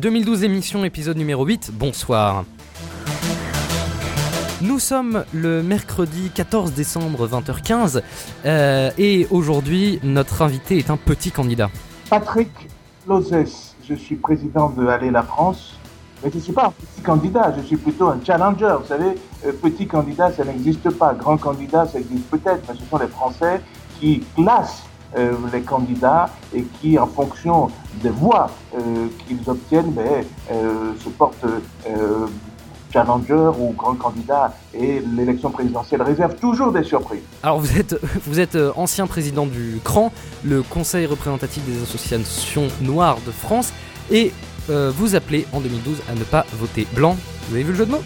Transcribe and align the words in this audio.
2012 0.00 0.44
émission, 0.44 0.82
épisode 0.82 1.18
numéro 1.18 1.44
8, 1.44 1.72
bonsoir. 1.74 2.44
Nous 4.62 4.78
sommes 4.78 5.24
le 5.34 5.62
mercredi 5.62 6.30
14 6.34 6.72
décembre 6.72 7.28
20h15 7.28 8.00
euh, 8.46 8.90
et 8.96 9.26
aujourd'hui 9.30 10.00
notre 10.02 10.40
invité 10.40 10.78
est 10.78 10.88
un 10.88 10.96
petit 10.96 11.30
candidat. 11.30 11.68
Patrick 12.08 12.48
Lozès, 13.06 13.74
je 13.86 13.92
suis 13.92 14.16
président 14.16 14.70
de 14.70 14.86
Aller 14.86 15.10
la 15.10 15.22
France, 15.22 15.76
mais 16.24 16.30
je 16.30 16.36
ne 16.36 16.40
suis 16.40 16.52
pas 16.54 16.68
un 16.68 16.70
petit 16.70 17.02
candidat, 17.02 17.54
je 17.58 17.62
suis 17.62 17.76
plutôt 17.76 18.08
un 18.08 18.18
challenger. 18.24 18.76
Vous 18.80 18.88
savez, 18.88 19.18
euh, 19.44 19.52
petit 19.52 19.86
candidat 19.86 20.32
ça 20.32 20.44
n'existe 20.46 20.88
pas, 20.88 21.12
grand 21.12 21.36
candidat 21.36 21.86
ça 21.86 21.98
existe 21.98 22.24
peut-être, 22.30 22.62
mais 22.66 22.74
ce 22.74 22.86
sont 22.88 22.96
les 22.96 23.08
Français 23.08 23.60
qui 24.00 24.22
classent 24.34 24.84
euh, 25.16 25.32
les 25.52 25.62
candidats 25.62 26.30
et 26.54 26.62
qui, 26.62 26.98
en 26.98 27.06
fonction 27.06 27.68
des 28.02 28.10
voix 28.10 28.48
euh, 28.74 29.08
qu'ils 29.26 29.48
obtiennent, 29.50 29.90
ben, 29.90 30.24
euh, 30.52 30.92
se 31.02 31.08
portent 31.08 31.46
challenger 32.92 33.50
ou 33.58 33.72
grand 33.72 33.94
candidat. 33.94 34.54
Et 34.72 35.02
l'élection 35.16 35.50
présidentielle 35.50 36.02
réserve 36.02 36.36
toujours 36.36 36.72
des 36.72 36.84
surprises. 36.84 37.22
Alors 37.42 37.58
vous 37.58 37.78
êtes, 37.78 37.96
vous 38.26 38.40
êtes 38.40 38.58
ancien 38.76 39.06
président 39.06 39.46
du 39.46 39.80
CRAN, 39.84 40.12
le 40.44 40.62
Conseil 40.62 41.06
représentatif 41.06 41.64
des 41.66 41.82
associations 41.82 42.68
noires 42.80 43.18
de 43.26 43.32
France, 43.32 43.72
et 44.10 44.32
vous 44.68 45.16
appelez 45.16 45.46
en 45.52 45.60
2012 45.60 46.02
à 46.08 46.14
ne 46.14 46.22
pas 46.22 46.46
voter 46.52 46.86
blanc. 46.94 47.16
Vous 47.48 47.54
avez 47.56 47.64
vu 47.64 47.72
le 47.72 47.78
jeu 47.78 47.86
de 47.86 47.90
mots? 47.90 48.02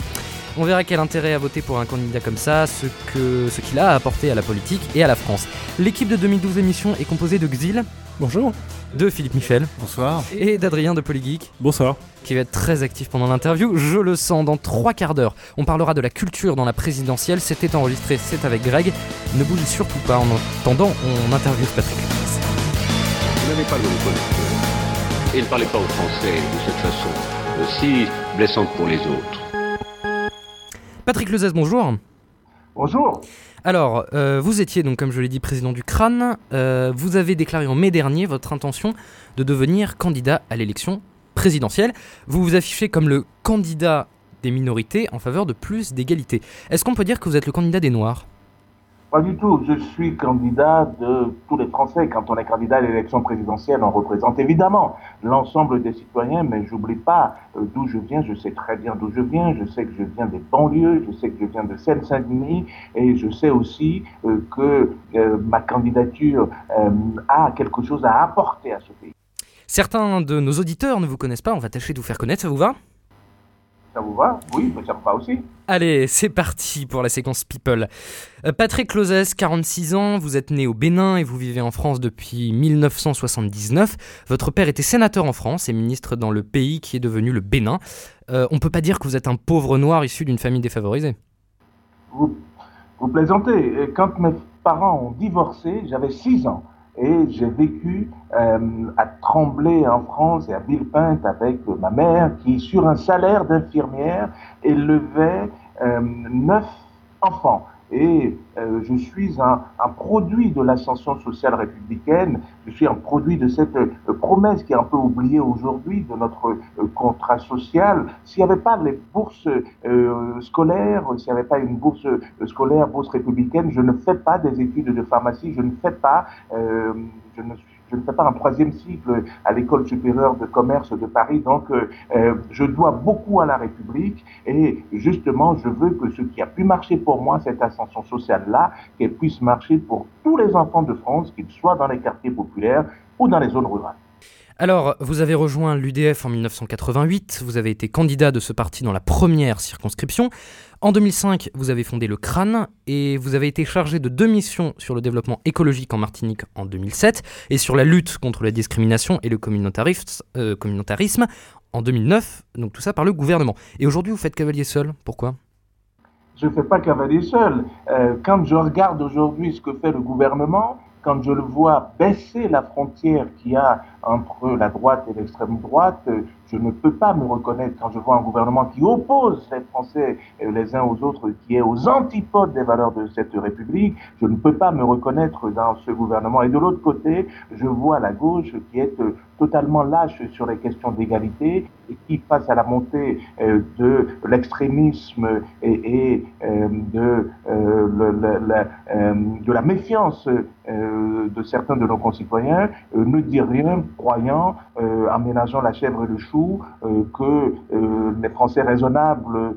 On 0.57 0.65
verra 0.65 0.85
quel 0.85 1.01
intérêt 1.01 1.35
à 1.35 1.39
voter 1.39 1.63
pour 1.63 1.79
un 1.81 1.85
candidat 1.85 2.21
comme 2.21 2.37
ça, 2.37 2.67
ce 2.67 2.87
qu'il 3.13 3.51
ce 3.51 3.61
qu'il 3.61 3.79
a 3.79 3.91
à 3.91 3.95
apporter 3.95 4.31
à 4.31 4.35
la 4.35 4.43
politique 4.43 4.83
et 4.95 5.03
à 5.03 5.07
la 5.07 5.17
France. 5.17 5.47
L'équipe 5.79 6.09
de 6.09 6.17
2012 6.17 6.59
émission 6.59 6.95
est 7.01 7.05
composée 7.05 7.39
de 7.39 7.47
Xil. 7.47 7.85
Bonjour. 8.21 8.53
De 8.95 9.11
Philippe 9.11 9.35
Michel. 9.35 9.67
Bonsoir. 9.81 10.23
Et 10.39 10.57
d'Adrien 10.57 10.95
de 10.95 11.01
Polygeek. 11.01 11.51
Bonsoir. 11.61 11.97
Qui 12.23 12.35
va 12.35 12.41
être 12.41 12.53
très 12.53 12.85
actif 12.85 13.09
pendant 13.09 13.27
l'interview. 13.27 13.77
Je 13.77 13.99
le 13.99 14.15
sens 14.15 14.45
dans 14.45 14.57
trois 14.57 14.95
quarts 14.95 15.15
d'heure. 15.15 15.35
On 15.57 15.65
parlera 15.65 15.95
de 15.95 16.01
la 16.01 16.11
culture 16.11 16.55
dans 16.55 16.65
la 16.65 16.73
présidentielle. 16.73 17.41
C'était 17.41 17.75
enregistré, 17.75 18.19
c'est 18.23 18.45
avec 18.45 18.63
Greg. 18.63 18.93
Ne 19.37 19.43
bougez 19.43 19.65
surtout 19.65 19.99
pas. 20.07 20.19
En 20.19 20.27
attendant, 20.61 20.93
on 21.05 21.33
interviewe 21.33 21.67
Patrick. 21.75 21.99
Vous 21.99 23.51
n'avez 23.51 23.65
pas 23.65 23.77
le 23.77 23.83
bon 23.83 25.37
Et 25.37 25.43
ne 25.43 25.47
parlez 25.47 25.67
pas 25.67 25.79
aux 25.79 25.89
Français 25.89 26.35
de 26.35 26.59
cette 26.65 26.81
façon 26.81 27.09
aussi 27.63 28.07
blessante 28.37 28.69
pour 28.77 28.87
les 28.87 28.99
autres. 28.99 29.64
Patrick 31.05 31.29
Lezès, 31.29 31.53
bonjour. 31.53 31.97
Bonjour. 32.75 33.21
Alors, 33.63 34.07
euh, 34.15 34.41
vous 34.43 34.63
étiez 34.63 34.83
donc, 34.83 34.99
comme 34.99 35.13
je 35.13 35.21
l'ai 35.21 35.29
dit, 35.29 35.39
président 35.39 35.73
du 35.73 35.83
CRAN. 35.83 36.37
Euh, 36.55 36.93
vous 36.97 37.17
avez 37.17 37.35
déclaré 37.35 37.67
en 37.67 37.75
mai 37.75 37.91
dernier 37.91 38.25
votre 38.25 38.55
intention 38.55 38.95
de 39.37 39.43
devenir 39.43 39.99
candidat 39.99 40.41
à 40.49 40.57
l'élection 40.57 41.03
présidentielle. 41.35 41.93
Vous 42.27 42.43
vous 42.43 42.55
affichez 42.55 42.89
comme 42.89 43.11
le 43.11 43.25
candidat 43.43 44.09
des 44.43 44.51
minorités 44.51 45.07
en 45.13 45.19
faveur 45.19 45.45
de 45.45 45.53
plus 45.53 45.93
d'égalité. 45.93 46.41
Est-ce 46.71 46.85
qu'on 46.85 46.95
peut 46.95 47.05
dire 47.05 47.21
que 47.21 47.29
vous 47.29 47.37
êtes 47.37 47.47
le 47.47 47.53
candidat 47.53 47.81
des 47.81 47.91
Noirs? 47.91 48.27
Pas 49.15 49.21
du 49.21 49.37
tout. 49.37 49.63
Je 49.65 49.79
suis 49.93 50.17
candidat 50.17 50.93
de 50.99 51.33
tous 51.49 51.57
les 51.57 51.69
Français. 51.69 52.09
Quand 52.09 52.29
on 52.31 52.37
est 52.37 52.45
candidat 52.45 52.79
à 52.79 52.81
l'élection 52.81 53.23
présidentielle, 53.23 53.85
on 53.85 53.93
représente 53.93 54.41
évidemment 54.41 54.97
l'ensemble 55.23 55.81
des 55.85 55.93
citoyens, 55.93 56.43
mais 56.43 56.67
j'oublie 56.67 56.97
pas 56.97 57.37
euh, 57.57 57.61
d'où 57.73 57.87
je 57.87 57.99
viens. 57.99 58.23
Je 58.23 58.35
sais 58.35 58.51
très 58.51 58.77
bien 58.77 58.97
d'où 58.97 59.13
je 59.15 59.21
viens. 59.21 59.55
Je 59.55 59.67
sais 59.67 59.85
que 59.85 59.93
je 59.97 60.03
viens 60.03 60.27
des 60.27 60.41
banlieues. 60.41 61.05
Je 61.07 61.13
sais 61.13 61.31
que 61.31 61.39
je 61.39 61.45
viens 61.45 61.63
de 61.63 61.77
Seine-Saint-Denis. 61.77 62.67
Et 62.97 63.17
je 63.17 63.31
sais 63.31 63.51
aussi 63.51 64.03
euh, 64.25 64.45
que 64.51 64.91
euh, 65.15 65.39
ma 65.47 65.61
candidature 65.61 66.49
a 67.29 67.53
quelque 67.53 67.83
chose 67.83 68.05
à 68.05 68.21
apporter 68.21 68.73
à 68.73 68.81
ce 68.81 68.91
pays. 68.95 69.13
Certains 69.69 70.23
de 70.23 70.41
nos 70.41 70.55
auditeurs 70.55 70.99
ne 70.99 71.07
vous 71.07 71.17
connaissent 71.17 71.41
pas. 71.41 71.55
On 71.55 71.61
va 71.61 71.69
tâcher 71.69 71.93
de 71.93 72.01
vous 72.01 72.05
faire 72.05 72.19
connaître. 72.19 72.43
Ça 72.43 72.49
vous 72.49 72.57
va? 72.57 72.75
Ça 73.95 74.01
vous 74.01 74.15
va? 74.15 74.41
Oui, 74.57 74.73
mais 74.75 74.85
ça 74.85 74.93
me 74.93 75.05
va 75.05 75.15
aussi. 75.15 75.39
Allez, 75.67 76.07
c'est 76.09 76.29
parti 76.29 76.85
pour 76.85 77.03
la 77.03 77.09
séquence 77.09 77.43
People. 77.45 77.89
Euh, 78.45 78.53
Patrick 78.53 78.91
Closes, 78.91 79.33
46 79.33 79.95
ans, 79.95 80.19
vous 80.19 80.37
êtes 80.37 80.51
né 80.51 80.67
au 80.67 80.75
Bénin 80.75 81.17
et 81.17 81.25
vous 81.25 81.39
vivez 81.39 81.63
en 81.63 81.71
France 81.71 82.01
depuis 82.01 82.53
1979. 82.53 83.97
Votre 84.29 84.51
père 84.51 84.69
était 84.69 84.83
sénateur 84.83 85.25
en 85.25 85.33
France 85.33 85.71
et 85.71 85.73
ministre 85.73 86.17
dans 86.17 86.31
le 86.31 86.43
pays 86.43 86.81
qui 86.81 86.99
est 86.99 87.01
devenu 87.01 87.33
le 87.33 87.41
Bénin. 87.41 87.79
Euh, 88.31 88.47
on 88.51 88.59
peut 88.59 88.69
pas 88.69 88.83
dire 88.83 88.99
que 88.99 89.09
vous 89.09 89.17
êtes 89.17 89.27
un 89.27 89.37
pauvre 89.37 89.79
noir 89.79 90.05
issu 90.05 90.27
d'une 90.27 90.37
famille 90.37 90.61
défavorisée. 90.61 91.17
Vous, 92.13 92.37
vous 93.01 93.09
plaisantez. 93.09 93.91
Quand 93.97 94.19
mes 94.19 94.35
parents 94.63 95.01
ont 95.03 95.13
divorcé, 95.13 95.83
j'avais 95.89 96.11
6 96.11 96.47
ans. 96.47 96.63
Et 96.97 97.31
j'ai 97.31 97.49
vécu 97.49 98.11
euh, 98.37 98.59
à 98.97 99.07
Tremblay 99.07 99.87
en 99.87 100.03
France 100.03 100.49
et 100.49 100.55
à 100.55 100.61
Villepinte 100.61 101.25
avec 101.27 101.67
ma 101.67 101.91
mère 101.91 102.31
qui, 102.43 102.61
sur 102.61 102.87
un 102.89 102.97
salaire 102.97 103.45
d'infirmière, 103.45 104.29
élevait 104.63 105.51
euh, 105.83 106.01
neuf 106.01 106.65
enfants 107.21 107.67
et 107.95 108.37
euh, 108.59 108.81
je 108.83 108.97
suis 108.97 109.41
un, 109.41 109.63
produit 109.97 110.51
de 110.51 110.61
l'ascension 110.63 111.19
sociale 111.21 111.55
républicaine, 111.55 112.41
je 112.67 112.73
suis 112.73 112.87
un 112.87 112.95
produit 112.95 113.37
de 113.37 113.47
cette 113.47 113.77
euh, 113.77 113.89
promesse 114.21 114.65
qui 114.65 114.73
est 114.73 114.77
un 114.77 114.83
peu 114.85 114.97
oubliée 114.97 115.39
aujourd'hui 115.39 116.03
de 116.03 116.17
notre 116.17 116.49
euh, 116.49 116.91
contrat 116.95 117.39
social. 117.39 118.07
S'il 118.25 118.45
n'y 118.45 118.51
avait 118.51 118.61
pas 118.61 118.77
les 118.77 118.99
bourses 119.13 119.49
scolaires, 120.41 121.05
s'il 121.19 121.33
n'y 121.33 121.39
avait 121.39 121.49
pas 121.49 121.59
une 121.59 121.77
bourse 121.77 122.07
scolaire, 122.47 122.89
bourse 122.89 123.09
républicaine, 123.09 123.71
je 123.71 123.81
ne 123.81 123.93
fais 123.93 124.15
pas 124.15 124.39
des 124.39 124.61
études 124.61 124.93
de 124.95 125.03
pharmacie, 125.03 125.55
je 125.55 125.63
ne 125.63 125.71
fais 125.81 125.93
pas, 125.93 126.27
je 126.53 127.43
ne 127.43 127.55
suis 127.55 127.74
je 127.97 128.11
pas 128.13 128.27
un 128.27 128.33
troisième 128.33 128.73
cycle 128.73 129.25
à 129.45 129.53
l'école 129.53 129.87
supérieure 129.87 130.37
de 130.37 130.47
commerce 130.47 130.91
de 130.91 131.07
Paris, 131.07 131.41
donc 131.41 131.71
euh, 131.71 131.89
euh, 132.17 132.35
je 132.51 132.65
dois 132.65 132.91
beaucoup 132.91 133.41
à 133.41 133.47
la 133.47 133.57
République 133.57 134.25
et 134.47 134.85
justement 134.93 135.57
je 135.57 135.69
veux 135.69 135.91
que 135.91 136.11
ce 136.11 136.23
qui 136.23 136.43
a 136.43 136.47
pu 136.47 136.65
marcher 136.65 136.97
pour 136.97 137.23
moi, 137.23 137.41
cette 137.41 137.63
ascension 137.63 138.03
sociale-là, 138.05 138.73
qu'elle 138.99 139.15
puisse 139.15 139.41
marcher 139.41 139.79
pour 139.79 140.07
tous 140.23 140.37
les 140.37 140.55
enfants 140.55 140.83
de 140.83 140.95
France, 140.95 141.33
qu'ils 141.35 141.51
soient 141.51 141.77
dans 141.77 141.89
les 141.89 141.99
quartiers 141.99 142.31
populaires 142.31 142.85
ou 143.19 143.29
dans 143.29 143.39
les 143.39 143.49
zones 143.49 143.67
rurales. 143.67 143.97
Alors, 144.57 144.95
vous 145.01 145.21
avez 145.21 145.35
rejoint 145.35 145.75
l'UDF 145.75 146.25
en 146.25 146.29
1988, 146.29 147.43
vous 147.45 147.57
avez 147.57 147.71
été 147.71 147.89
candidat 147.89 148.31
de 148.31 148.39
ce 148.39 148.53
parti 148.53 148.85
dans 148.85 148.93
la 148.93 149.01
première 149.01 149.59
circonscription. 149.59 150.31
En 150.81 150.93
2005, 150.93 151.51
vous 151.55 151.71
avez 151.71 151.83
fondé 151.83 152.07
le 152.07 152.17
CRAN 152.17 152.69
et 152.87 153.17
vous 153.17 153.35
avez 153.35 153.49
été 153.49 153.65
chargé 153.65 153.99
de 153.99 154.09
deux 154.09 154.29
missions 154.29 154.73
sur 154.79 154.95
le 154.95 155.01
développement 155.01 155.41
écologique 155.45 155.93
en 155.93 155.99
Martinique 155.99 156.43
en 156.55 156.67
2007 156.67 157.23
et 157.51 157.59
sur 157.59 157.75
la 157.75 157.83
lutte 157.83 158.19
contre 158.19 158.45
la 158.45 158.53
discrimination 158.53 159.19
et 159.25 159.29
le 159.29 159.41
euh, 160.37 160.55
communautarisme 160.55 161.27
en 161.73 161.83
2009, 161.83 162.45
donc 162.55 162.73
tout 162.73 162.81
ça 162.81 162.93
par 162.93 163.05
le 163.05 163.13
gouvernement. 163.13 163.57
Et 163.81 163.89
aujourd'hui, 163.89 164.13
vous 164.13 164.19
faites 164.19 164.37
cavalier 164.37 164.63
seul, 164.63 164.93
pourquoi? 165.05 165.35
Je 166.37 166.47
ne 166.47 166.53
fais 166.53 166.63
pas 166.63 166.79
cavalier 166.79 167.23
seul. 167.23 167.65
Euh, 167.91 168.15
quand 168.25 168.45
je 168.45 168.55
regarde 168.55 169.03
aujourd'hui 169.03 169.53
ce 169.53 169.61
que 169.61 169.73
fait 169.73 169.91
le 169.91 170.01
gouvernement, 170.01 170.79
quand 171.05 171.23
je 171.23 171.33
le 171.33 171.43
vois 171.43 171.93
baisser 171.99 172.49
la 172.49 172.63
frontière 172.63 173.27
qu'il 173.37 173.53
y 173.53 173.57
a 173.57 173.83
entre 174.07 174.57
la 174.57 174.69
droite 174.69 175.07
et 175.11 175.15
l'extrême 175.15 175.59
droite, 175.59 176.09
je 176.47 176.57
ne 176.57 176.71
peux 176.71 176.93
pas 176.93 177.15
me 177.15 177.25
reconnaître 177.25 177.75
quand 177.81 177.91
je 177.91 177.99
vois 177.99 178.17
un 178.17 178.23
gouvernement 178.23 178.67
qui 178.67 178.83
oppose 178.83 179.49
les 179.51 179.61
Français 179.73 180.19
les 180.41 180.75
uns 180.77 180.83
aux 180.83 181.03
autres, 181.03 181.31
qui 181.47 181.57
est 181.57 181.61
aux 181.61 181.89
antipodes 181.89 182.53
des 182.53 182.63
valeurs 182.63 182.93
de 182.93 183.07
cette 183.09 183.33
République. 183.35 183.97
Je 184.21 184.27
ne 184.27 184.37
peux 184.37 184.55
pas 184.55 184.71
me 184.71 184.85
reconnaître 184.85 185.51
dans 185.51 185.77
ce 185.87 185.91
gouvernement. 185.91 186.43
Et 186.43 186.49
de 186.49 186.59
l'autre 186.59 186.83
côté, 186.83 187.27
je 187.53 187.67
vois 187.67 187.99
la 187.99 188.13
gauche 188.13 188.53
qui 188.71 188.81
est 188.81 188.95
totalement 189.39 189.83
lâche 189.83 190.23
sur 190.33 190.47
les 190.47 190.57
questions 190.59 190.93
d'égalité 190.93 191.69
et 191.91 191.97
qui, 192.07 192.19
face 192.29 192.49
à 192.49 192.55
la 192.55 192.63
montée 192.63 193.19
euh, 193.41 193.61
de 193.79 194.09
l'extrémisme 194.27 195.43
et, 195.63 196.25
euh, 196.45 196.69
de, 196.93 197.31
euh, 197.49 197.89
de 197.89 199.53
la 199.53 199.63
méfiance 199.63 200.29
de 200.67 201.43
certains 201.43 201.77
de 201.77 201.87
nos 201.87 201.99
concitoyens, 201.99 202.71
ne 202.95 203.21
dit 203.21 203.41
rien 203.41 203.85
croyant, 203.97 204.57
euh, 204.81 205.09
aménageant 205.11 205.61
la 205.61 205.73
chèvre 205.73 206.05
et 206.05 206.07
le 206.07 206.19
chou, 206.19 206.61
euh, 206.85 207.05
que 207.17 207.55
euh, 207.75 208.13
les 208.23 208.29
Français 208.29 208.63
raisonnables 208.63 209.57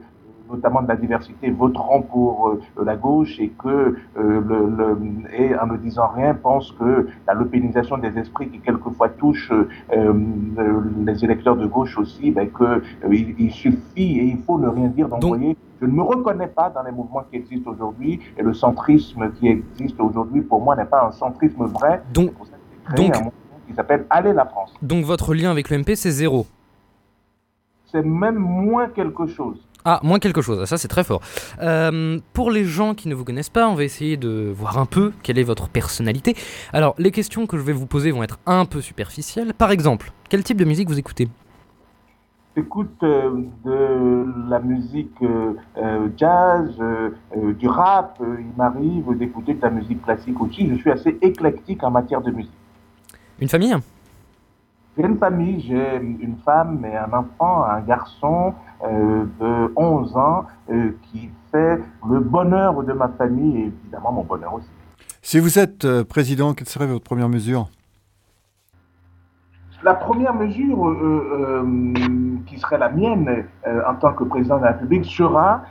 notamment 0.50 0.82
de 0.82 0.88
la 0.88 0.96
diversité, 0.96 1.50
voteront 1.50 2.04
pour 2.04 2.56
la 2.82 2.96
gauche 2.96 3.38
et 3.38 3.50
que, 3.50 3.98
le, 4.16 4.98
et 5.38 5.54
en 5.60 5.68
ne 5.68 5.76
disant 5.76 6.08
rien, 6.08 6.36
pensent 6.36 6.72
que 6.80 7.10
la 7.28 7.34
lopénisation 7.34 7.98
des 7.98 8.18
esprits 8.18 8.48
qui 8.48 8.60
quelquefois 8.60 9.10
touche 9.10 9.52
les 9.92 11.26
électeurs 11.26 11.58
de 11.58 11.66
gauche 11.66 11.98
aussi, 11.98 12.32
ben, 12.32 12.50
que 12.50 12.82
il, 13.12 13.52
suffit 13.52 14.20
et 14.20 14.24
il 14.24 14.38
faut 14.38 14.58
ne 14.58 14.70
rien 14.70 14.88
dire 14.88 15.10
d'envoyer. 15.10 15.58
Je 15.82 15.86
ne 15.86 15.92
me 15.92 16.04
reconnais 16.04 16.48
pas 16.48 16.70
dans 16.70 16.84
les 16.84 16.94
mouvements 16.94 17.24
qui 17.30 17.36
existent 17.36 17.70
aujourd'hui 17.72 18.22
et 18.38 18.42
le 18.42 18.54
centrisme 18.54 19.30
qui 19.34 19.50
existe 19.50 20.00
aujourd'hui, 20.00 20.44
pour 20.44 20.62
moi, 20.62 20.78
n'est 20.78 20.86
pas 20.86 21.08
un 21.08 21.12
centrisme 21.12 21.66
vrai. 21.66 22.02
Donc, 22.14 22.32
donc 22.96 23.34
qui 23.68 23.74
s'appelle 23.74 24.06
Aller 24.10 24.34
la 24.34 24.46
France. 24.46 24.74
Donc 24.82 25.06
votre 25.06 25.34
lien 25.34 25.52
avec 25.52 25.70
l'UMP, 25.70 25.96
c'est 25.96 26.12
zéro 26.12 26.48
C'est 27.92 28.04
même 28.04 28.38
moins 28.38 28.88
quelque 28.90 29.28
chose. 29.28 29.58
Ah, 29.90 30.02
moins 30.04 30.20
quelque 30.20 30.42
chose, 30.42 30.66
ça 30.66 30.78
c'est 30.78 30.90
très 30.90 31.06
fort. 31.06 31.22
Euh, 31.62 32.20
pour 32.34 32.52
les 32.52 32.66
gens 32.66 32.94
qui 32.94 33.08
ne 33.08 33.16
vous 33.16 33.24
connaissent 33.24 33.50
pas, 33.50 33.70
on 33.70 33.76
va 33.76 33.86
essayer 33.86 34.18
de 34.18 34.52
voir 34.54 34.78
un 34.80 34.86
peu 34.86 35.14
quelle 35.24 35.40
est 35.40 35.44
votre 35.44 35.70
personnalité. 35.70 36.36
Alors, 36.74 36.94
les 36.98 37.12
questions 37.12 37.48
que 37.48 37.58
je 37.58 37.62
vais 37.62 37.72
vous 37.72 37.86
poser 37.86 38.12
vont 38.12 38.22
être 38.22 38.38
un 38.46 38.66
peu 38.66 38.82
superficielles. 38.82 39.54
Par 39.54 39.72
exemple, 39.72 40.12
quel 40.30 40.44
type 40.44 40.58
de 40.58 40.66
musique 40.66 40.90
vous 40.90 41.00
écoutez? 41.00 41.30
J'écoute 42.58 43.00
de 43.00 44.50
la 44.50 44.60
musique 44.60 45.24
jazz, 46.18 46.72
du 47.58 47.68
rap, 47.70 48.20
il 48.20 48.58
m'arrive 48.58 49.16
d'écouter 49.18 49.54
de 49.54 49.62
la 49.62 49.70
musique 49.70 50.02
classique 50.04 50.42
aussi. 50.42 50.68
Je 50.68 50.76
suis 50.76 50.92
assez 50.92 51.18
éclectique 51.22 51.82
en 51.84 51.92
matière 51.92 52.22
de 52.22 52.32
musique. 52.32 52.52
Une 53.40 53.50
famille? 53.50 53.76
J'ai 54.98 55.06
une 55.06 55.18
famille, 55.18 55.62
j'ai 55.62 55.96
une 55.98 56.38
femme 56.44 56.84
et 56.86 56.98
un 56.98 57.14
enfant, 57.14 57.64
un 57.66 57.82
garçon 57.82 58.54
de 58.84 59.72
11 59.76 60.18
ans 60.18 60.46
qui 61.04 61.30
fait 61.52 61.80
le 62.10 62.20
bonheur 62.20 62.82
de 62.84 62.94
ma 62.94 63.08
famille 63.10 63.58
et 63.58 63.66
évidemment 63.66 64.12
mon 64.12 64.24
bonheur 64.24 64.56
aussi. 64.56 64.68
Si 65.22 65.38
vous 65.38 65.60
êtes 65.60 66.04
président, 66.04 66.54
quelle 66.56 66.68
serait 66.68 66.88
votre 66.88 67.04
première 67.04 67.30
mesure? 67.30 67.70
La 69.84 69.94
première 69.94 70.34
mesure 70.34 70.90
euh, 70.90 71.64
euh, 71.64 72.36
qui 72.48 72.58
serait 72.58 72.80
la 72.80 72.90
mienne 72.90 73.46
euh, 73.68 73.82
en 73.88 73.94
tant 73.94 74.12
que 74.14 74.24
président 74.24 74.58
de 74.58 74.64
la 74.64 74.72
République 74.72 75.06
sera 75.06 75.62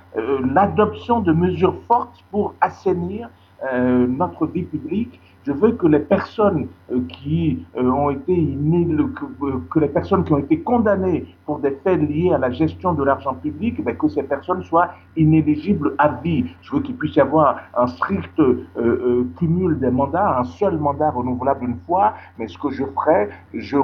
l'adoption 0.55 1.21
de 1.21 1.33
mesures 1.33 1.77
fortes 1.89 2.25
pour 2.31 2.55
assainir 2.61 3.29
notre 3.73 4.47
vie 4.47 4.63
publique 4.63 5.21
je 5.47 5.53
veux 5.53 5.73
que 5.73 5.87
les 5.87 6.01
personnes 6.01 6.67
euh, 6.91 7.01
qui 7.09 7.65
euh, 7.77 7.89
ont 7.89 8.11
été 8.11 8.33
euh, 8.35 9.61
que, 9.71 9.79
les 9.79 9.89
personnes 9.89 10.25
qui 10.25 10.33
ont 10.33 10.39
été 10.39 10.59
condamnées 10.61 11.25
pour 11.45 11.61
des 11.61 11.71
faits 11.85 12.01
liés 12.01 12.33
à 12.33 12.39
la 12.39 12.51
gestion 12.51 12.95
de 12.95 13.05
l'argent 13.05 13.35
public, 13.35 13.83
ben, 13.85 13.97
que 13.97 14.09
ces 14.09 14.25
personnes 14.25 14.65
soient 14.65 14.91
inéligibles 15.17 15.95
à 15.99 16.09
vie. 16.09 16.47
Je 16.63 16.73
veux 16.73 16.81
qu'il 16.81 16.97
puisse 16.97 17.15
y 17.15 17.21
avoir 17.21 17.61
un 17.77 17.87
strict 17.87 18.41
cumul 19.39 19.79
des 19.79 19.91
mandats, 19.91 20.39
un 20.39 20.45
seul 20.45 20.79
mandat 20.79 21.11
renouvelable 21.11 21.65
une 21.65 21.79
fois, 21.87 22.15
mais 22.39 22.49
ce 22.49 22.59
que 22.59 22.71
je 22.71 22.85
ferai, 22.85 23.29
je 23.55 23.79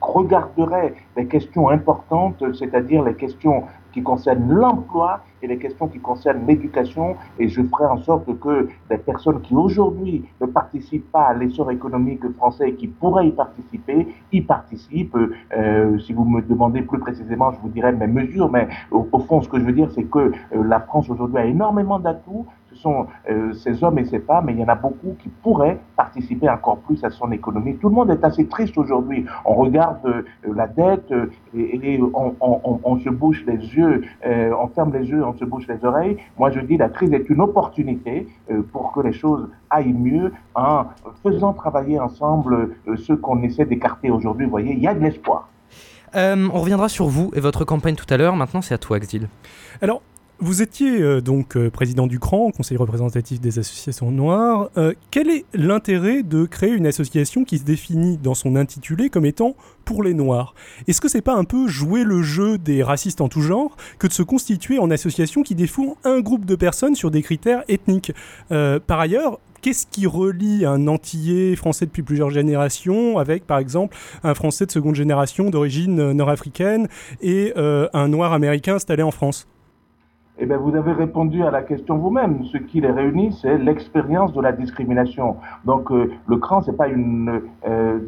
regarderai 0.00 0.94
les 1.16 1.26
questions 1.26 1.68
importantes, 1.68 2.42
c'est-à-dire 2.54 3.02
les 3.04 3.14
questions 3.14 3.64
qui 3.96 4.02
concernent 4.02 4.52
l'emploi 4.52 5.20
et 5.40 5.46
les 5.46 5.56
questions 5.56 5.88
qui 5.88 6.00
concernent 6.00 6.46
l'éducation. 6.46 7.16
Et 7.38 7.48
je 7.48 7.62
ferai 7.62 7.86
en 7.86 7.96
sorte 7.96 8.28
que 8.38 8.68
les 8.90 8.98
personnes 8.98 9.40
qui 9.40 9.54
aujourd'hui 9.54 10.22
ne 10.38 10.46
participent 10.46 11.10
pas 11.10 11.28
à 11.28 11.32
l'essor 11.32 11.70
économique 11.70 12.30
français 12.36 12.68
et 12.68 12.74
qui 12.74 12.88
pourraient 12.88 13.28
y 13.28 13.32
participer, 13.32 14.06
y 14.32 14.42
participent. 14.42 15.16
Euh, 15.56 15.98
si 16.00 16.12
vous 16.12 16.26
me 16.26 16.42
demandez 16.42 16.82
plus 16.82 16.98
précisément, 16.98 17.52
je 17.52 17.58
vous 17.60 17.70
dirai 17.70 17.92
mes 17.92 18.06
mesures, 18.06 18.50
mais 18.50 18.68
au, 18.90 19.18
fond, 19.18 19.40
ce 19.40 19.48
que 19.48 19.58
je 19.58 19.64
veux 19.64 19.72
dire, 19.72 19.90
c'est 19.92 20.04
que 20.04 20.18
euh, 20.18 20.32
la 20.62 20.80
France 20.80 21.08
aujourd'hui 21.08 21.38
a 21.38 21.46
énormément 21.46 21.98
d'atouts 21.98 22.44
sont 22.76 23.06
euh, 23.30 23.52
ces 23.54 23.82
hommes 23.82 23.98
et 23.98 24.04
ces 24.04 24.20
femmes, 24.20 24.46
mais 24.46 24.52
il 24.52 24.60
y 24.60 24.64
en 24.64 24.68
a 24.68 24.74
beaucoup 24.74 25.16
qui 25.18 25.28
pourraient 25.28 25.78
participer 25.96 26.48
encore 26.48 26.78
plus 26.78 27.02
à 27.04 27.10
son 27.10 27.32
économie. 27.32 27.76
Tout 27.76 27.88
le 27.88 27.94
monde 27.94 28.10
est 28.10 28.24
assez 28.24 28.46
triste 28.46 28.76
aujourd'hui. 28.78 29.24
On 29.44 29.54
regarde 29.54 30.06
euh, 30.06 30.22
la 30.54 30.66
dette 30.66 31.10
euh, 31.12 31.30
et, 31.54 32.00
on, 32.12 32.98
se 32.98 33.10
bouche 33.10 33.44
les 33.46 33.56
yeux, 33.56 34.02
on 34.24 34.68
ferme 34.68 34.92
les 34.92 35.06
yeux, 35.08 35.24
on 35.24 35.34
se 35.34 35.44
bouche 35.44 35.66
les 35.68 35.84
oreilles. 35.84 36.16
Moi, 36.38 36.50
je 36.50 36.60
dis 36.60 36.76
la 36.76 36.88
crise 36.88 37.12
est 37.12 37.28
une 37.28 37.40
opportunité 37.40 38.26
pour 38.72 38.92
que 38.92 39.00
les 39.00 39.12
choses 39.12 39.48
aillent 39.70 39.92
mieux 39.92 40.32
en 40.54 40.86
faisant 41.22 41.52
travailler 41.52 42.00
ensemble 42.00 42.76
ceux 42.96 43.16
qu'on 43.16 43.42
essaie 43.42 43.64
d'écarter 43.64 44.10
aujourd'hui. 44.10 44.46
Vous 44.46 44.50
voyez, 44.50 44.72
il 44.72 44.80
y 44.80 44.88
a 44.88 44.94
de 44.94 45.00
l'espoir. 45.00 45.48
on 46.14 46.60
reviendra 46.60 46.88
sur 46.88 47.06
vous 47.06 47.30
et 47.34 47.40
votre 47.40 47.64
campagne 47.64 47.94
tout 47.94 48.12
à 48.12 48.16
l'heure. 48.16 48.36
Maintenant, 48.36 48.62
c'est 48.62 48.74
à 48.74 48.78
toi, 48.78 48.96
Exil. 48.96 49.28
Alors, 49.80 50.02
vous 50.38 50.60
étiez 50.60 51.00
euh, 51.00 51.20
donc 51.20 51.56
euh, 51.56 51.70
président 51.70 52.06
du 52.06 52.18
CRAN, 52.18 52.50
Conseil 52.50 52.76
représentatif 52.76 53.40
des 53.40 53.58
associations 53.58 54.10
noires. 54.10 54.70
Euh, 54.76 54.92
quel 55.10 55.30
est 55.30 55.46
l'intérêt 55.54 56.22
de 56.22 56.44
créer 56.44 56.72
une 56.72 56.86
association 56.86 57.44
qui 57.44 57.58
se 57.58 57.64
définit 57.64 58.18
dans 58.18 58.34
son 58.34 58.54
intitulé 58.54 59.08
comme 59.08 59.24
étant 59.24 59.56
pour 59.86 60.02
les 60.02 60.12
Noirs? 60.12 60.54
Est-ce 60.86 61.00
que 61.00 61.08
c'est 61.08 61.22
pas 61.22 61.34
un 61.34 61.44
peu 61.44 61.68
jouer 61.68 62.04
le 62.04 62.22
jeu 62.22 62.58
des 62.58 62.82
racistes 62.82 63.22
en 63.22 63.28
tout 63.28 63.40
genre 63.40 63.76
que 63.98 64.06
de 64.06 64.12
se 64.12 64.22
constituer 64.22 64.78
en 64.78 64.90
association 64.90 65.42
qui 65.42 65.54
défend 65.54 65.96
un 66.04 66.20
groupe 66.20 66.44
de 66.44 66.54
personnes 66.54 66.94
sur 66.94 67.10
des 67.10 67.22
critères 67.22 67.62
ethniques? 67.68 68.12
Par 68.48 69.00
ailleurs, 69.00 69.38
qu'est-ce 69.62 69.86
qui 69.86 70.06
relie 70.06 70.64
un 70.64 70.86
Antillais 70.86 71.56
français 71.56 71.86
depuis 71.86 72.02
plusieurs 72.02 72.30
générations 72.30 73.18
avec, 73.18 73.46
par 73.46 73.58
exemple, 73.58 73.96
un 74.22 74.34
Français 74.34 74.66
de 74.66 74.70
seconde 74.70 74.94
génération 74.94 75.50
d'origine 75.50 76.12
nord-africaine 76.12 76.88
et 77.22 77.52
un 77.56 78.08
Noir 78.08 78.32
américain 78.32 78.74
installé 78.74 79.02
en 79.02 79.10
France? 79.10 79.46
Eh 80.38 80.44
bien, 80.44 80.58
vous 80.58 80.74
avez 80.74 80.92
répondu 80.92 81.42
à 81.42 81.50
la 81.50 81.62
question 81.62 81.96
vous-même. 81.96 82.44
Ce 82.44 82.58
qui 82.58 82.80
les 82.80 82.90
réunit, 82.90 83.32
c'est 83.40 83.56
l'expérience 83.56 84.34
de 84.34 84.40
la 84.42 84.52
discrimination. 84.52 85.36
Donc, 85.64 85.90
euh, 85.90 86.12
le 86.26 86.36
CRAN, 86.36 86.60
c'est 86.62 86.76
pas 86.76 86.88
une, 86.88 87.42
euh, 87.66 88.00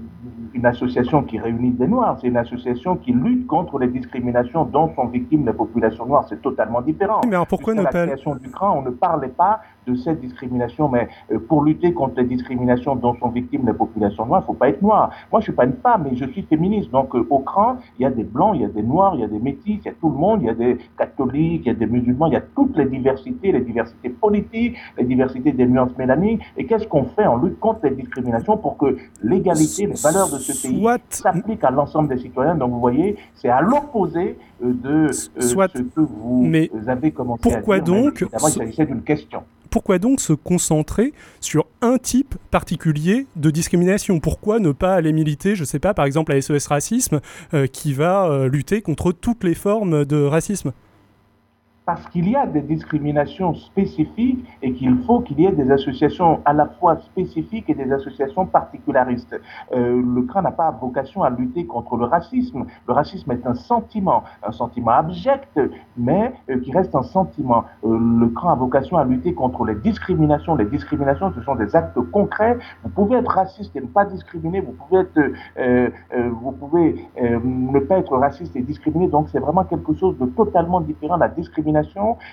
une 0.52 0.66
association 0.66 1.22
qui 1.22 1.38
réunit 1.38 1.70
des 1.70 1.86
Noirs, 1.86 2.18
c'est 2.20 2.26
une 2.26 2.36
association 2.36 2.96
qui 2.96 3.12
lutte 3.12 3.46
contre 3.46 3.78
les 3.78 3.88
discriminations 3.88 4.64
dont 4.64 4.92
sont 4.94 5.06
victimes 5.06 5.46
les 5.46 5.54
populations 5.54 6.04
noires. 6.04 6.26
C'est 6.28 6.42
totalement 6.42 6.82
différent. 6.82 7.22
Mais 7.26 7.34
alors 7.34 7.46
pourquoi 7.46 7.72
ne 7.72 7.82
pas... 7.82 7.90
La 7.92 8.06
création 8.06 8.34
du 8.34 8.50
CRAN, 8.50 8.78
on 8.78 8.82
ne 8.82 8.90
parlait 8.90 9.28
pas 9.28 9.60
de 9.88 9.96
cette 9.96 10.20
discrimination, 10.20 10.88
mais 10.88 11.08
euh, 11.32 11.38
pour 11.38 11.62
lutter 11.64 11.92
contre 11.92 12.14
les 12.18 12.24
discriminations 12.24 12.96
dont 12.96 13.14
sont 13.18 13.28
victimes 13.28 13.66
les 13.66 13.72
populations 13.72 14.26
noires, 14.26 14.42
il 14.44 14.46
faut 14.46 14.54
pas 14.54 14.68
être 14.68 14.82
noir. 14.82 15.10
Moi, 15.32 15.40
je 15.40 15.44
suis 15.44 15.52
pas 15.52 15.64
une 15.64 15.76
femme, 15.82 16.06
mais 16.08 16.16
je 16.16 16.26
suis 16.26 16.42
féministe. 16.42 16.90
Donc, 16.90 17.14
au 17.14 17.38
CRAN, 17.40 17.76
il 17.98 18.02
y 18.02 18.06
a 18.06 18.10
des 18.10 18.24
blancs, 18.24 18.52
il 18.54 18.62
y 18.62 18.64
a 18.64 18.68
des 18.68 18.82
noirs, 18.82 19.12
il 19.14 19.20
y 19.20 19.24
a 19.24 19.28
des 19.28 19.38
métis, 19.38 19.78
il 19.80 19.84
y 19.84 19.88
a 19.88 19.92
tout 19.92 20.10
le 20.10 20.16
monde, 20.16 20.40
il 20.42 20.46
y 20.46 20.50
a 20.50 20.54
des 20.54 20.78
catholiques, 20.96 21.62
il 21.64 21.68
y 21.68 21.70
a 21.70 21.74
des 21.74 21.86
musulmans 21.86 22.26
il 22.26 22.34
y 22.34 22.36
a 22.36 22.40
toutes 22.40 22.76
les 22.76 22.86
diversités, 22.86 23.52
les 23.52 23.60
diversités 23.60 24.08
politiques, 24.10 24.76
les 24.96 25.04
diversités 25.04 25.52
des 25.52 25.66
nuances 25.66 25.96
mélaniques. 25.98 26.42
Et 26.56 26.66
qu'est-ce 26.66 26.86
qu'on 26.86 27.04
fait? 27.04 27.26
En 27.26 27.36
lutte 27.36 27.58
contre 27.60 27.80
les 27.84 27.94
discriminations 27.94 28.56
pour 28.56 28.76
que 28.76 28.96
l'égalité, 29.22 29.86
les 29.86 29.94
valeurs 30.02 30.30
de 30.30 30.38
ce 30.38 30.66
pays 30.66 30.84
s'appliquent 31.10 31.64
à 31.64 31.70
l'ensemble 31.70 32.08
des 32.08 32.18
citoyens 32.18 32.54
Donc 32.54 32.70
vous 32.70 32.80
voyez, 32.80 33.16
c'est 33.34 33.48
à 33.48 33.60
l'opposé 33.60 34.38
euh, 34.62 34.72
de 34.72 35.06
euh, 35.06 35.12
ce 35.12 35.54
que 35.54 36.00
vous 36.00 36.44
mais 36.44 36.70
avez 36.86 37.10
commencé 37.12 37.42
pourquoi 37.42 37.76
à 37.76 37.80
dire. 37.80 37.94
donc 37.94 38.24
il 38.32 38.38
s'agissait 38.40 38.86
d'une 38.86 39.02
question. 39.02 39.42
Pourquoi 39.70 39.98
donc 39.98 40.20
se 40.20 40.32
concentrer 40.32 41.12
sur 41.40 41.66
un 41.82 41.98
type 41.98 42.34
particulier 42.50 43.26
de 43.36 43.50
discrimination? 43.50 44.20
Pourquoi 44.20 44.60
ne 44.60 44.72
pas 44.72 44.94
aller 44.94 45.12
militer, 45.12 45.54
je 45.54 45.62
ne 45.62 45.66
sais 45.66 45.78
pas, 45.78 45.94
par 45.94 46.04
exemple 46.04 46.32
à 46.32 46.40
SOS 46.40 46.66
Racisme, 46.66 47.20
euh, 47.54 47.66
qui 47.66 47.92
va 47.92 48.46
lutter 48.46 48.82
contre 48.82 49.12
toutes 49.12 49.44
les 49.44 49.54
formes 49.54 50.04
de 50.04 50.22
racisme? 50.22 50.72
Parce 51.88 52.06
qu'il 52.10 52.28
y 52.28 52.36
a 52.36 52.44
des 52.44 52.60
discriminations 52.60 53.54
spécifiques 53.54 54.44
et 54.60 54.74
qu'il 54.74 54.94
faut 55.06 55.20
qu'il 55.20 55.40
y 55.40 55.46
ait 55.46 55.52
des 55.52 55.70
associations 55.70 56.42
à 56.44 56.52
la 56.52 56.66
fois 56.66 56.98
spécifiques 56.98 57.70
et 57.70 57.74
des 57.74 57.90
associations 57.90 58.44
particularistes. 58.44 59.40
Euh, 59.72 60.02
le 60.14 60.20
CRAN 60.24 60.42
n'a 60.42 60.50
pas 60.50 60.70
vocation 60.70 61.22
à 61.22 61.30
lutter 61.30 61.64
contre 61.64 61.96
le 61.96 62.04
racisme. 62.04 62.66
Le 62.86 62.92
racisme 62.92 63.32
est 63.32 63.46
un 63.46 63.54
sentiment, 63.54 64.22
un 64.42 64.52
sentiment 64.52 64.90
abject, 64.90 65.58
mais 65.96 66.34
euh, 66.50 66.60
qui 66.60 66.72
reste 66.72 66.94
un 66.94 67.04
sentiment. 67.04 67.64
Euh, 67.84 67.98
le 67.98 68.28
CRAN 68.36 68.50
a 68.50 68.54
vocation 68.54 68.98
à 68.98 69.04
lutter 69.04 69.32
contre 69.32 69.64
les 69.64 69.76
discriminations. 69.76 70.56
Les 70.56 70.66
discriminations, 70.66 71.32
ce 71.34 71.40
sont 71.40 71.54
des 71.54 71.74
actes 71.74 71.98
concrets. 72.12 72.58
Vous 72.82 72.90
pouvez 72.90 73.16
être 73.16 73.30
raciste 73.30 73.74
et 73.74 73.80
ne 73.80 73.86
pas 73.86 74.04
discriminer. 74.04 74.60
Vous 74.60 74.72
pouvez 74.72 75.00
être, 75.00 75.16
euh, 75.16 75.32
euh, 75.56 76.30
vous 76.42 76.52
pouvez 76.52 77.08
ne 77.18 77.78
pas 77.80 77.96
être 77.96 78.14
raciste 78.14 78.54
et 78.56 78.60
discriminer. 78.60 79.08
Donc 79.08 79.30
c'est 79.32 79.38
vraiment 79.38 79.64
quelque 79.64 79.94
chose 79.94 80.18
de 80.18 80.26
totalement 80.26 80.82
différent. 80.82 81.16
La 81.16 81.28
discrimination 81.28 81.77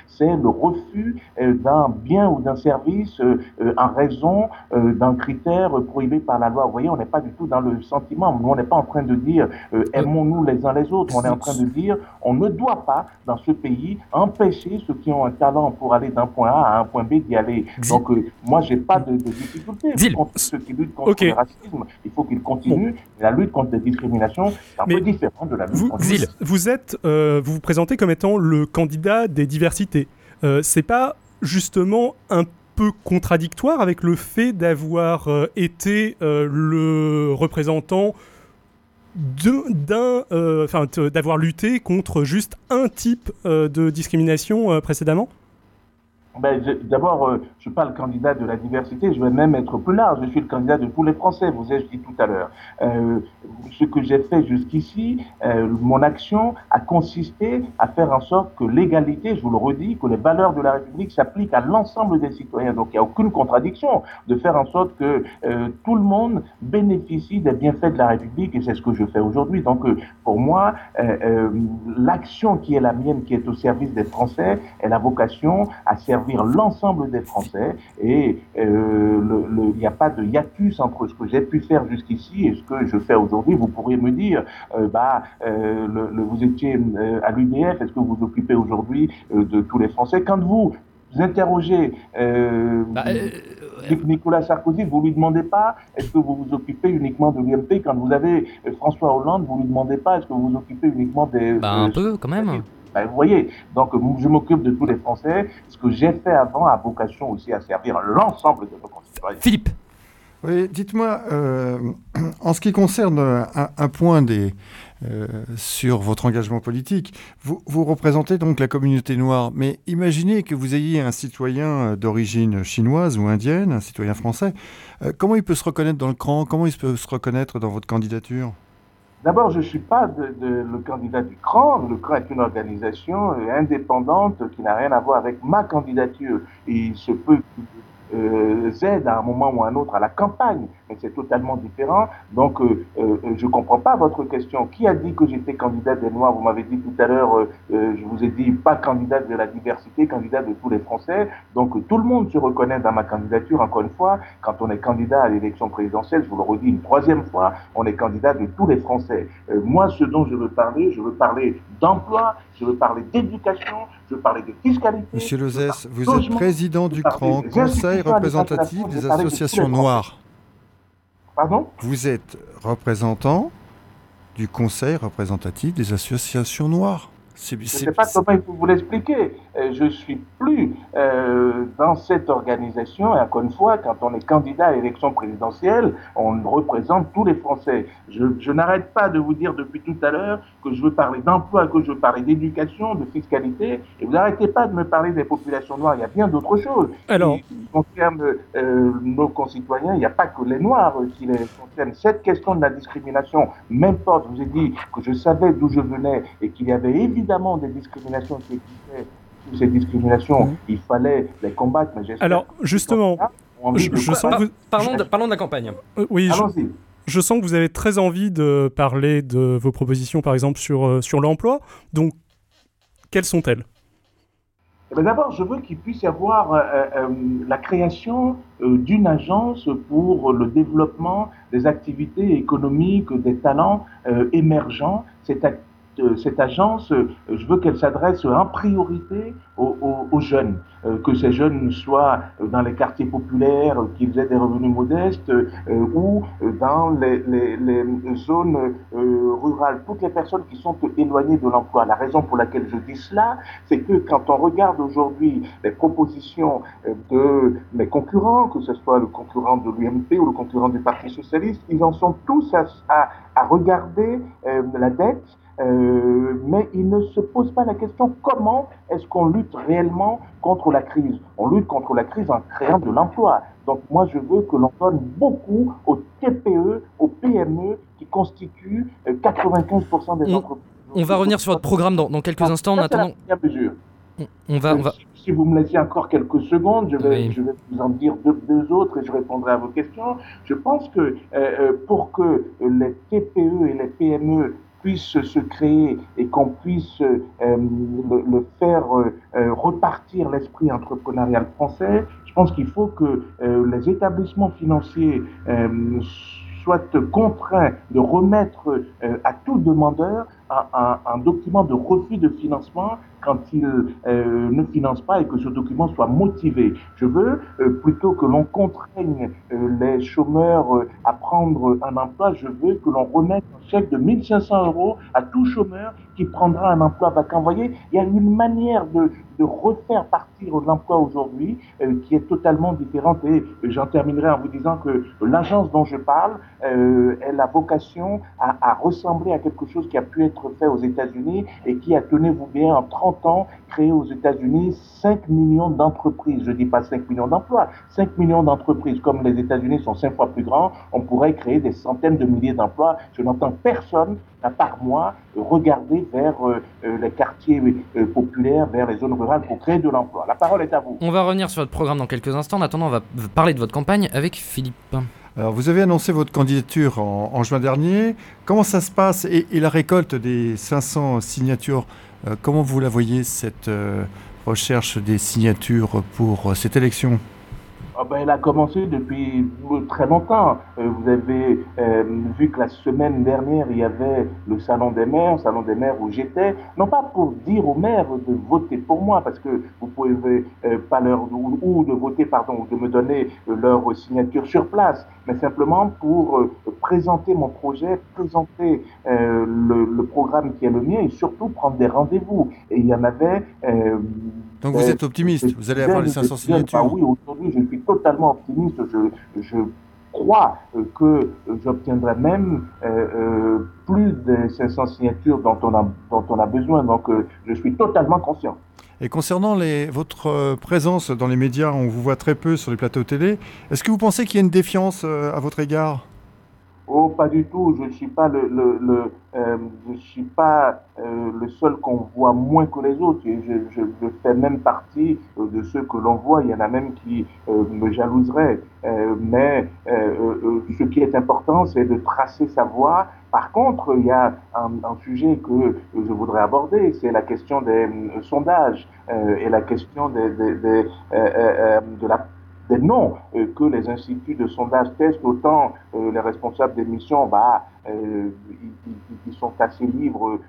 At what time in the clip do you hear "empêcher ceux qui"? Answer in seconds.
14.12-15.12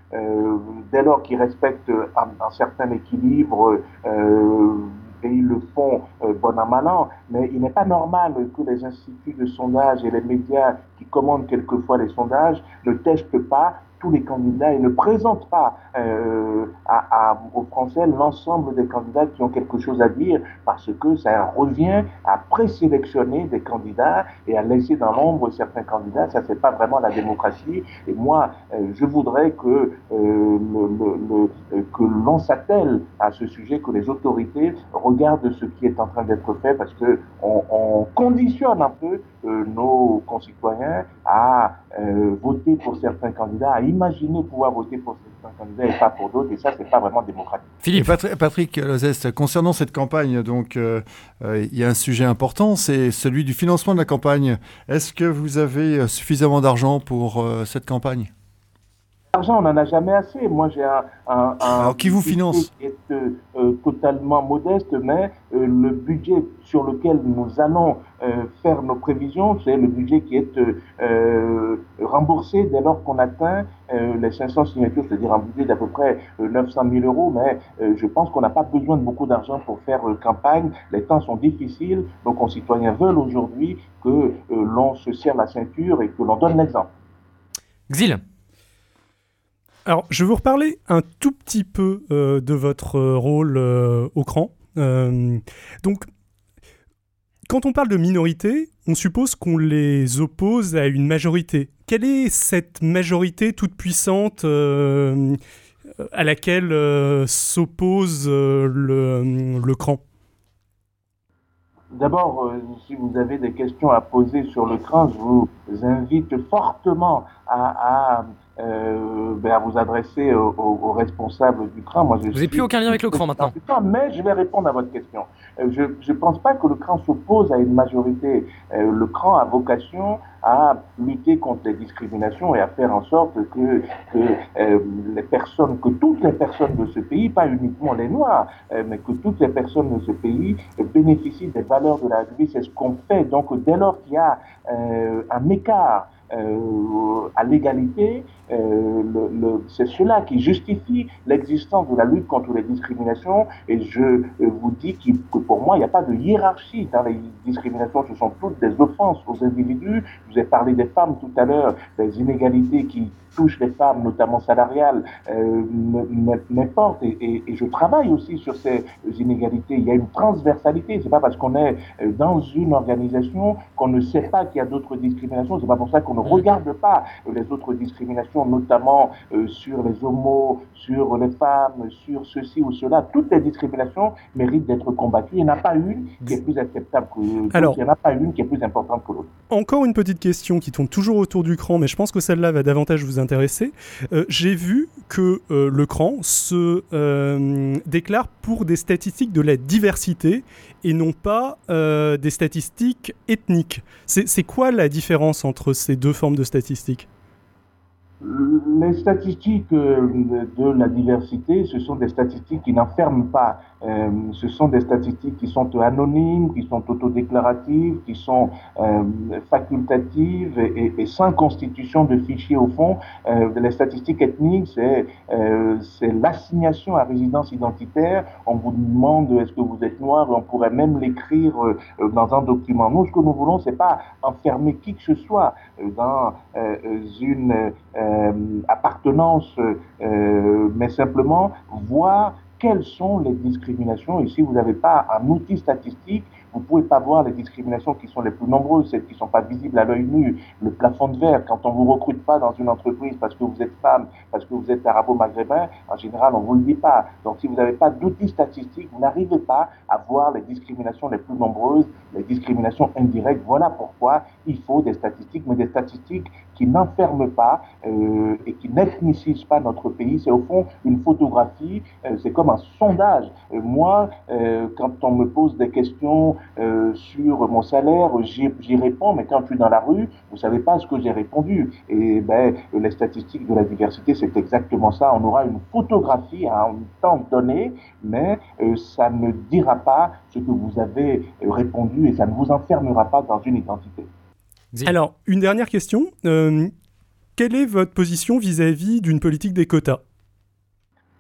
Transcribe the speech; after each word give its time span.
dès 0.93 1.03
lors 1.03 1.23
qu'ils 1.23 1.39
respectent 1.39 1.91
un, 1.91 2.51
certain 2.51 2.91
équilibre 2.93 3.81
et 4.05 5.29
ils 5.29 5.45
le 5.45 5.61
font 5.75 6.03
bon 6.21 6.59
an 6.59 6.67
mal 6.67 6.87
an, 6.87 7.09
mais 7.31 7.51
il 7.53 7.61
n'est 7.61 7.71
pas 7.71 7.85
normal 7.85 8.35
que 8.57 8.63
les 8.63 8.85
instituts 8.85 9.33
de 9.33 9.47
sondage 9.47 10.05
et 10.05 10.11
les 10.11 10.21
médias 10.21 10.77
qui 10.99 11.05
commandent 11.07 11.47
quelquefois 11.47 11.99
les 11.99 12.09
sondages 12.11 12.63
ne 12.85 12.93
testent 12.93 13.43
pas 13.49 13.81
tous 13.99 14.11
les 14.11 14.23
candidats 14.23 14.73
et 14.73 14.79
ne 14.79 14.89
présentent 14.89 15.49
pas 15.49 15.79
euh, 15.97 16.67
à, 16.87 17.39
aux 17.55 17.65
Français 17.65 18.07
l'ensemble 18.07 18.75
des 18.75 18.87
candidats 18.87 19.27
qui 19.27 19.43
ont 19.43 19.49
quelque 19.49 19.79
chose 19.79 20.01
à 20.03 20.09
dire 20.09 20.41
parce 20.65 20.91
que 21.01 21.17
ça 21.17 21.53
revient 21.57 22.05
à 22.25 22.39
présélectionner 22.51 23.45
des 23.45 23.61
candidats 23.61 24.27
et 24.47 24.57
à 24.57 24.63
laisser 24.63 24.97
dans 24.97 25.13
l'ombre 25.13 25.51
certains 25.51 25.83
candidats. 25.83 26.29
Ça, 26.31 26.43
c'est 26.47 26.61
pas 26.61 26.71
vraiment 26.71 26.99
la 27.01 27.11
démocratie. 27.11 27.83
Et 28.07 28.13
moi, 28.13 28.51
euh, 28.75 28.89
je 28.95 29.05
voudrais 29.05 29.53
que, 29.53 29.93
euh, 30.13 30.59
le, 30.59 31.51
que 31.71 32.03
l'on 32.03 32.39
s'attelle 32.39 33.03
à 33.19 33.31
ce 33.33 33.47
sujet, 33.47 33.81
que 33.81 33.91
les 33.91 34.09
autorités 34.09 34.75
regardent 34.93 35.51
ce 35.53 35.65
qui 35.65 35.87
est 35.87 35.99
en 35.99 36.07
train 36.07 36.25
d'être 36.25 36.53
fait 36.63 36.75
parce 36.75 36.93
que 36.95 37.21
on, 37.43 37.63
on 37.71 38.07
conditionne 38.15 38.83
un 38.83 38.91
peu 39.01 39.21
nos 39.45 40.23
concitoyens 40.27 41.05
à 41.25 41.77
voter 42.43 42.77
pour 42.77 42.97
certains 42.97 43.31
candidats, 43.31 43.73
à 43.73 43.81
imaginer 43.97 44.43
pouvoir 44.45 44.71
voter 44.73 44.99
pour 44.99 45.17
certains 45.43 45.57
candidats 45.57 45.87
et 45.87 45.99
pas 45.99 46.11
pour 46.11 46.31
d'autres, 46.31 46.53
et 46.53 46.57
ça, 46.57 46.73
c'est 46.77 46.89
pas 46.89 47.01
vraiment 47.01 47.23
démocratique. 47.23 47.67
Philippe. 47.79 48.07
Patrick 48.39 48.77
Lozest, 48.77 49.33
concernant 49.33 49.73
cette 49.73 49.93
campagne, 49.93 50.43
donc, 50.43 50.77
euh, 50.77 51.01
euh, 51.43 51.67
il 51.71 51.79
y 51.79 51.85
a 51.85 51.89
un 51.89 51.95
sujet 51.95 52.25
important, 52.25 52.77
c'est 52.77 53.11
celui 53.11 53.45
du 53.45 53.55
financement 53.55 53.95
de 53.95 53.99
la 53.99 54.05
campagne. 54.05 54.59
Est-ce 54.89 55.13
que 55.13 55.25
vous 55.25 55.59
avez 55.59 55.99
euh, 55.99 56.07
suffisamment 56.07 56.61
d'argent 56.61 57.01
pour 57.01 57.45
cette 57.65 57.87
campagne? 57.87 58.33
L'argent, 59.37 59.59
on 59.59 59.63
n'en 59.63 59.77
a 59.77 59.85
jamais 59.85 60.15
assez. 60.15 60.49
Moi, 60.49 60.71
j'ai 60.71 60.83
un, 60.83 61.05
un, 61.27 61.59
Alors, 61.61 61.95
qui 61.99 62.09
vous 62.09 62.23
finance 62.23 62.73
qui 62.79 62.87
est 62.87 62.97
euh, 63.11 63.73
totalement 63.85 64.41
modeste, 64.41 64.97
mais 65.03 65.31
euh, 65.55 65.67
le 65.67 65.91
budget 65.91 66.43
sur 66.63 66.85
lequel 66.85 67.21
nous 67.23 67.61
allons 67.61 67.99
euh, 68.23 68.45
faire 68.63 68.81
nos 68.81 68.95
prévisions, 68.95 69.61
c'est 69.63 69.77
le 69.77 69.89
budget 69.89 70.23
qui 70.23 70.37
est 70.37 70.51
remboursé 72.01 72.65
dès 72.73 72.81
lors 72.81 73.05
qu'on 73.05 73.19
atteint 73.19 73.67
les 73.93 74.33
500 74.33 74.65
signatures, 74.65 75.05
c'est-à-dire 75.07 75.35
un 75.35 75.41
budget 75.41 75.67
d'à 75.67 75.77
peu 75.77 75.87
près 75.89 76.19
900 76.39 76.81
000 76.91 77.05
euros. 77.05 77.31
Mais 77.31 77.59
je 77.79 78.07
pense 78.07 78.31
qu'on 78.31 78.41
n'a 78.41 78.49
pas 78.49 78.63
besoin 78.63 78.97
de 78.97 79.03
beaucoup 79.03 79.27
d'argent 79.27 79.61
pour 79.67 79.81
faire 79.81 80.01
campagne. 80.23 80.71
Les 80.93 81.03
temps 81.03 81.21
sont 81.21 81.37
difficiles. 81.37 82.05
Nos 82.25 82.33
concitoyens 82.33 82.93
veulent 82.93 83.19
aujourd'hui 83.19 83.77
que 84.03 84.33
l'on 84.51 84.95
se 84.95 85.13
serre 85.13 85.37
la 85.37 85.47
ceinture 85.47 86.01
et 86.01 86.09
que 86.09 86.23
l'on 86.23 86.37
donne 86.37 86.57
l'exemple. 86.57 86.89
Xil 87.93 88.19
alors, 89.87 90.05
je 90.11 90.25
vais 90.25 90.29
vous 90.29 90.35
reparler 90.35 90.81
un 90.89 91.01
tout 91.21 91.31
petit 91.31 91.63
peu 91.63 92.03
euh, 92.11 92.41
de 92.41 92.55
votre 92.55 92.97
euh, 92.97 93.17
rôle 93.17 93.57
euh, 93.57 94.09
au 94.17 94.25
cran. 94.25 94.51
donc, 94.77 96.05
quand 97.49 97.65
on 97.65 97.73
parle 97.73 97.89
de 97.89 97.97
minorité, 97.97 98.69
on 98.89 98.97
suppose 98.97 99.37
qu'on 99.37 99.57
les 99.57 100.21
oppose 100.21 100.75
à 100.75 100.87
une 100.87 101.07
majorité. 101.07 101.71
Quelle 101.87 102.05
est 102.05 102.29
cette 102.29 102.83
majorité 102.83 103.53
toute 103.53 103.75
puissante 103.77 104.45
à 104.45 106.25
laquelle 106.25 106.75
s'oppose 107.29 108.29
le, 108.29 109.61
le 109.65 109.75
cran? 109.77 110.01
D'abord, 111.93 112.53
si 112.87 112.97
vous 112.97 113.17
avez 113.17 113.39
des 113.39 113.53
questions 113.53 113.91
à 113.91 114.03
poser 114.03 114.43
sur 114.51 114.67
le 114.67 114.77
cran, 114.77 115.09
je 115.09 115.17
vous 115.17 115.49
invite 115.85 116.37
fortement 116.51 117.25
à, 117.47 118.19
à 118.19 118.25
euh, 118.59 119.35
ben, 119.37 119.53
à 119.53 119.59
vous 119.59 119.77
adresser 119.77 120.33
aux, 120.33 120.93
responsables 120.93 121.71
du 121.73 121.83
CRAN. 121.83 122.05
Moi, 122.05 122.19
je 122.23 122.29
vous 122.29 122.33
n'avez 122.33 122.49
plus 122.49 122.63
aucun 122.63 122.81
lien 122.81 122.89
avec 122.89 123.03
le 123.03 123.11
CRAN 123.11 123.27
maintenant. 123.27 123.53
mais 123.83 124.11
je 124.13 124.23
vais 124.23 124.33
répondre 124.33 124.69
à 124.69 124.73
votre 124.73 124.91
question. 124.91 125.25
Euh, 125.61 125.69
je 125.71 126.13
ne 126.13 126.17
pense 126.17 126.39
pas 126.41 126.55
que 126.55 126.67
le 126.67 126.75
CRAN 126.75 126.99
s'oppose 127.05 127.53
à 127.53 127.59
une 127.59 127.75
majorité. 127.75 128.47
Euh, 128.73 128.91
le 128.91 129.07
CRAN 129.09 129.37
a 129.37 129.45
vocation 129.45 130.21
à 130.43 130.77
lutter 130.99 131.39
contre 131.39 131.63
les 131.67 131.75
discriminations 131.75 132.55
et 132.55 132.61
à 132.61 132.69
faire 132.69 132.95
en 132.95 133.05
sorte 133.05 133.35
que, 133.35 133.83
que 134.13 134.19
euh, 134.59 134.79
les 135.15 135.23
personnes, 135.23 135.79
que 135.79 135.91
toutes 135.91 136.23
les 136.23 136.33
personnes 136.33 136.77
de 136.77 136.87
ce 136.87 137.01
pays, 137.01 137.29
pas 137.29 137.47
uniquement 137.47 137.93
les 137.93 138.09
Noirs, 138.09 138.47
euh, 138.73 138.85
mais 138.87 138.99
que 138.99 139.13
toutes 139.13 139.41
les 139.41 139.49
personnes 139.49 139.99
de 139.99 140.03
ce 140.05 140.13
pays 140.13 140.57
bénéficient 140.95 141.49
des 141.49 141.63
valeurs 141.63 141.99
de 141.99 142.09
la 142.09 142.25
vie. 142.39 142.49
C'est 142.51 142.63
ce 142.63 142.71
qu'on 142.71 142.97
fait. 143.07 143.25
Donc, 143.25 143.53
dès 143.65 143.77
lors 143.77 144.03
qu'il 144.05 144.15
y 144.15 144.17
a 144.17 144.39
un 144.69 145.49
écart 145.51 146.09
à 146.31 147.45
l'égalité, 147.45 148.25
c'est 148.49 149.87
cela 149.87 150.23
qui 150.23 150.41
justifie 150.41 151.09
l'existence 151.27 151.89
de 151.89 151.97
la 151.97 152.05
lutte 152.05 152.27
contre 152.27 152.53
les 152.53 152.63
discriminations. 152.63 153.47
Et 153.69 153.81
je 153.81 154.23
vous 154.39 154.71
dis 154.81 154.97
que 154.97 155.39
pour 155.39 155.63
moi, 155.63 155.77
il 155.77 155.81
n'y 155.81 155.85
a 155.85 155.89
pas 155.89 156.03
de 156.03 156.15
hiérarchie 156.15 156.89
dans 156.93 157.03
les 157.03 157.19
discriminations. 157.45 158.05
Ce 158.09 158.15
sont 158.15 158.33
toutes 158.41 158.59
des 158.61 158.75
offenses 158.81 159.23
aux 159.27 159.45
individus. 159.45 160.03
Je 160.29 160.33
vous 160.33 160.39
ai 160.39 160.45
parlé 160.45 160.73
des 160.73 160.87
femmes 160.87 161.17
tout 161.21 161.31
à 161.37 161.45
l'heure, 161.45 161.75
des 161.99 162.19
inégalités 162.19 162.85
qui 162.87 163.11
touche 163.37 163.61
les 163.61 163.71
femmes, 163.71 164.03
notamment 164.03 164.41
salariales, 164.41 165.05
euh, 165.31 165.63
m'importe 166.51 167.03
et, 167.03 167.43
et, 167.47 167.55
je 167.55 167.65
travaille 167.67 168.09
aussi 168.09 168.39
sur 168.39 168.57
ces 168.57 168.85
inégalités. 169.19 169.75
Il 169.75 169.85
y 169.85 169.91
a 169.91 169.95
une 169.95 170.09
transversalité. 170.09 171.01
C'est 171.03 171.09
pas 171.09 171.21
parce 171.21 171.37
qu'on 171.37 171.55
est 171.55 171.77
euh, 172.03 172.13
dans 172.13 172.41
une 172.41 172.73
organisation 172.73 173.57
qu'on 173.77 173.89
ne 173.89 174.01
sait 174.01 174.23
pas 174.23 174.47
qu'il 174.47 174.59
y 174.59 174.61
a 174.61 174.65
d'autres 174.65 174.97
discriminations. 174.97 175.61
C'est 175.61 175.67
pas 175.67 175.77
pour 175.77 175.91
ça 175.91 176.01
qu'on 176.01 176.15
ne 176.15 176.21
mm. 176.21 176.33
regarde 176.33 176.73
pas 176.73 177.05
les 177.33 177.45
autres 177.51 177.75
discriminations, 177.75 178.45
notamment 178.47 179.11
euh, 179.33 179.47
sur 179.47 179.83
les 179.83 180.03
homos, 180.03 180.63
sur 180.75 181.17
les 181.19 181.31
femmes, 181.31 181.89
sur 182.05 182.25
ceci 182.27 182.63
ou 182.63 182.73
cela. 182.73 183.07
Toutes 183.13 183.31
les 183.31 183.41
discriminations 183.41 184.13
méritent 184.35 184.67
d'être 184.67 184.91
combattues. 184.93 185.35
Il 185.35 185.45
n'y 185.45 185.51
en 185.51 185.55
a 185.55 185.57
pas 185.57 185.75
une 185.75 186.07
qui 186.27 186.35
est 186.35 186.43
plus 186.43 186.59
acceptable 186.59 187.07
que 187.15 187.21
l'autre. 187.21 187.77
Il 187.79 187.83
n'y 187.83 187.89
en 187.89 187.93
a 187.93 187.97
pas 187.97 188.13
une 188.13 188.33
qui 188.33 188.41
est 188.41 188.45
plus 188.45 188.63
importante 188.63 189.03
que 189.07 189.13
l'autre. 189.13 189.29
Encore 189.51 189.85
une 189.85 189.95
petite 189.95 190.19
question 190.19 190.59
qui 190.59 190.73
tourne 190.73 190.89
toujours 190.89 191.17
autour 191.19 191.43
du 191.43 191.57
cran, 191.57 191.79
mais 191.79 191.87
je 191.87 191.97
pense 191.97 192.11
que 192.11 192.21
celle-là 192.21 192.53
va 192.53 192.63
davantage 192.63 193.05
vous 193.05 193.19
intéresser 193.19 193.26
euh, 193.33 194.25
j'ai 194.29 194.55
vu 194.55 194.89
que 195.09 195.41
euh, 195.51 195.71
le 195.71 195.87
CRAN 195.87 196.19
se 196.23 196.83
euh, 196.93 197.77
déclare 197.87 198.29
pour 198.29 198.65
des 198.65 198.77
statistiques 198.77 199.33
de 199.33 199.41
la 199.41 199.57
diversité 199.57 200.43
et 200.85 200.93
non 200.93 201.13
pas 201.13 201.59
des 201.69 202.31
statistiques 202.31 203.15
ethniques. 203.29 203.83
C'est 204.07 204.43
quoi 204.45 204.71
la 204.71 204.89
différence 204.89 205.45
entre 205.45 205.73
ces 205.73 205.97
deux 205.97 206.13
formes 206.13 206.37
de 206.37 206.45
statistiques? 206.45 207.09
Les 208.23 208.95
statistiques 208.95 209.71
de 209.71 210.71
la 210.71 210.89
diversité, 210.89 211.65
ce 211.67 211.79
sont 211.79 211.97
des 211.97 212.09
statistiques 212.09 212.63
qui 212.63 212.73
n'enferment 212.73 213.27
pas 213.27 213.61
euh, 213.83 214.11
ce 214.33 214.49
sont 214.49 214.69
des 214.69 214.81
statistiques 214.81 215.37
qui 215.37 215.49
sont 215.49 215.69
anonymes, 215.79 216.53
qui 216.55 216.63
sont 216.63 216.83
autodéclaratives, 216.89 217.99
qui 218.07 218.15
sont 218.15 218.51
euh, 218.81 219.03
facultatives 219.51 220.59
et, 220.59 221.07
sans 221.07 221.33
constitution 221.33 222.05
de 222.05 222.19
fichier 222.19 222.57
au 222.57 222.69
fond. 222.69 222.97
Euh, 223.27 223.51
les 223.57 223.71
statistiques 223.71 224.23
ethniques, 224.23 224.69
c'est 224.75 225.07
euh, 225.31 225.79
l'assignation 226.01 226.97
à 226.97 227.05
résidence 227.05 227.53
identitaire. 227.53 228.25
On 228.47 228.55
vous 228.55 228.73
demande 228.73 229.31
est-ce 229.33 229.53
que 229.53 229.61
vous 229.61 229.79
êtes 229.83 230.01
noir, 230.01 230.31
on 230.31 230.41
pourrait 230.41 230.71
même 230.71 230.99
l'écrire 230.99 231.53
euh, 231.63 231.79
dans 232.13 232.35
un 232.35 232.43
document. 232.43 232.91
Nous, 232.91 233.07
ce 233.07 233.13
que 233.13 233.21
nous 233.21 233.33
voulons, 233.35 233.59
c'est 233.59 233.77
pas 233.77 233.99
enfermer 234.23 234.75
qui 234.77 234.95
que 234.95 235.03
ce 235.03 235.15
soit 235.15 235.55
dans 235.97 236.33
une 237.21 237.73
appartenance, 238.69 239.57
mais 240.01 240.89
simplement 240.89 241.53
voir 241.89 242.35
quelles 242.59 242.85
sont 242.85 243.19
les 243.19 243.33
discriminations. 243.33 244.21
Et 244.21 244.29
si 244.29 244.41
vous 244.41 244.53
n'avez 244.53 244.75
pas 244.75 245.07
un 245.21 245.29
outil 245.29 245.59
statistique, 245.59 246.25
vous 246.57 246.63
ne 246.63 246.67
pouvez 246.67 246.83
pas 246.85 247.01
voir 247.01 247.23
les 247.23 247.33
discriminations 247.33 247.93
qui 247.93 248.07
sont 248.09 248.23
les 248.23 248.31
plus 248.31 248.47
nombreuses, 248.47 248.91
celles 248.91 249.05
qui 249.05 249.13
ne 249.13 249.19
sont 249.19 249.27
pas 249.27 249.43
visibles 249.43 249.79
à 249.79 249.85
l'œil 249.85 250.05
nu, 250.05 250.43
le 250.63 250.71
plafond 250.71 251.09
de 251.09 251.19
verre. 251.19 251.45
Quand 251.45 251.61
on 251.65 251.69
ne 251.69 251.75
vous 251.75 251.93
recrute 251.93 252.25
pas 252.25 252.39
dans 252.39 252.53
une 252.53 252.71
entreprise 252.71 253.15
parce 253.21 253.35
que 253.35 253.45
vous 253.45 253.61
êtes 253.61 253.75
femme, 253.83 254.07
parce 254.33 254.43
que 254.47 254.55
vous 254.55 254.71
êtes 254.71 254.87
arabo-maghrébin, 254.87 255.69
en 255.87 255.97
général, 255.99 256.35
on 256.35 256.41
ne 256.41 256.47
vous 256.47 256.55
le 256.55 256.63
dit 256.63 256.75
pas. 256.75 257.09
Donc 257.25 257.41
si 257.41 257.47
vous 257.47 257.55
n'avez 257.57 257.75
pas 257.75 257.91
d'outils 257.91 258.29
statistiques, 258.29 258.89
vous 258.91 259.01
n'arrivez 259.01 259.39
pas 259.39 259.69
à 259.87 259.99
voir 260.09 260.33
les 260.33 260.41
discriminations 260.41 261.11
les 261.11 261.19
plus 261.19 261.35
nombreuses, 261.35 261.87
les 262.15 262.23
discriminations 262.23 262.91
indirectes. 262.97 263.43
Voilà 263.47 263.69
pourquoi 263.69 264.23
il 264.47 264.59
faut 264.63 264.81
des 264.81 264.95
statistiques, 264.95 265.43
mais 265.47 265.57
des 265.57 265.67
statistiques 265.67 266.31
qui 266.55 266.67
n'enferment 266.67 267.29
pas 267.29 267.61
euh, 267.87 268.37
et 268.47 268.55
qui 268.55 268.71
n'ethnicisent 268.71 269.45
pas 269.45 269.61
notre 269.61 269.91
pays. 269.91 270.19
C'est 270.21 270.31
au 270.31 270.41
fond 270.41 270.65
une 270.87 271.01
photographie, 271.03 271.83
euh, 272.07 272.17
c'est 272.23 272.33
comme 272.33 272.49
un 272.49 272.57
sondage. 272.79 273.31
Euh, 273.53 273.61
moi, 273.63 274.09
euh, 274.31 274.69
quand 274.79 275.05
on 275.05 275.11
me 275.13 275.29
pose 275.29 275.57
des 275.59 275.69
questions 275.69 276.37
euh, 276.59 276.95
sur 276.95 277.49
mon 277.49 277.63
salaire, 277.63 278.11
j'y 278.23 278.77
réponds, 278.77 279.15
mais 279.15 279.27
quand 279.27 279.41
je 279.43 279.47
suis 279.47 279.57
dans 279.57 279.69
la 279.69 279.81
rue, 279.81 280.09
vous 280.31 280.37
savez 280.37 280.59
pas 280.59 280.79
ce 280.79 280.87
que 280.87 281.01
j'ai 281.01 281.11
répondu. 281.11 281.71
Et 281.89 282.21
ben, 282.21 282.55
les 282.73 282.91
statistiques 282.91 283.47
de 283.47 283.55
la 283.55 283.65
diversité, 283.65 284.15
c'est 284.15 284.37
exactement 284.37 284.91
ça. 284.91 285.13
On 285.15 285.25
aura 285.25 285.45
une 285.45 285.61
photographie 285.73 286.47
à 286.47 286.69
un 286.71 286.77
temps 287.03 287.27
donné, 287.31 287.73
mais 288.03 288.39
euh, 288.61 288.77
ça 288.77 289.11
ne 289.11 289.33
dira 289.51 289.77
pas 289.77 290.13
ce 290.31 290.39
que 290.39 290.51
vous 290.51 290.79
avez 290.79 291.29
répondu 291.43 292.09
et 292.09 292.15
ça 292.15 292.27
ne 292.27 292.33
vous 292.33 292.51
enfermera 292.51 293.05
pas 293.07 293.23
dans 293.23 293.41
une 293.43 293.57
identité. 293.57 294.07
Alors, 294.87 295.15
une 295.27 295.41
dernière 295.41 295.69
question. 295.69 296.07
Euh, 296.25 296.69
quelle 297.37 297.55
est 297.55 297.67
votre 297.67 297.93
position 297.93 298.39
vis-à-vis 298.39 299.01
d'une 299.01 299.21
politique 299.21 299.53
des 299.53 299.67
quotas? 299.67 300.01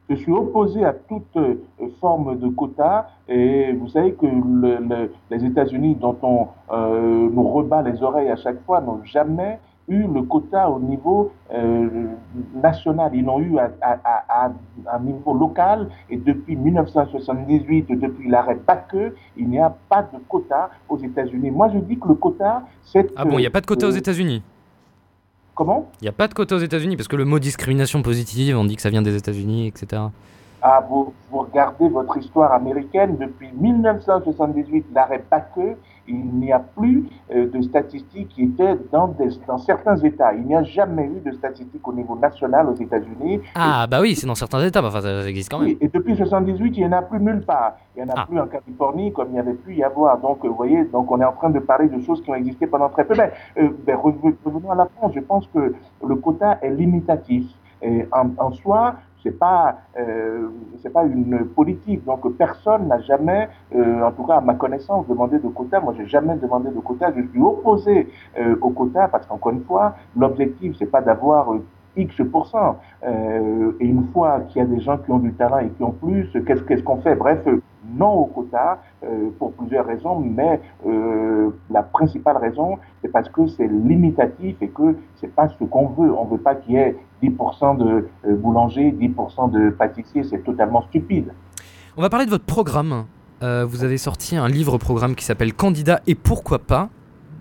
Je 0.09 0.14
suis 0.14 0.33
opposé 0.33 0.85
à 0.85 0.92
toute 0.92 1.37
euh, 1.37 1.55
forme 2.01 2.38
de 2.38 2.49
quota 2.49 3.09
et 3.29 3.73
vous 3.73 3.88
savez 3.88 4.12
que 4.12 4.27
le, 4.27 5.11
les 5.31 5.45
États-Unis, 5.45 5.97
dont 5.97 6.16
on 6.23 6.49
euh, 6.73 7.29
nous 7.33 7.49
rebat 7.49 7.83
les 7.83 8.03
oreilles 8.03 8.31
à 8.31 8.37
chaque 8.37 8.64
fois, 8.64 8.81
n'ont 8.81 9.03
jamais 9.05 9.59
eu 9.88 10.03
le 10.03 10.23
quota 10.23 10.69
au 10.71 10.81
niveau 10.81 11.33
euh, 11.53 12.07
national. 12.55 13.12
Ils 13.14 13.25
l'ont 13.25 13.40
eu 13.40 13.59
à, 13.59 13.71
à, 13.81 14.47
à, 14.47 14.53
un 14.92 15.01
niveau 15.01 15.35
local 15.35 15.88
et 16.11 16.16
depuis 16.16 16.57
1978, 16.57 17.88
depuis 17.99 18.29
l'arrêt 18.29 18.59
Bakke, 18.66 19.12
il 19.37 19.49
n'y 19.49 19.59
a 19.59 19.75
pas 19.88 20.03
de 20.03 20.19
quota 20.29 20.71
aux 20.88 20.99
États-Unis. 20.99 21.51
Moi, 21.51 21.71
je 21.73 21.79
dis 21.79 21.99
que 21.99 22.09
le 22.09 22.14
quota, 22.14 22.62
c'est... 22.85 23.12
Ah 23.16 23.25
bon, 23.25 23.38
il 23.38 23.42
n'y 23.42 23.47
a 23.47 23.51
pas 23.51 23.61
de 23.61 23.66
quota 23.66 23.87
aux 23.87 23.92
États-Unis? 23.92 24.42
Comment? 25.57 25.90
Il 26.03 26.05
n'y 26.05 26.09
a 26.09 26.12
pas 26.12 26.29
de 26.29 26.35
quota 26.35 26.55
aux 26.55 26.61
États-Unis 26.61 26.97
parce 26.97 27.09
que 27.09 27.16
le 27.16 27.25
mot 27.25 27.38
discrimination 27.38 28.03
positive, 28.03 28.59
on 28.59 28.66
dit 28.66 28.77
que 28.77 28.83
ça 28.83 28.90
vient 28.90 29.01
des 29.01 29.16
États-Unis, 29.16 29.66
etc. 29.66 30.03
Ah, 30.62 30.85
vous, 30.88 31.12
vous, 31.31 31.38
regardez 31.38 31.88
votre 31.88 32.16
histoire 32.16 32.53
américaine, 32.53 33.16
depuis 33.19 33.49
1978, 33.53 34.87
l'arrêt 34.95 35.23
Bakke, 35.31 35.77
il 36.09 36.25
n'y 36.35 36.53
a 36.53 36.61
plus 36.61 37.09
euh, 37.31 37.51
de 37.51 37.61
statistiques 37.62 38.29
qui 38.29 38.45
étaient 38.45 38.77
dans, 38.92 39.09
des, 39.09 39.29
dans 39.47 39.59
certains 39.59 39.97
États. 39.97 40.33
Il 40.35 40.47
n'y 40.47 40.55
a 40.55 40.62
jamais 40.62 41.05
eu 41.05 41.21
de 41.25 41.33
statistiques 41.33 41.87
au 41.87 41.92
niveau 41.92 42.16
national 42.16 42.69
aux 42.69 42.75
États-Unis. 42.75 43.40
Ah, 43.55 43.85
et, 43.85 43.90
bah 43.90 44.01
oui, 44.01 44.14
c'est 44.14 44.27
dans 44.27 44.35
certains 44.35 44.64
États, 44.64 44.85
enfin, 44.85 45.01
ça, 45.01 45.29
existe 45.29 45.51
quand 45.51 45.59
même. 45.59 45.77
et 45.81 45.88
depuis 45.88 46.12
1978, 46.12 46.77
il 46.77 46.81
n'y 46.81 46.87
en 46.87 46.99
a 46.99 47.03
plus 47.03 47.21
nulle 47.21 47.45
part. 47.45 47.77
Il 47.97 48.03
n'y 48.03 48.11
en 48.11 48.14
a 48.14 48.19
ah. 48.19 48.27
plus 48.27 48.40
en 48.40 48.47
Californie 48.47 49.12
comme 49.12 49.29
il 49.29 49.35
n'y 49.35 49.40
avait 49.40 49.55
pu 49.55 49.75
y 49.75 49.85
avoir. 49.85 50.19
Donc, 50.19 50.45
vous 50.45 50.55
voyez, 50.55 50.85
donc 50.85 51.11
on 51.11 51.21
est 51.21 51.25
en 51.25 51.33
train 51.33 51.51
de 51.51 51.59
parler 51.59 51.88
de 51.88 52.01
choses 52.01 52.23
qui 52.23 52.31
ont 52.31 52.35
existé 52.35 52.66
pendant 52.66 52.88
très 52.88 53.05
peu. 53.05 53.14
Mais, 53.16 53.33
euh, 53.59 53.69
ben, 53.87 53.97
revenons 53.97 54.71
à 54.71 54.77
la 54.77 54.87
France. 54.97 55.12
Je 55.14 55.21
pense 55.21 55.47
que 55.49 55.75
le 56.07 56.14
quota 56.16 56.59
est 56.62 56.71
limitatif. 56.71 57.45
Et 57.83 58.07
en, 58.11 58.31
en 58.38 58.53
soi, 58.53 58.95
c'est 59.22 59.38
pas 59.38 59.79
euh, 59.98 60.48
pas 60.92 61.05
une 61.05 61.44
politique. 61.46 62.05
Donc 62.05 62.29
personne 62.37 62.88
n'a 62.88 63.00
jamais, 63.00 63.48
euh, 63.74 64.02
en 64.02 64.12
tout 64.12 64.24
cas 64.24 64.37
à 64.37 64.40
ma 64.40 64.55
connaissance, 64.55 65.07
demandé 65.09 65.38
de 65.38 65.48
quota. 65.48 65.81
Moi, 65.81 65.94
j'ai 65.96 66.07
jamais 66.07 66.37
demandé 66.37 66.70
de 66.70 66.81
quota. 66.81 67.12
Je 67.16 67.22
suis 67.31 67.40
opposé 67.40 68.09
euh, 68.38 68.57
au 68.61 68.70
quota 68.70 69.09
parce 69.09 69.26
qu'encore 69.26 69.52
une 69.52 69.64
fois, 69.64 69.96
l'objectif 70.16 70.76
c'est 70.79 70.90
pas 70.90 71.00
d'avoir 71.00 71.52
euh, 71.52 71.64
X 71.96 72.20
euh, 72.20 73.72
et 73.81 73.87
une 73.87 74.07
fois 74.12 74.40
qu'il 74.48 74.61
y 74.61 74.64
a 74.64 74.68
des 74.68 74.81
gens 74.81 74.98
qui 74.98 75.11
ont 75.11 75.18
du 75.18 75.33
talent 75.33 75.59
et 75.59 75.70
qui 75.70 75.83
ont 75.83 75.92
plus, 75.92 76.29
qu'est-ce 76.46 76.62
qu'est-ce 76.62 76.83
qu'on 76.83 76.98
fait? 76.98 77.14
Bref, 77.14 77.38
non 77.94 78.12
au 78.12 78.25
quota 78.27 78.81
euh, 79.05 79.31
pour 79.38 79.53
plusieurs 79.53 79.87
raisons, 79.87 80.20
mais 80.20 80.61
euh, 80.87 81.51
la 81.70 81.83
principale 81.83 82.37
raison, 82.37 82.79
c'est 83.03 83.09
parce 83.09 83.29
que 83.29 83.46
c'est 83.46 83.66
limitatif 83.66 84.57
et 84.61 84.68
que 84.68 84.96
c'est 85.20 85.35
pas 85.35 85.49
ce 85.49 85.64
qu'on 85.64 85.88
veut. 85.88 86.12
On 86.12 86.25
veut 86.25 86.38
pas 86.38 86.55
qu'il 86.55 86.75
y 86.75 86.77
ait 86.77 86.96
10% 87.22 87.79
de 87.79 88.09
euh, 88.27 88.37
boulangers, 88.37 88.92
10% 88.92 89.51
de 89.51 89.70
pâtissiers, 89.70 90.25
c'est 90.25 90.44
totalement 90.44 90.83
stupide. 90.83 91.33
On 91.96 92.03
va 92.03 92.11
parler 92.11 92.27
de 92.27 92.31
votre 92.31 92.44
programme. 92.44 93.07
Euh, 93.42 93.66
vous 93.68 93.85
avez 93.85 93.99
sorti 93.99 94.37
un 94.37 94.49
livre-programme 94.49 95.14
qui 95.14 95.25
s'appelle 95.25 95.55
Candidat 95.55 96.01
et 96.07 96.14
pourquoi 96.14 96.59
pas. 96.59 96.88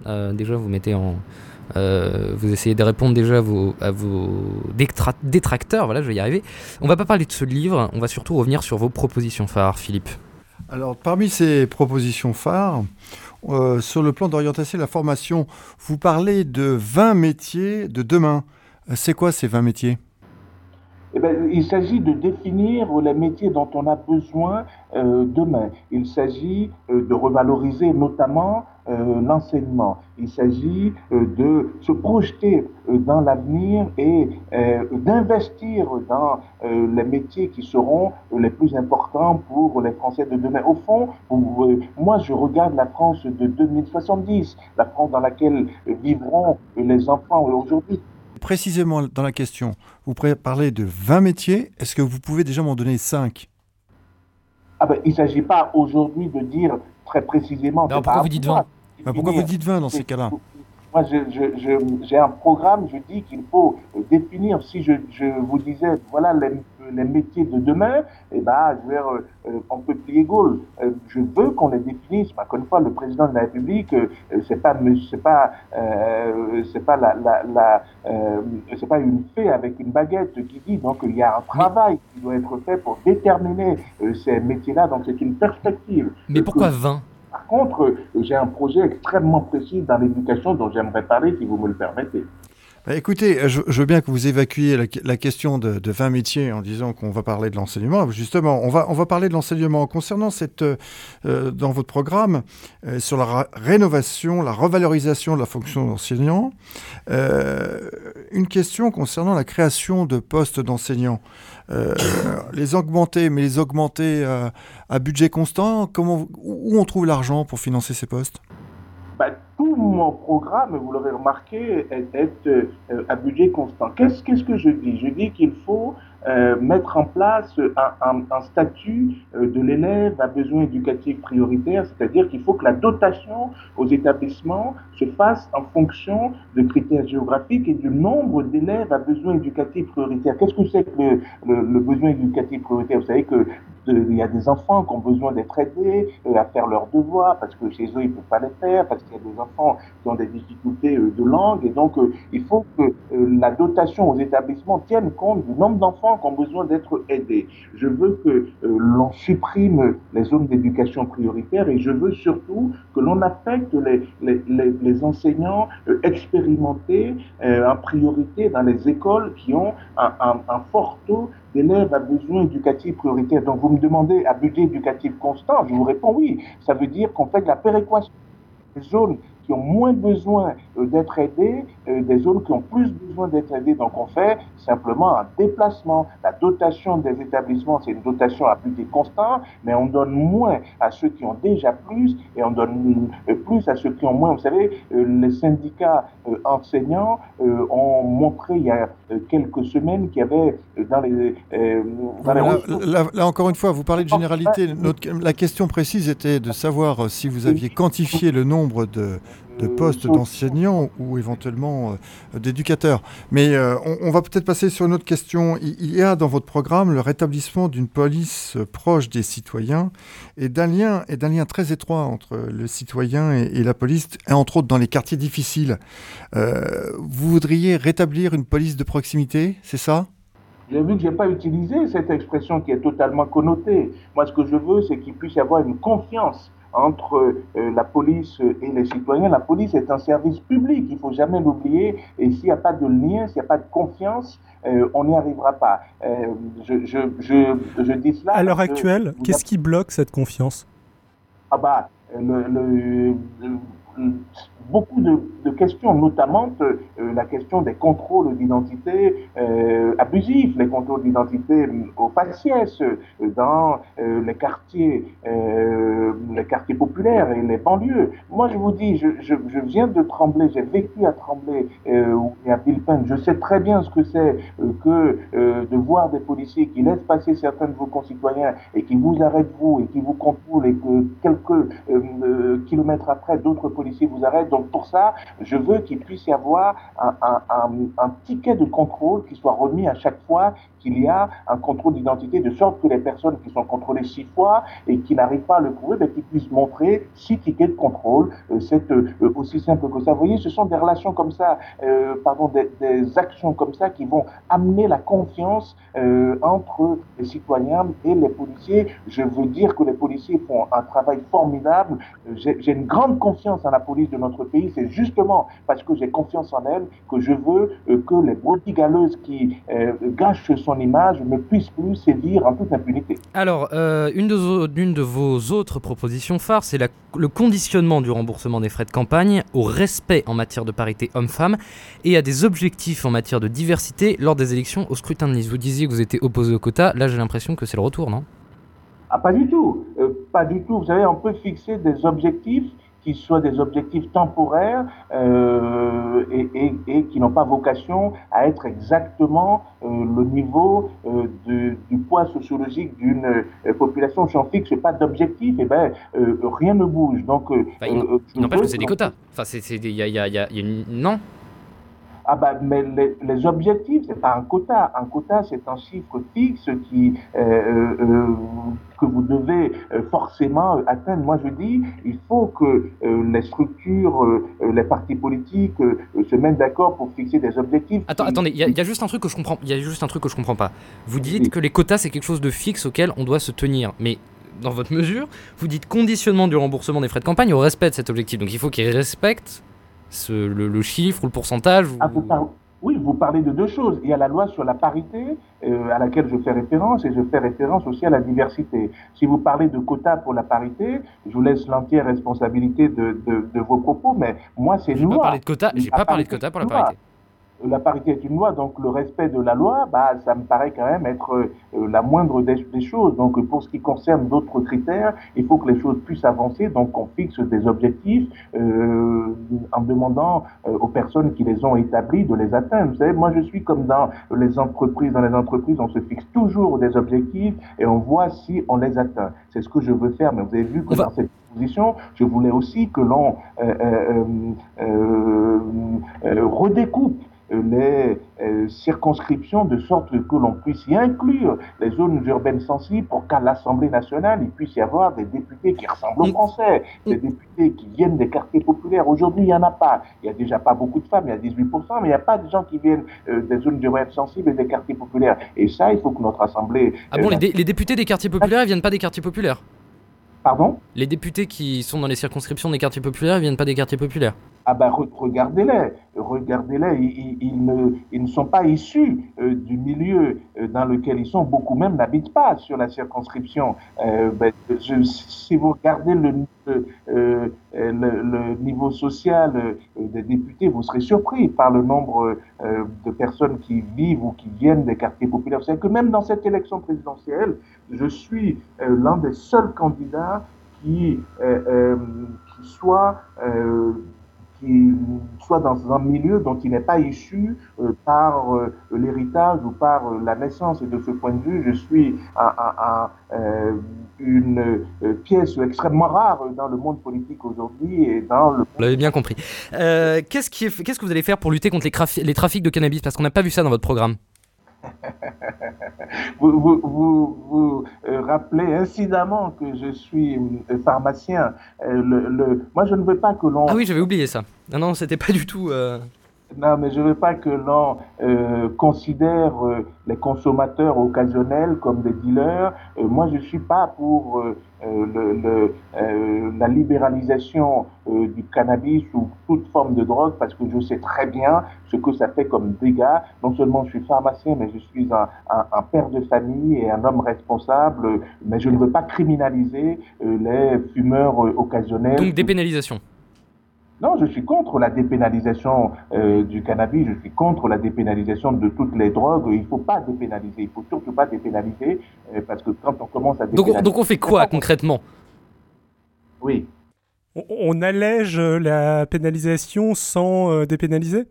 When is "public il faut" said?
240.40-241.12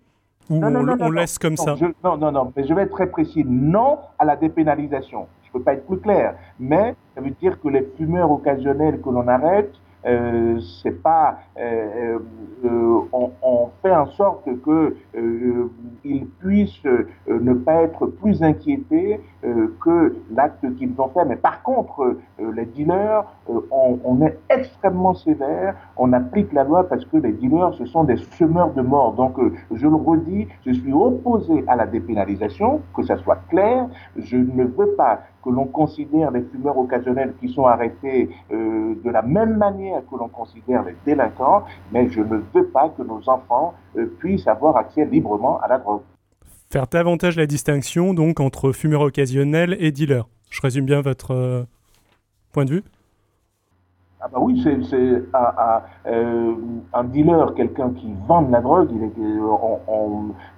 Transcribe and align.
Ou 0.49 0.59
non, 0.59 0.71
non, 0.71 0.97
on, 1.01 1.11
laisse 1.11 1.39
comme 1.39 1.57
ça? 1.57 1.77
Non, 2.03 2.17
non, 2.17 2.33
non, 2.33 2.53
mais 2.57 2.67
je 2.67 2.75
vais 2.75 2.83
être 2.83 2.93
très 2.93 3.07
précis. 3.09 3.45
Non 3.47 3.99
à 4.19 4.25
la 4.25 4.37
dépénalisation. 4.37 5.27
Je 5.43 5.49
ne 5.49 5.53
peux 5.55 5.63
pas 5.63 5.75
être 5.75 5.87
plus 5.87 5.99
clair. 5.99 6.35
Mais 6.59 6.95
ça 7.15 7.23
veut 7.23 7.31
dire 7.41 7.59
que 7.61 7.69
les 7.69 7.87
fumeurs 7.97 8.31
occasionnels 8.31 9.01
que 9.01 9.09
l'on 9.09 9.27
arrête, 9.29 9.73
euh, 10.07 10.61
c'est 10.83 11.03
pas, 11.03 11.39
euh, 11.59 12.19
euh, 12.65 13.01
on, 13.13 13.31
on, 13.43 13.69
fait 13.83 13.95
en 13.95 14.07
sorte 14.07 14.45
que 14.63 14.97
euh, 15.17 15.71
ils 16.05 16.27
puissent 16.41 16.87
ne 17.27 17.55
pas 17.55 17.83
être 17.83 18.07
plus 18.07 18.43
inquiétés 18.43 19.21
que 19.81 20.17
l'acte 20.35 20.75
qu'ils 20.77 20.93
ont 20.99 21.09
fait. 21.09 21.25
Mais 21.25 21.37
par 21.37 21.63
contre, 21.63 22.17
les 22.39 22.65
dealers, 22.65 23.25
on, 23.49 23.99
on, 24.05 24.23
est 24.23 24.39
extrêmement 24.49 25.15
sévère. 25.15 25.75
On 25.97 26.13
applique 26.13 26.53
la 26.53 26.65
loi 26.65 26.89
parce 26.89 27.05
que 27.05 27.19
les 27.19 27.33
dealers, 27.33 27.75
ce 27.75 27.85
sont 27.85 28.05
des 28.05 28.17
semeurs 28.39 28.73
de 28.73 28.83
mort. 28.83 29.13
Donc, 29.13 29.39
je 29.71 29.87
le 29.87 29.95
redis, 29.95 30.49
je 30.67 30.73
suis 30.73 30.93
opposé 30.93 31.65
à 31.67 31.77
la 31.77 31.87
dépénalisation, 31.87 32.81
que 32.95 33.03
ça 33.03 33.17
soit 33.19 33.41
clair. 33.49 33.89
Je 34.17 34.37
ne 34.37 34.65
veux 34.65 34.95
pas 34.97 35.21
que 35.45 35.51
l'on 35.51 35.67
considère 35.67 36.31
les 36.31 36.43
fumeurs 36.43 36.79
occasionnels 36.79 37.35
qui 37.39 37.49
sont 37.49 37.67
arrêtés 37.67 38.31
euh, 38.51 38.95
de 39.05 39.11
la 39.11 39.23
même 39.23 39.57
manière 39.57 40.01
que 40.11 40.17
l'on 40.17 40.29
considère 40.29 40.83
les 40.85 40.97
délinquants, 41.05 41.65
mais 41.93 42.09
je 42.09 42.21
ne 42.21 42.43
veux 42.55 42.67
pas 42.67 42.89
que 42.89 43.03
nos 43.03 43.29
enfants 43.29 43.75
euh, 43.97 44.07
puissent 44.19 44.49
avoir 44.49 44.77
accès 44.77 45.05
librement 45.05 45.61
à 45.61 45.69
la 45.69 45.79
drogue. 45.79 46.01
Faire 46.75 46.89
davantage 46.89 47.37
la 47.37 47.47
distinction 47.47 48.15
donc 48.15 48.41
entre 48.41 48.73
fumeurs 48.73 49.03
occasionnels 49.03 49.77
et 49.79 49.93
dealers. 49.93 50.27
Je 50.51 50.61
résume 50.61 50.87
bien 50.87 51.03
votre 51.03 51.31
euh, 51.31 51.63
point 52.51 52.65
de 52.65 52.71
vue 52.71 52.83
ah 54.21 54.27
bah 54.33 54.39
oui, 54.41 54.61
c'est 54.61 55.23
un, 55.35 57.05
dealer, 57.05 57.55
quelqu'un 57.55 57.91
qui 57.91 58.13
vend 58.27 58.43
de 58.43 58.51
la 58.51 58.61
drogue, 58.61 58.89
il, 58.91 59.09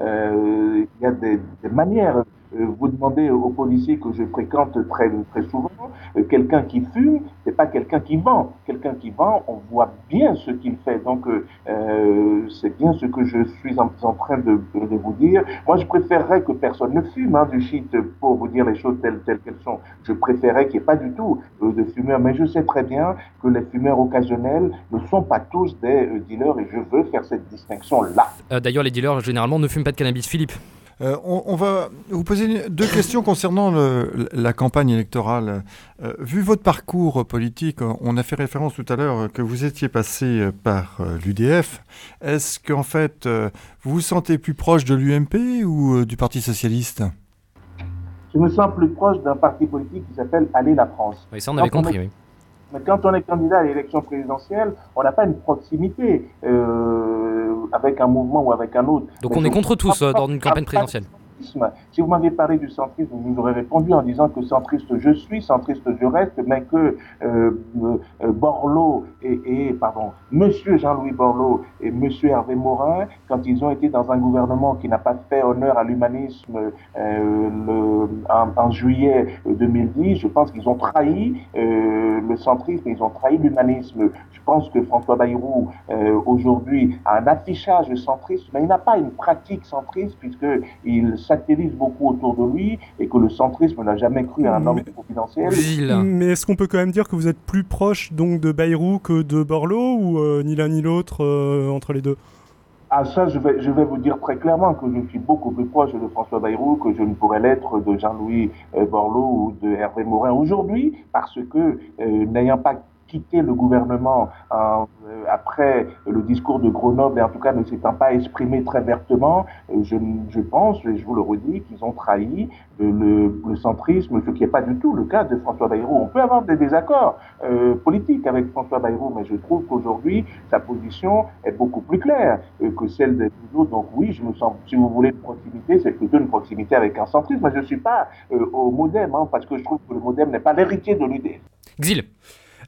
il 0.00 1.02
y 1.02 1.05
a 1.05 1.11
des, 1.11 1.38
des 1.62 1.68
manières 1.68 2.16
euh, 2.16 2.22
vous 2.64 2.88
demandez 2.88 3.31
aux 3.31 3.51
policiers 3.51 3.99
que 3.99 4.12
je 4.12 4.25
fréquente 4.25 4.77
très, 4.88 5.11
très 5.31 5.42
souvent, 5.49 5.71
euh, 6.16 6.23
quelqu'un 6.25 6.62
qui 6.62 6.83
fume, 6.92 7.21
c'est 7.45 7.57
pas 7.57 7.66
quelqu'un 7.66 8.01
qui 8.01 8.16
vend. 8.16 8.53
Quelqu'un 8.66 8.95
qui 8.95 9.11
vend, 9.11 9.42
on 9.47 9.61
voit 9.71 9.92
bien 10.09 10.35
ce 10.35 10.51
qu'il 10.51 10.77
fait. 10.85 11.03
Donc, 11.05 11.27
euh, 11.27 12.49
c'est 12.61 12.77
bien 12.77 12.92
ce 12.95 13.07
que 13.07 13.25
je 13.25 13.45
suis 13.61 13.79
en, 13.79 13.88
train 13.88 14.38
de, 14.38 14.61
vous 14.75 15.14
dire. 15.19 15.45
Moi, 15.66 15.77
je 15.77 15.87
préférerais 15.87 16.42
que 16.42 16.53
personne 16.53 16.95
ne 16.95 17.03
fume 17.03 17.35
hein, 17.35 17.47
du 17.51 17.61
shit 17.61 17.90
pour 18.21 18.37
vous 18.37 18.49
dire 18.49 18.64
les 18.64 18.77
choses 18.77 18.97
telles, 19.03 19.21
telles 19.27 19.38
qu'elles 19.40 19.61
sont. 19.64 19.79
Je 20.05 20.12
préférerais 20.12 20.66
qu'il 20.66 20.79
n'y 20.79 20.83
ait 20.83 20.87
pas 20.87 20.97
du 20.97 21.11
tout 21.12 21.40
de 21.61 21.85
fumeurs. 21.95 22.21
Mais 22.21 22.35
je 22.35 22.47
sais 22.47 22.64
très 22.64 22.83
bien 22.83 23.16
que 23.42 23.49
les 23.49 23.62
fumeurs 23.62 23.99
occasionnels 23.99 24.72
ne 24.91 24.99
sont 25.07 25.22
pas 25.22 25.41
tous 25.41 25.78
des 25.80 26.09
dealers 26.28 26.59
et 26.59 26.68
je 26.72 26.78
veux 26.91 27.05
faire 27.05 27.24
cette 27.24 27.47
distinction-là. 27.49 28.61
D'ailleurs, 28.61 28.83
les 28.83 28.91
dealers, 28.91 29.20
généralement, 29.20 29.59
ne 29.59 29.68
fument 29.68 29.85
pas 29.85 29.93
de 29.93 29.97
cannabis. 29.97 30.26
Philippe 30.26 30.53
euh, 31.03 31.16
on, 31.24 31.57
va 31.57 31.88
vous 32.09 32.24
poser 32.24 32.70
deux 32.70 32.86
questions 32.86 33.22
concernant 33.22 33.70
la 34.32 34.53
campagne 34.53 34.90
électorale. 34.90 35.62
Euh, 36.03 36.14
vu 36.18 36.40
votre 36.40 36.62
parcours 36.62 37.26
politique, 37.26 37.80
on 37.82 38.16
a 38.16 38.22
fait 38.22 38.36
référence 38.36 38.74
tout 38.74 38.84
à 38.88 38.97
l'heure 38.97 39.30
que 39.30 39.42
vous 39.42 39.64
étiez 39.64 39.88
passé 39.88 40.49
par 40.62 40.97
euh, 41.01 41.18
l'UDF. 41.24 41.82
Est-ce 42.22 42.59
qu'en 42.61 42.82
fait, 42.82 43.28
vous 43.82 43.92
vous 43.92 44.01
sentez 44.01 44.38
plus 44.38 44.55
proche 44.55 44.84
de 44.84 44.94
l'UMP 44.94 45.64
ou 45.64 46.05
du 46.05 46.16
Parti 46.16 46.40
socialiste? 46.40 47.03
Je 48.34 48.38
me 48.38 48.49
sens 48.49 48.74
plus 48.74 48.88
proche 48.88 49.18
d'un 49.22 49.36
parti 49.36 49.66
politique 49.66 50.07
qui 50.09 50.14
s'appelle 50.14 50.49
Aller 50.55 50.74
la 50.74 50.86
France. 50.86 51.26
Oui, 51.32 51.40
ça 51.40 51.53
on 51.53 51.59
avait 51.59 51.70
compris, 51.70 51.99
oui. 51.99 52.11
Mais 52.72 52.80
quand 52.84 53.05
on 53.05 53.14
est 53.14 53.22
candidat 53.22 53.59
à 53.59 53.62
l'élection 53.62 54.03
présidentielle, 54.03 54.74
on 54.97 55.03
n'a 55.03 55.12
pas 55.12 55.24
une 55.24 55.38
proximité 55.38 56.28
euh, 56.44 57.36
avec 57.72 58.01
un 58.01 58.07
mouvement 58.07 58.42
ou 58.42 58.53
avec 58.53 58.74
un 58.76 58.86
autre. 58.86 59.07
Donc 59.22 59.36
on 59.36 59.44
est 59.44 59.51
contre 59.51 59.74
tous 59.74 60.03
euh, 60.03 60.12
dans 60.12 60.28
une 60.28 60.40
campagne 60.40 60.64
présidentielle. 60.64 61.05
Si 61.92 62.01
vous 62.01 62.07
m'aviez 62.07 62.30
parlé 62.30 62.57
du 62.57 62.70
centrisme, 62.70 63.11
vous 63.12 63.38
aurez 63.38 63.53
répondu 63.53 63.92
en 63.92 64.03
disant 64.03 64.28
que 64.28 64.42
centriste 64.42 64.86
je 64.99 65.11
suis, 65.11 65.42
centriste 65.42 65.82
je 66.01 66.07
reste, 66.07 66.40
mais 66.47 66.62
que 66.62 66.97
euh, 67.22 67.51
euh, 68.22 68.32
Borloo 68.32 69.05
et, 69.22 69.40
et, 69.44 69.72
pardon, 69.74 70.12
Monsieur 70.30 70.78
Jean-Louis 70.78 71.12
Borloo 71.12 71.62
et 71.80 71.90
Monsieur 71.90 72.30
Hervé 72.30 72.55
Morin, 72.55 73.07
quand 73.28 73.40
ils 73.44 73.62
ont 73.62 73.70
été 73.70 73.88
dans 73.88 74.11
un 74.11 74.16
gouvernement 74.18 74.76
qui 74.76 74.88
n'a 74.88 74.99
pas 74.99 75.16
fait 75.28 75.42
honneur 75.42 75.76
à 75.76 75.84
l'humanisme 75.84 76.72
euh, 76.99 78.07
en, 78.30 78.49
en, 78.57 78.70
juillet 78.70 79.26
2010, 79.47 80.16
je 80.16 80.28
pense 80.28 80.51
qu'ils 80.51 80.68
ont 80.68 80.74
trahi 80.76 81.36
euh, 81.57 82.20
le 82.26 82.36
centrisme, 82.36 82.88
ils 82.88 83.03
ont 83.03 83.11
trahi 83.11 83.36
l'humanisme. 83.38 84.11
Je 84.47 84.53
pense 84.53 84.70
que 84.70 84.80
François 84.84 85.16
Bayrou 85.16 85.70
aujourd'hui 86.24 86.97
a 87.05 87.18
un 87.18 87.26
affichage 87.26 87.92
centriste, 87.97 88.44
mais 88.55 88.61
il 88.62 88.68
n'a 88.68 88.78
pas 88.78 88.97
une 88.97 89.11
pratique 89.11 89.64
centriste 89.64 90.16
puisqu'il 90.20 91.18
satellise 91.18 91.72
beaucoup 91.72 92.11
autour 92.11 92.36
de 92.36 92.53
lui 92.55 92.78
et 93.01 93.09
que 93.09 93.18
le 93.18 93.28
centrisme 93.28 93.82
n'a 93.82 93.97
jamais 93.97 94.22
cru 94.22 94.47
à 94.47 94.55
un 94.55 94.66
homme 94.68 94.84
confidentiel. 94.94 95.51
Mais 96.05 96.26
est-ce 96.26 96.47
qu'on 96.47 96.55
peut 96.55 96.68
quand 96.68 96.78
même 96.78 96.92
dire 96.92 97.09
que 97.09 97.16
vous 97.16 97.26
êtes 97.26 97.40
plus 97.40 97.64
proche 97.64 98.12
donc 98.12 98.40
de 98.40 98.53
Bayrou 98.53 99.01
que 99.01 99.22
de 99.22 99.42
Borloo 99.42 99.99
ou 99.99 100.18
euh, 100.18 100.44
ni 100.44 100.55
l'un 100.55 100.68
ni 100.68 100.80
l'autre 100.80 101.24
euh, 101.24 101.68
entre 101.68 101.92
les 101.92 102.01
deux? 102.01 102.16
Ah 102.88 103.05
ça, 103.05 103.26
je 103.26 103.40
vais, 103.40 103.61
je 103.61 103.72
vais 103.72 103.84
vous 103.84 103.97
dire 103.99 104.20
très 104.20 104.36
clairement 104.36 104.74
que 104.74 104.86
je 104.86 105.09
suis 105.09 105.18
beaucoup 105.18 105.51
plus 105.51 105.66
proche 105.66 105.92
de 105.92 106.09
François 106.12 106.38
Bayrou 106.38 106.76
que 106.76 106.94
je 106.94 107.03
ne 107.03 107.14
pourrais 107.14 107.40
l'être 107.40 107.80
de 107.80 107.99
Jean-Louis 107.99 108.53
euh, 108.76 108.86
Borloo 108.86 109.18
ou 109.18 109.57
de 109.61 109.74
Hervé 109.74 110.05
Morin 110.05 110.30
aujourd'hui, 110.30 110.94
parce 111.12 111.36
que 111.51 111.80
n'ayant 111.99 112.59
pas 112.59 112.74
quitté 113.09 113.42
le 113.42 113.54
gouvernement 113.54 114.28
euh, 114.52 114.84
après 115.30 115.86
le 116.07 116.22
discours 116.22 116.59
de 116.59 116.68
Grenoble, 116.68 117.18
et 117.18 117.22
en 117.22 117.28
tout 117.28 117.38
cas 117.38 117.52
ne 117.52 117.64
s'étant 117.64 117.94
pas 117.94 118.12
exprimé 118.12 118.64
très 118.64 118.80
vertement, 118.80 119.46
euh, 119.70 119.82
je, 119.82 120.40
pense, 120.40 120.78
et 120.84 120.96
je 120.96 121.04
vous 121.04 121.14
le 121.14 121.22
redis, 121.22 121.62
qu'ils 121.62 121.84
ont 121.84 121.92
trahi 121.92 122.48
le, 122.78 123.32
centrisme, 123.57 124.20
ce 124.24 124.30
qui 124.30 124.40
n'est 124.40 124.48
pas 124.48 124.61
du 124.61 124.76
tout 124.76 124.92
le 124.92 125.04
cas 125.04 125.24
de 125.24 125.36
François 125.38 125.68
Bayrou. 125.68 126.02
On 126.02 126.07
peut 126.07 126.20
avoir 126.20 126.42
des 126.42 126.57
désaccords 126.57 127.18
euh, 127.44 127.74
politiques 127.74 128.26
avec 128.26 128.50
François 128.50 128.78
Bayrou, 128.78 129.12
mais 129.16 129.24
je 129.24 129.36
trouve 129.36 129.64
qu'aujourd'hui, 129.64 130.24
sa 130.50 130.61
position 130.61 131.26
est 131.44 131.52
beaucoup 131.52 131.80
plus 131.80 131.98
claire 131.98 132.40
que 132.76 132.86
celle 132.86 133.16
des 133.16 133.30
autres. 133.54 133.70
Donc 133.70 133.86
oui, 133.94 134.12
je 134.12 134.22
me 134.22 134.34
sens, 134.34 134.54
si 134.66 134.76
vous 134.76 134.88
voulez, 134.88 135.11
une 135.11 135.16
proximité, 135.16 135.78
c'est 135.78 135.92
plutôt 135.92 136.18
une 136.18 136.28
proximité 136.28 136.74
avec 136.76 136.98
un 136.98 137.07
centrisme. 137.07 137.40
Mais 137.42 137.50
je 137.54 137.61
ne 137.61 137.64
suis 137.64 137.78
pas 137.78 138.09
au 138.30 138.70
modem, 138.70 139.14
hein, 139.14 139.26
parce 139.30 139.46
que 139.46 139.57
je 139.57 139.64
trouve 139.64 139.78
que 139.88 139.94
le 139.94 140.00
modem 140.00 140.30
n'est 140.30 140.40
pas 140.40 140.52
l'héritier 140.52 140.94
de 140.96 141.04
l'UDF. 141.04 141.40
Xil. 141.80 142.04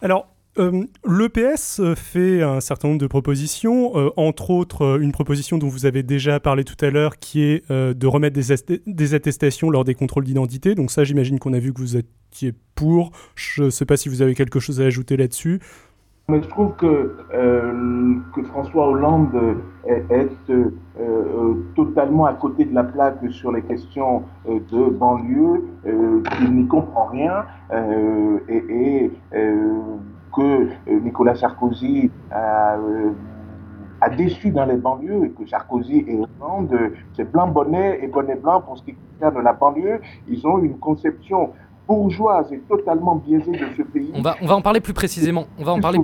Alors, 0.01 0.29
euh, 0.59 0.85
L'EPS 1.07 1.81
fait 1.95 2.43
un 2.43 2.61
certain 2.61 2.89
nombre 2.89 3.01
de 3.01 3.07
propositions, 3.07 3.97
euh, 3.97 4.11
entre 4.17 4.51
autres 4.51 4.83
euh, 4.83 4.99
une 4.99 5.13
proposition 5.13 5.57
dont 5.59 5.69
vous 5.69 5.87
avez 5.87 6.03
déjà 6.03 6.41
parlé 6.41 6.65
tout 6.65 6.77
à 6.85 6.91
l'heure, 6.91 7.19
qui 7.19 7.43
est 7.43 7.71
de 7.71 8.07
remettre 8.07 8.39
des, 8.87 9.15
attestations 9.15 9.71
lors 9.71 9.85
des 9.85 9.95
contrôles 9.95 10.25
d'identité. 10.25 10.75
Donc 10.75 10.91
ça, 10.91 11.05
j'imagine 11.05 11.39
qu'on 11.39 11.53
a 11.53 11.59
vu 11.59 11.73
que 11.73 11.79
vous 11.79 11.97
étiez 11.97 12.53
pour. 12.75 13.13
Je 13.35 13.65
ne 13.65 13.71
sais 13.71 13.85
pas 13.85 13.97
si 13.97 14.09
vous 14.09 14.23
avez 14.23 14.35
quelque 14.35 14.61
chose 14.61 14.81
à 14.81 14.85
ajouter 14.85 15.17
là-dessus. 15.17 15.61
Mais 16.31 16.43
je 16.43 16.49
trouve 16.49 16.75
que, 16.75 17.17
que 18.35 18.43
François 18.43 18.89
Hollande 18.89 19.57
est, 19.87 20.29
totalement 21.75 22.27
à 22.27 22.35
côté 22.35 22.67
de 22.67 22.75
la 22.75 22.85
plaque 22.85 23.31
sur 23.31 23.51
les 23.51 23.63
questions 23.63 24.25
de 24.47 24.91
banlieue, 24.91 25.65
qu'il 26.37 26.55
n'y 26.55 26.67
comprend 26.67 27.07
rien 27.07 27.47
et, 28.49 29.11
que 30.35 30.69
euh, 30.89 31.01
Nicolas 31.01 31.35
Sarkozy 31.35 32.11
euh, 32.33 33.11
a, 34.01 34.11
déçu 34.11 34.51
dans 34.51 34.67
les 34.67 34.77
banlieues 34.77 35.27
et 35.27 35.31
que 35.31 35.47
Sarkozy 35.47 36.05
et 36.07 36.17
Hollande, 36.17 36.77
c'est 37.15 37.31
blanc 37.31 37.49
bonnet 37.49 38.01
et 38.03 38.09
bonnet 38.09 38.37
blanc 38.37 38.61
pour 38.61 38.79
ce 38.79 38.85
qui 38.85 38.95
concerne 38.95 39.43
la 39.43 39.53
banlieue, 39.53 40.01
ils 40.29 40.47
ont 40.47 40.59
une 40.59 40.79
conception 40.79 41.51
bourgeoise 41.89 42.53
et 42.53 42.59
totalement 42.69 43.17
biaisée 43.17 43.51
de 43.51 43.67
ce 43.77 43.83
pays. 43.83 44.11
On 44.15 44.23
va, 44.23 44.37
on 44.43 44.47
va 44.47 44.55
en 44.55 44.63
parler 44.63 44.81
plus 44.81 44.93
précisément. 44.93 45.47
On 45.59 45.65
va 45.65 45.73
en 45.73 45.81
parler. 45.81 45.99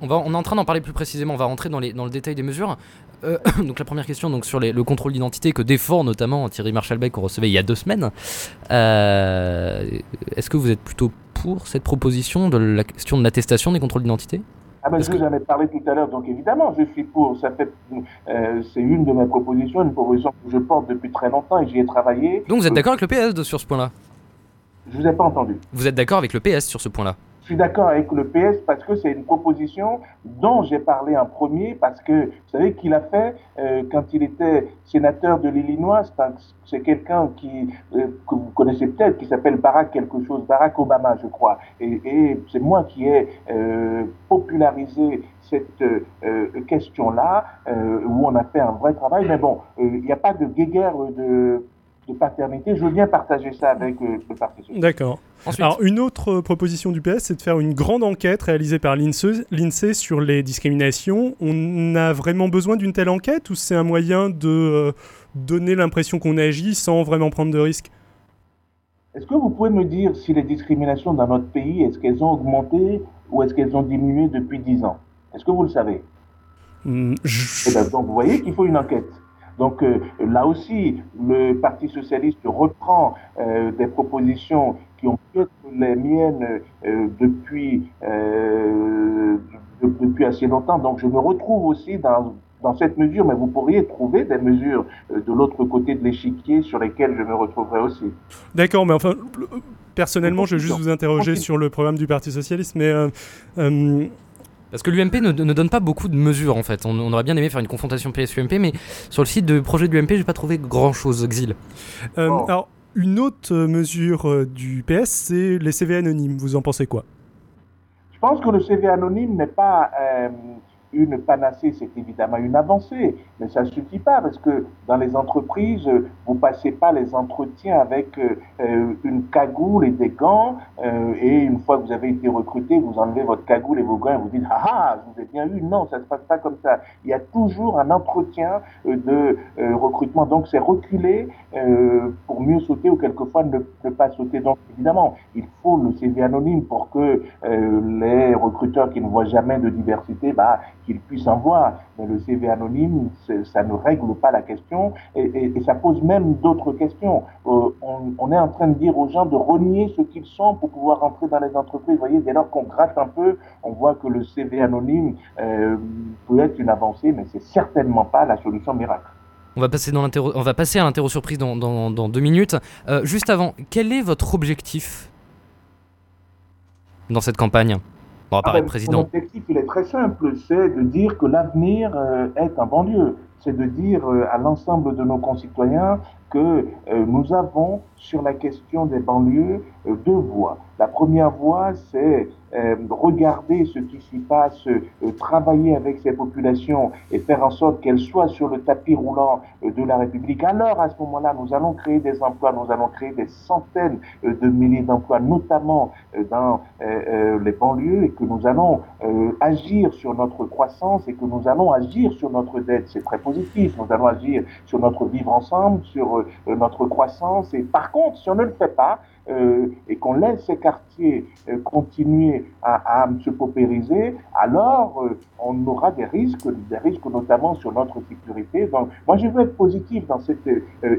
On, 0.00 0.06
va, 0.06 0.16
on 0.16 0.32
est 0.32 0.36
en 0.36 0.42
train 0.42 0.56
d'en 0.56 0.64
parler 0.64 0.80
plus 0.80 0.92
précisément, 0.92 1.34
on 1.34 1.36
va 1.36 1.44
rentrer 1.44 1.68
dans, 1.68 1.80
les, 1.80 1.92
dans 1.92 2.04
le 2.04 2.10
détail 2.10 2.34
des 2.34 2.42
mesures. 2.42 2.76
Euh, 3.24 3.38
donc 3.64 3.78
la 3.78 3.84
première 3.84 4.06
question 4.06 4.30
donc, 4.30 4.44
sur 4.44 4.60
le 4.60 4.82
contrôle 4.84 5.12
d'identité 5.12 5.52
que 5.52 5.62
défend 5.62 6.04
notamment 6.04 6.48
Thierry 6.48 6.72
Marchalbeck 6.72 7.12
qu'on 7.12 7.20
recevait 7.20 7.48
il 7.48 7.52
y 7.52 7.58
a 7.58 7.62
deux 7.62 7.74
semaines. 7.74 8.10
Est-ce 8.70 10.50
que 10.50 10.56
vous 10.56 10.70
êtes 10.70 10.80
plutôt 10.80 11.12
pour 11.34 11.66
cette 11.66 11.82
proposition 11.84 12.48
de 12.48 12.58
la 12.58 12.84
question 12.84 13.18
de 13.18 13.22
l'attestation 13.22 13.72
des 13.72 13.80
contrôles 13.80 14.02
d'identité? 14.02 14.40
Ah 14.82 14.90
ben, 14.90 15.02
je 15.02 15.10
vous 15.10 15.22
en 15.22 15.32
ai 15.32 15.40
parlé 15.40 15.66
tout 15.68 15.82
à 15.86 15.94
l'heure, 15.94 16.08
donc 16.08 16.26
évidemment, 16.28 16.74
je 16.78 16.84
suis 16.92 17.02
pour. 17.04 17.38
Ça 17.40 17.50
fait, 17.50 17.68
euh, 18.28 18.62
c'est 18.72 18.80
une 18.80 19.04
de 19.04 19.12
mes 19.12 19.26
propositions, 19.26 19.82
une 19.82 19.92
proposition 19.92 20.30
que 20.30 20.52
je 20.52 20.58
porte 20.58 20.88
depuis 20.88 21.10
très 21.10 21.28
longtemps 21.28 21.60
et 21.60 21.68
j'y 21.68 21.80
ai 21.80 21.86
travaillé. 21.86 22.44
Donc 22.48 22.60
vous 22.60 22.66
êtes 22.66 22.74
d'accord 22.74 22.94
avec 22.94 23.02
le 23.02 23.08
PS 23.08 23.42
sur 23.42 23.60
ce 23.60 23.66
point-là? 23.66 23.90
Je 24.90 24.96
vous 24.96 25.06
ai 25.06 25.12
pas 25.12 25.24
entendu. 25.24 25.56
Vous 25.72 25.86
êtes 25.86 25.94
d'accord 25.94 26.18
avec 26.18 26.32
le 26.32 26.40
PS 26.40 26.66
sur 26.66 26.80
ce 26.80 26.88
point-là? 26.88 27.16
Je 27.48 27.54
suis 27.54 27.56
d'accord 27.56 27.88
avec 27.88 28.12
le 28.12 28.24
PS 28.24 28.60
parce 28.66 28.84
que 28.84 28.94
c'est 28.96 29.10
une 29.10 29.24
proposition 29.24 30.00
dont 30.22 30.64
j'ai 30.64 30.78
parlé 30.78 31.16
en 31.16 31.24
premier 31.24 31.74
parce 31.74 31.98
que 32.02 32.26
vous 32.26 32.32
savez 32.52 32.74
qu'il 32.74 32.92
a 32.92 33.00
fait 33.00 33.36
euh, 33.58 33.84
quand 33.90 34.04
il 34.12 34.22
était 34.22 34.68
sénateur 34.84 35.40
de 35.40 35.48
l'Illinois, 35.48 36.02
c'est 36.66 36.80
quelqu'un 36.80 37.30
qui 37.38 37.70
euh, 37.94 38.08
que 38.28 38.34
vous 38.34 38.50
connaissez 38.54 38.86
peut-être 38.88 39.16
qui 39.16 39.24
s'appelle 39.24 39.56
Barack 39.56 39.92
quelque 39.92 40.22
chose, 40.26 40.44
Barack 40.46 40.78
Obama 40.78 41.16
je 41.22 41.26
crois, 41.26 41.58
et, 41.80 42.02
et 42.04 42.42
c'est 42.52 42.60
moi 42.60 42.84
qui 42.84 43.06
ai 43.06 43.28
euh, 43.50 44.04
popularisé 44.28 45.22
cette 45.40 45.82
question-là 46.66 47.46
où 47.66 48.28
on 48.28 48.36
a 48.36 48.44
fait 48.44 48.60
un 48.60 48.72
vrai 48.72 48.92
travail. 48.92 49.24
Mais 49.26 49.38
bon, 49.38 49.60
il 49.78 50.02
n'y 50.02 50.12
a 50.12 50.16
pas 50.16 50.34
de 50.34 50.44
guéguerre 50.44 50.92
de 51.16 51.64
de 52.12 52.18
paternité. 52.18 52.76
Je 52.76 52.84
veux 52.84 52.90
bien 52.90 53.06
partager 53.06 53.52
ça 53.52 53.70
avec 53.70 54.00
euh, 54.00 54.18
le 54.28 54.34
Parti 54.34 54.60
socialiste. 54.60 54.82
D'accord. 54.82 55.20
Alors, 55.58 55.78
une 55.82 56.00
autre 56.00 56.40
proposition 56.40 56.90
du 56.90 57.00
PS, 57.00 57.18
c'est 57.20 57.36
de 57.36 57.42
faire 57.42 57.60
une 57.60 57.72
grande 57.72 58.02
enquête 58.02 58.42
réalisée 58.42 58.78
par 58.78 58.96
l'INSEE 58.96 59.94
sur 59.94 60.20
les 60.20 60.42
discriminations. 60.42 61.34
On 61.40 61.94
a 61.94 62.12
vraiment 62.12 62.48
besoin 62.48 62.76
d'une 62.76 62.92
telle 62.92 63.08
enquête 63.08 63.48
ou 63.50 63.54
c'est 63.54 63.74
un 63.74 63.84
moyen 63.84 64.30
de 64.30 64.48
euh, 64.48 64.92
donner 65.34 65.74
l'impression 65.74 66.18
qu'on 66.18 66.36
agit 66.36 66.74
sans 66.74 67.02
vraiment 67.02 67.30
prendre 67.30 67.52
de 67.52 67.58
risques? 67.58 67.90
Est-ce 69.14 69.26
que 69.26 69.34
vous 69.34 69.50
pouvez 69.50 69.70
me 69.70 69.84
dire 69.84 70.14
si 70.16 70.32
les 70.32 70.42
discriminations 70.42 71.14
dans 71.14 71.26
notre 71.26 71.46
pays, 71.46 71.82
est-ce 71.82 71.98
qu'elles 71.98 72.22
ont 72.22 72.30
augmenté 72.30 73.02
ou 73.30 73.42
est-ce 73.42 73.54
qu'elles 73.54 73.76
ont 73.76 73.82
diminué 73.82 74.28
depuis 74.28 74.58
10 74.58 74.84
ans? 74.84 74.98
Est-ce 75.34 75.44
que 75.44 75.50
vous 75.50 75.62
le 75.62 75.68
savez? 75.68 76.02
Hmm, 76.84 77.14
eh 77.24 77.74
ben, 77.74 77.88
Donc, 77.90 78.06
vous 78.06 78.12
voyez 78.12 78.40
qu'il 78.40 78.54
faut 78.54 78.64
une 78.64 78.76
enquête. 78.76 79.10
Donc 79.58 79.82
euh, 79.82 79.98
là 80.24 80.46
aussi, 80.46 80.96
le 81.20 81.54
Parti 81.54 81.88
socialiste 81.88 82.38
reprend 82.44 83.14
euh, 83.38 83.72
des 83.72 83.88
propositions 83.88 84.76
qui 84.98 85.08
ont 85.08 85.18
pu 85.32 85.40
être 85.40 85.50
les 85.76 85.96
miennes 85.96 86.60
euh, 86.86 87.08
depuis, 87.20 87.88
depuis 89.82 90.24
assez 90.24 90.46
longtemps. 90.46 90.78
Donc 90.78 91.00
je 91.00 91.06
me 91.06 91.18
retrouve 91.18 91.66
aussi 91.66 91.98
dans, 91.98 92.34
dans 92.62 92.76
cette 92.76 92.96
mesure, 92.96 93.24
mais 93.24 93.34
vous 93.34 93.48
pourriez 93.48 93.84
trouver 93.84 94.24
des 94.24 94.38
mesures 94.38 94.84
de 95.10 95.32
l'autre 95.32 95.64
côté 95.64 95.94
de 95.94 96.04
l'échiquier 96.04 96.62
sur 96.62 96.78
lesquelles 96.78 97.14
je 97.16 97.22
me 97.22 97.34
retrouverai 97.34 97.80
aussi. 97.80 98.12
D'accord, 98.54 98.86
mais 98.86 98.94
enfin, 98.94 99.14
personnellement, 99.94 100.46
je 100.46 100.56
vais 100.56 100.62
juste 100.62 100.78
vous 100.78 100.88
interroger 100.88 101.36
sur 101.36 101.58
le 101.58 101.70
programme 101.70 101.98
du 101.98 102.06
Parti 102.06 102.32
socialiste, 102.32 102.76
mais 102.76 102.92
parce 104.70 104.82
que 104.82 104.90
l'UMP 104.90 105.14
ne, 105.20 105.32
donne 105.32 105.70
pas 105.70 105.80
beaucoup 105.80 106.08
de 106.08 106.16
mesures 106.16 106.56
en 106.56 106.62
fait. 106.62 106.84
On, 106.86 107.12
aurait 107.12 107.22
bien 107.22 107.36
aimé 107.36 107.48
faire 107.48 107.60
une 107.60 107.68
confrontation 107.68 108.12
PS-UMP, 108.12 108.58
mais 108.58 108.72
sur 109.10 109.22
le 109.22 109.26
site 109.26 109.46
de 109.46 109.60
projet 109.60 109.88
de 109.88 109.96
l'UMP, 109.96 110.16
j'ai 110.16 110.24
pas 110.24 110.32
trouvé 110.32 110.58
grand 110.58 110.92
chose, 110.92 111.26
Xil. 111.26 111.54
Euh, 112.18 112.30
alors, 112.46 112.68
une 112.94 113.18
autre 113.18 113.54
mesure 113.54 114.28
euh, 114.28 114.46
du 114.46 114.84
PS, 114.86 115.08
c'est 115.08 115.58
les 115.58 115.72
CV 115.72 115.96
anonymes. 115.96 116.36
Vous 116.38 116.56
en 116.56 116.62
pensez 116.62 116.86
quoi? 116.86 117.04
Je 118.12 118.18
pense 118.18 118.40
que 118.40 118.50
le 118.50 118.60
CV 118.60 118.88
anonyme 118.88 119.36
n'est 119.36 119.46
pas 119.46 119.90
euh, 120.00 120.28
une 120.92 121.18
panacée, 121.18 121.72
c'est 121.72 121.90
évidemment 121.96 122.38
une 122.38 122.56
avancée, 122.56 123.16
mais 123.40 123.48
ça 123.48 123.62
ne 123.62 123.66
suffit 123.66 123.98
pas 123.98 124.20
parce 124.20 124.38
que 124.38 124.66
dans 124.86 124.96
les 124.96 125.14
entreprises, 125.16 125.88
vous 126.26 126.34
passez 126.34 126.72
pas 126.72 126.92
les 126.92 127.14
entretiens 127.14 127.78
avec 127.80 128.18
euh, 128.18 128.94
une 129.04 129.24
cagoule 129.24 129.86
et 129.86 129.90
des 129.90 130.08
gants 130.10 130.56
euh, 130.84 131.14
et 131.20 131.40
une 131.40 131.58
fois 131.60 131.78
que 131.78 131.86
vous 131.86 131.92
avez 131.92 132.10
été 132.10 132.28
recruté, 132.28 132.78
vous 132.78 132.98
enlevez 132.98 133.22
votre 133.22 133.44
cagoule 133.44 133.80
et 133.80 133.82
vos 133.82 133.96
gants 133.96 134.14
et 134.14 134.16
vous 134.16 134.28
dites 134.28 134.44
ah 134.50 134.68
ah, 134.70 134.98
je 134.98 135.12
vous 135.12 135.28
ai 135.28 135.30
bien 135.32 135.46
eu. 135.46 135.62
Non, 135.62 135.86
ça 135.90 135.98
se 135.98 136.04
passe 136.04 136.22
pas 136.28 136.38
comme 136.38 136.56
ça. 136.62 136.80
Il 137.04 137.10
y 137.10 137.12
a 137.12 137.20
toujours 137.20 137.78
un 137.78 137.90
entretien 137.90 138.60
euh, 138.86 138.96
de 138.96 139.38
euh, 139.58 139.76
recrutement, 139.76 140.26
donc 140.26 140.48
c'est 140.48 140.58
reculer 140.58 141.28
euh, 141.54 142.10
pour 142.26 142.40
mieux 142.40 142.60
sauter 142.60 142.90
ou 142.90 142.96
quelquefois 142.96 143.44
ne, 143.44 143.58
ne, 143.84 143.90
pas 143.90 144.10
sauter. 144.10 144.40
Donc 144.40 144.58
évidemment, 144.74 145.16
il 145.34 145.44
faut 145.62 145.78
le 145.78 145.92
CV 145.92 146.22
anonyme 146.22 146.64
pour 146.64 146.90
que 146.90 147.22
les 147.42 148.34
recruteurs 148.34 148.90
qui 148.90 149.00
ne 149.00 149.08
voient 149.08 149.24
jamais 149.24 149.58
de 149.58 149.68
diversité, 149.68 150.32
bah, 150.32 150.60
qu'ils 150.88 151.00
puissent 151.00 151.26
en 151.26 151.36
voir. 151.36 151.74
Mais 151.98 152.06
le 152.06 152.18
CV 152.20 152.48
anonyme, 152.48 153.10
ça 153.44 153.62
ne 153.62 153.74
règle 153.74 154.14
pas 154.14 154.30
la 154.30 154.42
question 154.42 154.94
et, 155.14 155.52
ça 155.66 155.74
pose 155.74 156.02
même 156.02 156.34
d'autres 156.36 156.72
questions. 156.72 157.24
Euh, 157.46 157.68
on, 158.18 158.32
est 158.32 158.38
en 158.38 158.48
train 158.48 158.68
de 158.68 158.78
dire 158.78 158.96
aux 158.96 159.08
gens 159.08 159.26
de 159.26 159.36
renier 159.36 159.92
ce 159.96 160.02
qu'ils 160.02 160.24
sont 160.24 160.54
pour 160.54 160.70
pouvoir 160.70 161.00
rentrer 161.00 161.28
dans 161.28 161.40
les 161.40 161.54
entreprises. 161.54 161.94
Vous 161.94 162.00
voyez, 162.00 162.20
dès 162.20 162.32
lors 162.32 162.48
qu'on 162.48 162.62
gratte 162.62 162.96
un 162.96 163.08
peu, 163.08 163.36
on 163.62 163.72
voit 163.72 163.96
que 163.96 164.08
le 164.08 164.24
CV 164.24 164.62
anonyme 164.62 165.16
euh, 165.40 165.76
peut 166.26 166.38
être 166.38 166.58
une 166.58 166.70
avancée, 166.70 167.12
mais 167.12 167.26
c'est 167.32 167.42
certainement 167.42 168.06
pas 168.06 168.24
la 168.24 168.40
solution 168.42 168.72
miracle. 168.72 169.10
On 169.56 169.60
va 169.60 169.68
passer, 170.54 170.78
à 170.78 170.84
l'interro 170.84 171.08
surprise 171.08 171.36
dans, 171.36 172.08
deux 172.08 172.20
minutes. 172.20 172.56
Euh, 172.88 173.04
juste 173.04 173.28
avant, 173.28 173.54
quel 173.70 173.92
est 173.92 174.02
votre 174.02 174.34
objectif 174.34 175.10
dans 177.10 177.20
cette 177.20 177.36
campagne? 177.36 177.78
Ah 178.30 178.42
ben, 178.52 178.64
président. 178.66 178.98
L'objectif, 178.98 179.42
il 179.48 179.56
est 179.56 179.66
très 179.66 179.84
simple, 179.84 180.34
c'est 180.46 180.68
de 180.68 180.82
dire 180.82 181.16
que 181.16 181.26
l'avenir 181.26 181.92
euh, 181.94 182.28
est 182.36 182.58
en 182.58 182.66
banlieue. 182.66 183.16
C'est 183.40 183.56
de 183.56 183.64
dire 183.64 184.06
euh, 184.06 184.26
à 184.30 184.36
l'ensemble 184.36 184.96
de 184.96 185.02
nos 185.02 185.18
concitoyens 185.18 186.00
que 186.30 186.66
euh, 186.90 187.06
nous 187.06 187.32
avons 187.32 187.80
sur 187.96 188.20
la 188.20 188.34
question 188.34 188.84
des 188.84 188.98
banlieues 188.98 189.62
deux 190.04 190.12
voies. 190.12 190.58
La 190.78 190.88
première 190.88 191.30
voie, 191.30 191.72
c'est 191.90 192.28
euh, 192.54 192.76
regarder 192.90 193.64
ce 193.66 193.78
qui 193.78 194.00
s'y 194.00 194.18
passe, 194.18 194.66
euh, 194.66 194.80
travailler 195.18 195.76
avec 195.76 195.98
ces 195.98 196.12
populations 196.12 196.92
et 197.10 197.18
faire 197.18 197.44
en 197.44 197.50
sorte 197.50 197.80
qu'elles 197.80 197.98
soient 197.98 198.28
sur 198.28 198.48
le 198.48 198.60
tapis 198.62 198.94
roulant 198.94 199.42
euh, 199.62 199.70
de 199.70 199.84
la 199.84 199.98
République. 199.98 200.42
Alors, 200.44 200.80
à 200.80 200.88
ce 200.88 200.98
moment-là, 201.00 201.34
nous 201.38 201.52
allons 201.54 201.74
créer 201.74 202.00
des 202.00 202.22
emplois, 202.22 202.52
nous 202.52 202.72
allons 202.72 202.88
créer 202.88 203.12
des 203.12 203.28
centaines 203.28 203.98
euh, 204.24 204.34
de 204.40 204.48
milliers 204.48 204.82
d'emplois, 204.82 205.20
notamment 205.20 205.92
dans 206.30 206.60
les 206.80 207.52
banlieues, 207.52 208.04
et 208.04 208.10
que 208.10 208.24
nous 208.24 208.46
allons 208.46 208.80
agir 209.40 209.92
sur 209.92 210.14
notre 210.14 210.44
croissance 210.44 211.06
et 211.08 211.14
que 211.14 211.24
nous 211.24 211.46
allons 211.46 211.72
agir 211.72 212.12
sur 212.12 212.30
notre 212.30 212.60
dette. 212.60 212.88
C'est 212.88 213.04
très 213.04 213.18
positif. 213.18 213.76
Nous 213.78 213.86
allons 213.90 214.06
agir 214.06 214.44
sur 214.66 214.78
notre 214.78 215.04
vivre 215.06 215.32
ensemble, 215.32 215.84
sur 215.84 216.24
notre 216.46 216.86
croissance. 216.86 217.52
Et 217.54 217.62
par 217.62 217.90
contre, 217.90 218.18
si 218.18 218.30
on 218.30 218.34
ne 218.34 218.44
le 218.44 218.54
fait 218.58 218.74
pas, 218.74 219.00
et 219.88 219.96
qu'on 219.96 220.14
laisse 220.14 220.44
ces 220.46 220.56
quartiers 220.56 221.26
euh, 221.48 221.58
continuer 221.64 222.44
à, 222.62 223.02
à, 223.02 223.08
se 223.24 223.30
paupériser, 223.30 224.16
alors 224.34 225.02
euh, 225.04 225.18
on 225.38 225.66
aura 225.66 225.90
des 225.90 226.04
risques, 226.04 226.48
des 226.70 226.78
risques 226.78 227.04
notamment 227.04 227.54
sur 227.56 227.72
notre 227.72 228.00
sécurité. 228.08 228.66
Donc, 228.66 228.88
moi, 229.06 229.16
je 229.16 229.26
veux 229.28 229.42
être 229.42 229.56
positif 229.56 230.06
dans 230.06 230.20
cette 230.20 230.46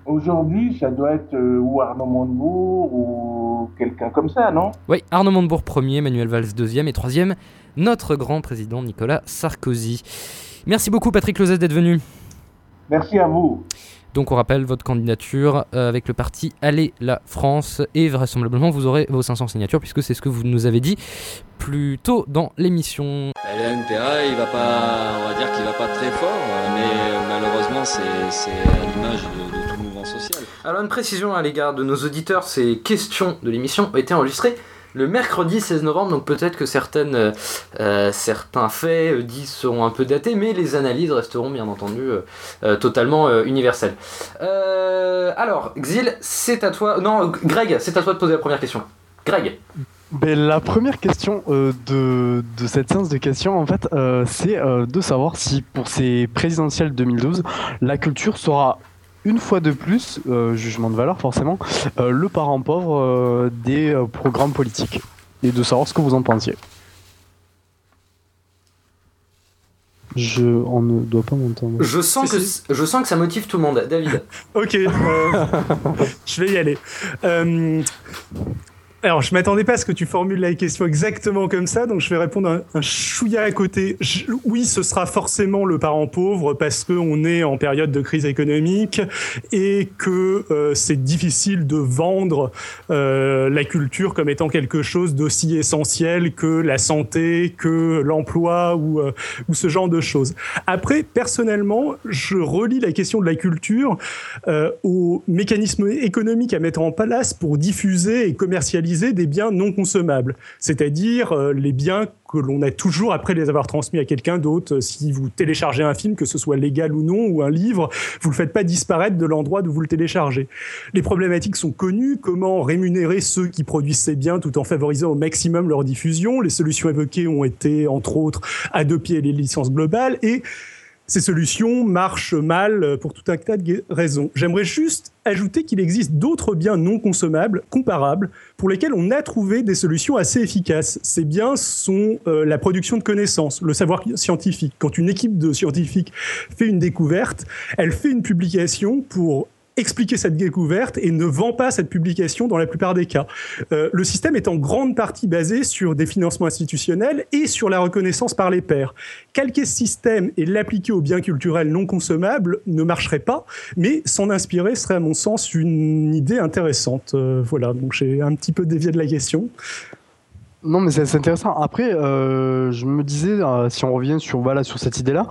Aujourd'hui, 0.06 0.78
ça 0.78 0.92
doit 0.92 1.14
être 1.14 1.34
euh, 1.34 1.58
ou 1.60 1.80
Arnaud 1.82 2.06
Montebourg 2.06 2.94
ou 2.94 3.70
quelqu'un 3.78 4.10
comme 4.10 4.28
ça, 4.28 4.52
non? 4.52 4.72
Oui, 4.90 5.02
Arnaud 5.12 5.32
Montebourg 5.32 5.64
premier, 5.64 6.02
Manuel 6.02 6.28
Valls 6.28 6.54
deuxième 6.54 6.90
et 6.90 6.94
troisième, 6.94 7.36
notre 7.78 8.18
grand 8.18 8.42
président 8.42 8.84
Nicolas 8.84 9.22
Sarkozy. 9.26 10.02
Merci 10.68 10.90
beaucoup 10.90 11.12
Patrick 11.12 11.40
Lozès 11.40 11.58
d'être 11.58 11.74
venu. 11.74 12.00
Merci 12.90 13.18
à 13.18 13.28
vous. 13.28 13.64
Donc 14.14 14.32
on 14.32 14.36
rappelle 14.36 14.64
votre 14.64 14.84
candidature 14.84 15.66
euh, 15.74 15.90
avec 15.90 16.08
le 16.08 16.14
parti 16.14 16.52
Allez 16.62 16.94
la 17.00 17.22
France 17.26 17.82
et 17.96 18.10
vraisemblablement 18.10 18.70
vous 18.70 18.86
aurez 18.86 19.08
vos 19.10 19.22
500 19.22 19.48
signatures 19.48 19.80
puisque 19.80 20.04
c'est 20.04 20.14
ce 20.14 20.22
que 20.22 20.30
vous 20.30 20.44
nous 20.44 20.66
avez 20.66 20.80
dit 20.80 20.98
plus 21.58 21.98
tôt 22.02 22.26
dans 22.28 22.52
l'émission. 22.58 23.32
Le 23.36 23.64
NPA, 23.64 24.26
il 24.26 24.36
va 24.36 24.46
pas, 24.46 25.14
on 25.20 25.30
va 25.30 25.34
dire 25.38 25.52
qu'il 25.54 25.64
va 25.64 25.74
pas 25.74 25.88
très 25.88 26.12
fort, 26.12 26.30
mais 26.74 26.82
euh, 26.82 27.20
malheureusement, 27.28 27.86
c'est 27.86 28.02
c'est 28.30 28.52
à 28.52 28.96
l'image 28.96 29.22
de, 29.24 29.58
de 29.58 29.70
tout 29.70 29.82
mouvement 29.82 30.04
social. 30.04 30.44
Alors 30.66 30.82
une 30.82 30.90
précision 30.90 31.34
à 31.34 31.42
l'égard 31.42 31.74
de 31.74 31.84
nos 31.84 31.96
auditeurs, 31.96 32.44
ces 32.44 32.80
questions 32.80 33.38
de 33.42 33.50
l'émission 33.50 33.90
ont 33.94 33.98
été 33.98 34.14
enregistrées 34.14 34.56
le 34.94 35.08
mercredi 35.08 35.60
16 35.60 35.84
novembre, 35.84 36.12
donc 36.12 36.26
peut-être 36.26 36.58
que 36.58 36.66
certaines, 36.66 37.16
euh, 37.16 37.32
euh, 37.80 38.12
certains 38.12 38.70
faits 38.70 39.14
euh, 39.14 39.24
dits 39.24 39.48
seront 39.48 39.86
un 39.86 39.90
peu 39.90 40.06
datés, 40.06 40.36
mais 40.36 40.54
les 40.54 40.76
analyses 40.76 41.12
resteront 41.12 41.50
bien 41.50 41.68
entendu 41.68 42.02
totalement 42.80 43.44
universelles. 43.44 43.96
Alors, 44.40 45.74
Xil, 45.78 46.16
c'est 46.22 46.64
à 46.64 46.72
toi. 46.72 47.00
Non, 47.00 47.32
Greg, 47.44 47.78
c'est 47.80 47.98
à 47.98 48.04
toi 48.04 48.14
de 48.14 48.20
poser 48.20 48.34
la 48.34 48.40
première 48.40 48.60
question. 48.60 48.84
Greg. 49.26 49.60
Ben, 50.12 50.38
la 50.38 50.60
première 50.60 51.00
question 51.00 51.44
de, 51.48 52.44
de 52.58 52.68
cette 52.68 52.90
séance 52.90 53.10
de 53.10 53.18
questions, 53.18 53.60
en 53.60 53.66
fait, 53.66 53.88
c'est 54.26 54.60
de 54.60 55.02
savoir 55.02 55.38
si 55.38 55.62
pour 55.62 55.88
ces 55.88 56.28
présidentielles 56.28 56.94
2012, 56.94 57.44
la 57.82 57.98
culture 57.98 58.38
sera 58.38 58.80
une 59.26 59.40
fois 59.40 59.60
de 59.60 59.72
plus, 59.72 60.20
euh, 60.28 60.56
jugement 60.56 60.90
de 60.90 60.96
valeur 60.96 61.20
forcément, 61.20 61.58
euh, 62.00 62.12
le 62.12 62.30
parent 62.30 62.62
pauvre 62.62 63.00
euh, 63.00 63.50
des 63.52 63.94
euh, 63.94 64.06
programmes 64.06 64.52
politiques. 64.52 65.02
Et 65.44 65.52
de 65.52 65.64
savoir 65.64 65.88
ce 65.88 65.94
que 65.94 66.00
vous 66.00 66.14
en 66.14 66.22
pensiez. 66.22 66.56
Je, 70.16 70.44
on 70.46 70.82
ne 70.82 71.02
doit 71.02 71.24
pas 71.24 71.36
m'entendre. 71.36 71.82
Je 71.82 72.00
sens, 72.02 72.32
que, 72.32 72.38
je 72.74 72.86
sens 72.86 73.02
que 73.02 73.08
ça 73.08 73.16
motive 73.16 73.48
tout 73.48 73.58
le 73.58 73.64
monde. 73.64 73.86
David. 73.90 74.22
Ok, 74.54 74.76
euh, 74.76 75.46
je 76.26 76.44
vais 76.44 76.52
y 76.52 76.58
aller. 76.58 76.78
Alors, 79.06 79.22
je 79.22 79.34
m'attendais 79.34 79.66
pas 79.66 79.74
à 79.74 79.78
ce 79.78 79.84
que 79.84 79.92
tu 79.92 80.06
formules 80.06 80.40
la 80.40 80.54
question 80.54 80.86
exactement 80.86 81.50
comme 81.50 81.68
ça, 81.68 81.88
donc 81.88 82.00
je 82.00 82.10
vais 82.10 82.16
répondre 82.16 82.48
un, 82.48 82.62
un 82.74 82.80
chouïa 82.82 83.42
à 83.42 83.52
côté. 83.52 83.98
Oui, 84.46 84.64
ce 84.64 84.82
sera 84.82 85.06
forcément 85.06 85.66
le 85.66 85.78
parent 85.78 86.08
pauvre 86.08 86.54
parce 86.54 86.86
qu'on 86.86 87.26
est 87.26 87.44
en 87.44 87.58
période 87.58 87.92
de 87.92 88.00
crise 88.00 88.24
économique 88.24 89.02
et 89.52 89.90
que 89.98 90.46
euh, 90.52 90.74
c'est 90.74 91.04
difficile 91.04 91.68
de 91.68 91.76
vendre 91.76 92.54
euh, 92.92 93.50
la 93.50 93.66
culture 93.66 94.14
comme 94.14 94.30
étant 94.30 94.48
quelque 94.48 94.82
chose 94.82 95.16
d'aussi 95.16 95.58
essentiel 95.58 96.34
que 96.34 96.62
la 96.62 96.78
santé, 96.78 97.54
que 97.58 98.02
l'emploi 98.06 98.78
ou, 98.78 99.02
euh, 99.02 99.12
ou 99.50 99.54
ce 99.54 99.68
genre 99.68 99.90
de 99.90 100.00
choses. 100.00 100.34
Après, 100.66 101.04
personnellement, 101.04 101.96
je 102.06 102.38
relie 102.38 102.80
la 102.80 102.94
question 102.94 103.20
de 103.20 103.26
la 103.26 103.36
culture 103.36 103.98
aux 104.84 105.24
mécanismes 105.28 105.90
économiques 105.90 106.54
à 106.54 106.60
mettre 106.60 106.82
en 106.82 106.94
place 106.94 107.34
pour 107.34 107.58
diffuser 107.58 108.30
et 108.30 108.34
commercialiser 108.34 108.93
des 108.94 109.28
biens 109.28 109.52
non 109.52 109.72
consommables, 109.72 110.36
c'est-à-dire 110.60 111.32
euh, 111.32 111.54
les 111.54 111.72
biens 111.72 112.08
que 112.32 112.38
l'on 112.38 112.62
a 112.62 112.72
toujours 112.72 113.14
après 113.14 113.34
les 113.34 113.50
avoir 113.50 113.68
transmis 113.68 114.00
à 114.00 114.06
quelqu'un 114.06 114.38
d'autre. 114.38 114.80
Si 114.80 115.12
vous 115.12 115.30
téléchargez 115.30 115.84
un 115.84 115.94
film, 115.94 116.16
que 116.16 116.26
ce 116.26 116.38
soit 116.38 116.58
légal 116.58 116.94
ou 116.94 117.04
non, 117.04 117.28
ou 117.28 117.44
un 117.44 117.50
livre, 117.50 117.90
vous 118.22 118.30
le 118.30 118.36
faites 118.36 118.54
pas 118.54 118.64
disparaître 118.64 119.18
de 119.18 119.26
l'endroit 119.26 119.62
d'où 119.62 119.72
vous 119.72 119.82
le 119.82 119.88
téléchargez. 119.88 120.48
Les 120.94 121.02
problématiques 121.02 121.56
sont 121.56 121.72
connues. 121.72 122.18
Comment 122.20 122.62
rémunérer 122.62 123.22
ceux 123.22 123.48
qui 123.48 123.64
produisent 123.64 124.00
ces 124.00 124.16
biens 124.16 124.40
tout 124.40 124.58
en 124.58 124.64
favorisant 124.64 125.12
au 125.12 125.16
maximum 125.16 125.70
leur 125.70 125.84
diffusion? 125.84 126.42
Les 126.42 126.50
solutions 126.50 126.90
évoquées 126.90 127.28
ont 127.28 127.44
été, 127.44 127.88
entre 127.88 128.18
autres, 128.18 128.42
Adopi 128.72 129.16
et 129.16 129.22
les 129.22 129.32
licences 129.32 129.72
globales. 129.72 130.18
Et 130.24 130.42
ces 131.08 131.22
solutions 131.22 131.84
marchent 131.84 132.34
mal 132.34 132.98
pour 133.00 133.14
tout 133.14 133.24
un 133.32 133.38
tas 133.38 133.58
de 133.58 133.84
raisons. 133.90 134.32
J'aimerais 134.36 134.64
juste 134.64 135.14
ajouter 135.26 135.64
qu'il 135.64 135.80
existe 135.80 136.14
d'autres 136.14 136.56
biens 136.56 136.78
non 136.78 137.00
consommables, 137.00 137.64
comparables, 137.70 138.30
pour 138.58 138.70
lesquels 138.70 138.94
on 138.94 139.12
a 139.12 139.22
trouvé 139.22 139.64
des 139.64 139.76
solutions 139.76 140.18
assez 140.18 140.42
efficaces. 140.42 141.00
Ces 141.02 141.26
biens 141.26 141.56
sont 141.56 142.20
euh, 142.28 142.46
la 142.46 142.58
production 142.58 142.98
de 142.98 143.04
connaissances, 143.04 143.62
le 143.62 143.74
savoir 143.74 144.04
scientifique. 144.16 144.74
Quand 144.80 144.98
une 144.98 145.10
équipe 145.10 145.38
de 145.38 145.54
scientifiques 145.54 146.12
fait 146.16 146.68
une 146.68 146.80
découverte, 146.80 147.46
elle 147.78 147.92
fait 147.92 148.12
une 148.12 148.22
publication 148.22 149.02
pour 149.02 149.48
expliquer 149.78 150.18
cette 150.18 150.38
découverte 150.38 150.98
et 150.98 151.12
ne 151.12 151.26
vend 151.26 151.54
pas 151.54 151.72
cette 151.72 151.90
publication 151.90 152.48
dans 152.48 152.58
la 152.58 152.68
plupart 152.68 152.94
des 152.94 153.06
cas. 153.06 153.26
Euh, 153.72 153.90
le 153.92 154.04
système 154.04 154.36
est 154.36 154.48
en 154.48 154.56
grande 154.56 154.96
partie 154.96 155.28
basé 155.28 155.64
sur 155.64 155.96
des 155.96 156.06
financements 156.06 156.48
institutionnels 156.48 157.26
et 157.32 157.48
sur 157.48 157.70
la 157.70 157.80
reconnaissance 157.80 158.34
par 158.34 158.50
les 158.50 158.62
pairs. 158.62 158.94
Calquer 159.34 159.66
ce 159.66 159.76
système 159.76 160.32
et 160.38 160.46
l'appliquer 160.46 160.92
aux 160.92 161.02
biens 161.02 161.22
culturels 161.22 161.70
non 161.70 161.86
consommables 161.86 162.60
ne 162.68 162.84
marcherait 162.84 163.20
pas, 163.20 163.46
mais 163.78 164.02
s'en 164.06 164.30
inspirer 164.30 164.76
serait 164.76 164.96
à 164.96 165.00
mon 165.00 165.14
sens 165.14 165.54
une 165.54 166.14
idée 166.14 166.40
intéressante. 166.40 167.14
Euh, 167.14 167.42
voilà, 167.44 167.74
donc 167.74 167.94
j'ai 167.94 168.22
un 168.22 168.36
petit 168.36 168.52
peu 168.52 168.66
dévié 168.66 168.92
de 168.92 168.98
la 168.98 169.08
question. 169.08 169.50
Non, 170.64 170.80
mais 170.80 170.92
c'est 170.92 171.16
intéressant. 171.16 171.54
Après, 171.60 171.92
je 171.92 172.86
me 172.86 173.04
disais, 173.04 173.40
si 173.68 173.84
on 173.84 173.94
revient 173.94 174.16
sur, 174.20 174.40
voilà, 174.40 174.64
sur 174.64 174.80
cette 174.80 174.98
idée-là, 174.98 175.28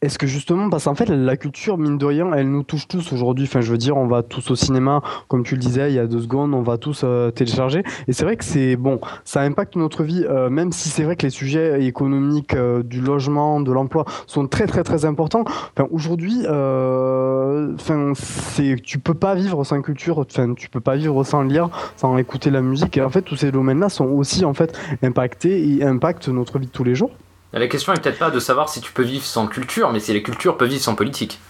est-ce 0.00 0.16
que 0.16 0.28
justement, 0.28 0.70
parce 0.70 0.84
qu'en 0.84 0.94
fait, 0.94 1.08
la 1.08 1.36
culture, 1.36 1.76
mine 1.76 1.98
de 1.98 2.06
rien, 2.06 2.32
elle 2.32 2.48
nous 2.48 2.62
touche 2.62 2.86
tous 2.86 3.12
aujourd'hui. 3.12 3.46
Enfin, 3.48 3.60
je 3.60 3.72
veux 3.72 3.78
dire, 3.78 3.96
on 3.96 4.06
va 4.06 4.22
tous 4.22 4.48
au 4.52 4.54
cinéma, 4.54 5.02
comme 5.26 5.42
tu 5.42 5.56
le 5.56 5.60
disais 5.60 5.90
il 5.90 5.96
y 5.96 5.98
a 5.98 6.06
deux 6.06 6.20
secondes, 6.20 6.54
on 6.54 6.62
va 6.62 6.78
tous 6.78 7.00
euh, 7.02 7.32
télécharger. 7.32 7.82
Et 8.06 8.12
c'est 8.12 8.24
vrai 8.24 8.36
que 8.36 8.44
c'est 8.44 8.76
bon, 8.76 9.00
ça 9.24 9.40
impacte 9.40 9.74
notre 9.74 10.04
vie, 10.04 10.24
euh, 10.28 10.50
même 10.50 10.70
si 10.70 10.88
c'est 10.88 11.02
vrai 11.02 11.16
que 11.16 11.24
les 11.24 11.30
sujets 11.30 11.84
économiques, 11.84 12.54
euh, 12.54 12.84
du 12.84 13.00
logement, 13.00 13.60
de 13.60 13.72
l'emploi 13.72 14.04
sont 14.28 14.46
très 14.46 14.68
très 14.68 14.84
très 14.84 15.04
importants. 15.04 15.42
Enfin, 15.44 15.88
aujourd'hui, 15.90 16.42
enfin, 16.46 18.12
c'est, 18.14 18.76
tu 18.80 19.00
peux 19.00 19.14
pas 19.14 19.34
vivre 19.34 19.64
sans 19.64 19.82
culture. 19.82 20.18
Enfin, 20.18 20.54
tu 20.54 20.68
peux 20.68 20.80
pas 20.80 20.94
vivre 20.94 21.24
sans 21.24 21.42
lire, 21.42 21.70
sans 21.96 22.16
écouter 22.18 22.50
la 22.50 22.60
musique. 22.60 22.96
Et 22.96 23.02
en 23.02 23.10
fait, 23.10 23.22
tous 23.22 23.36
ces 23.36 23.50
domaines-là 23.50 23.88
sont 23.88 24.06
aussi 24.06 24.44
en 24.44 24.54
fait 24.54 24.78
impactés 25.02 25.68
et 25.68 25.82
impactent 25.82 26.28
notre 26.28 26.60
vie 26.60 26.66
de 26.66 26.72
tous 26.72 26.84
les 26.84 26.94
jours. 26.94 27.10
La 27.52 27.66
question 27.66 27.92
est 27.94 28.00
peut-être 28.02 28.18
pas 28.18 28.30
de 28.30 28.40
savoir 28.40 28.68
si 28.68 28.80
tu 28.80 28.92
peux 28.92 29.02
vivre 29.02 29.24
sans 29.24 29.46
culture, 29.46 29.90
mais 29.92 30.00
si 30.00 30.12
les 30.12 30.22
cultures 30.22 30.56
peuvent 30.56 30.68
vivre 30.68 30.82
sans 30.82 30.94
politique. 30.94 31.40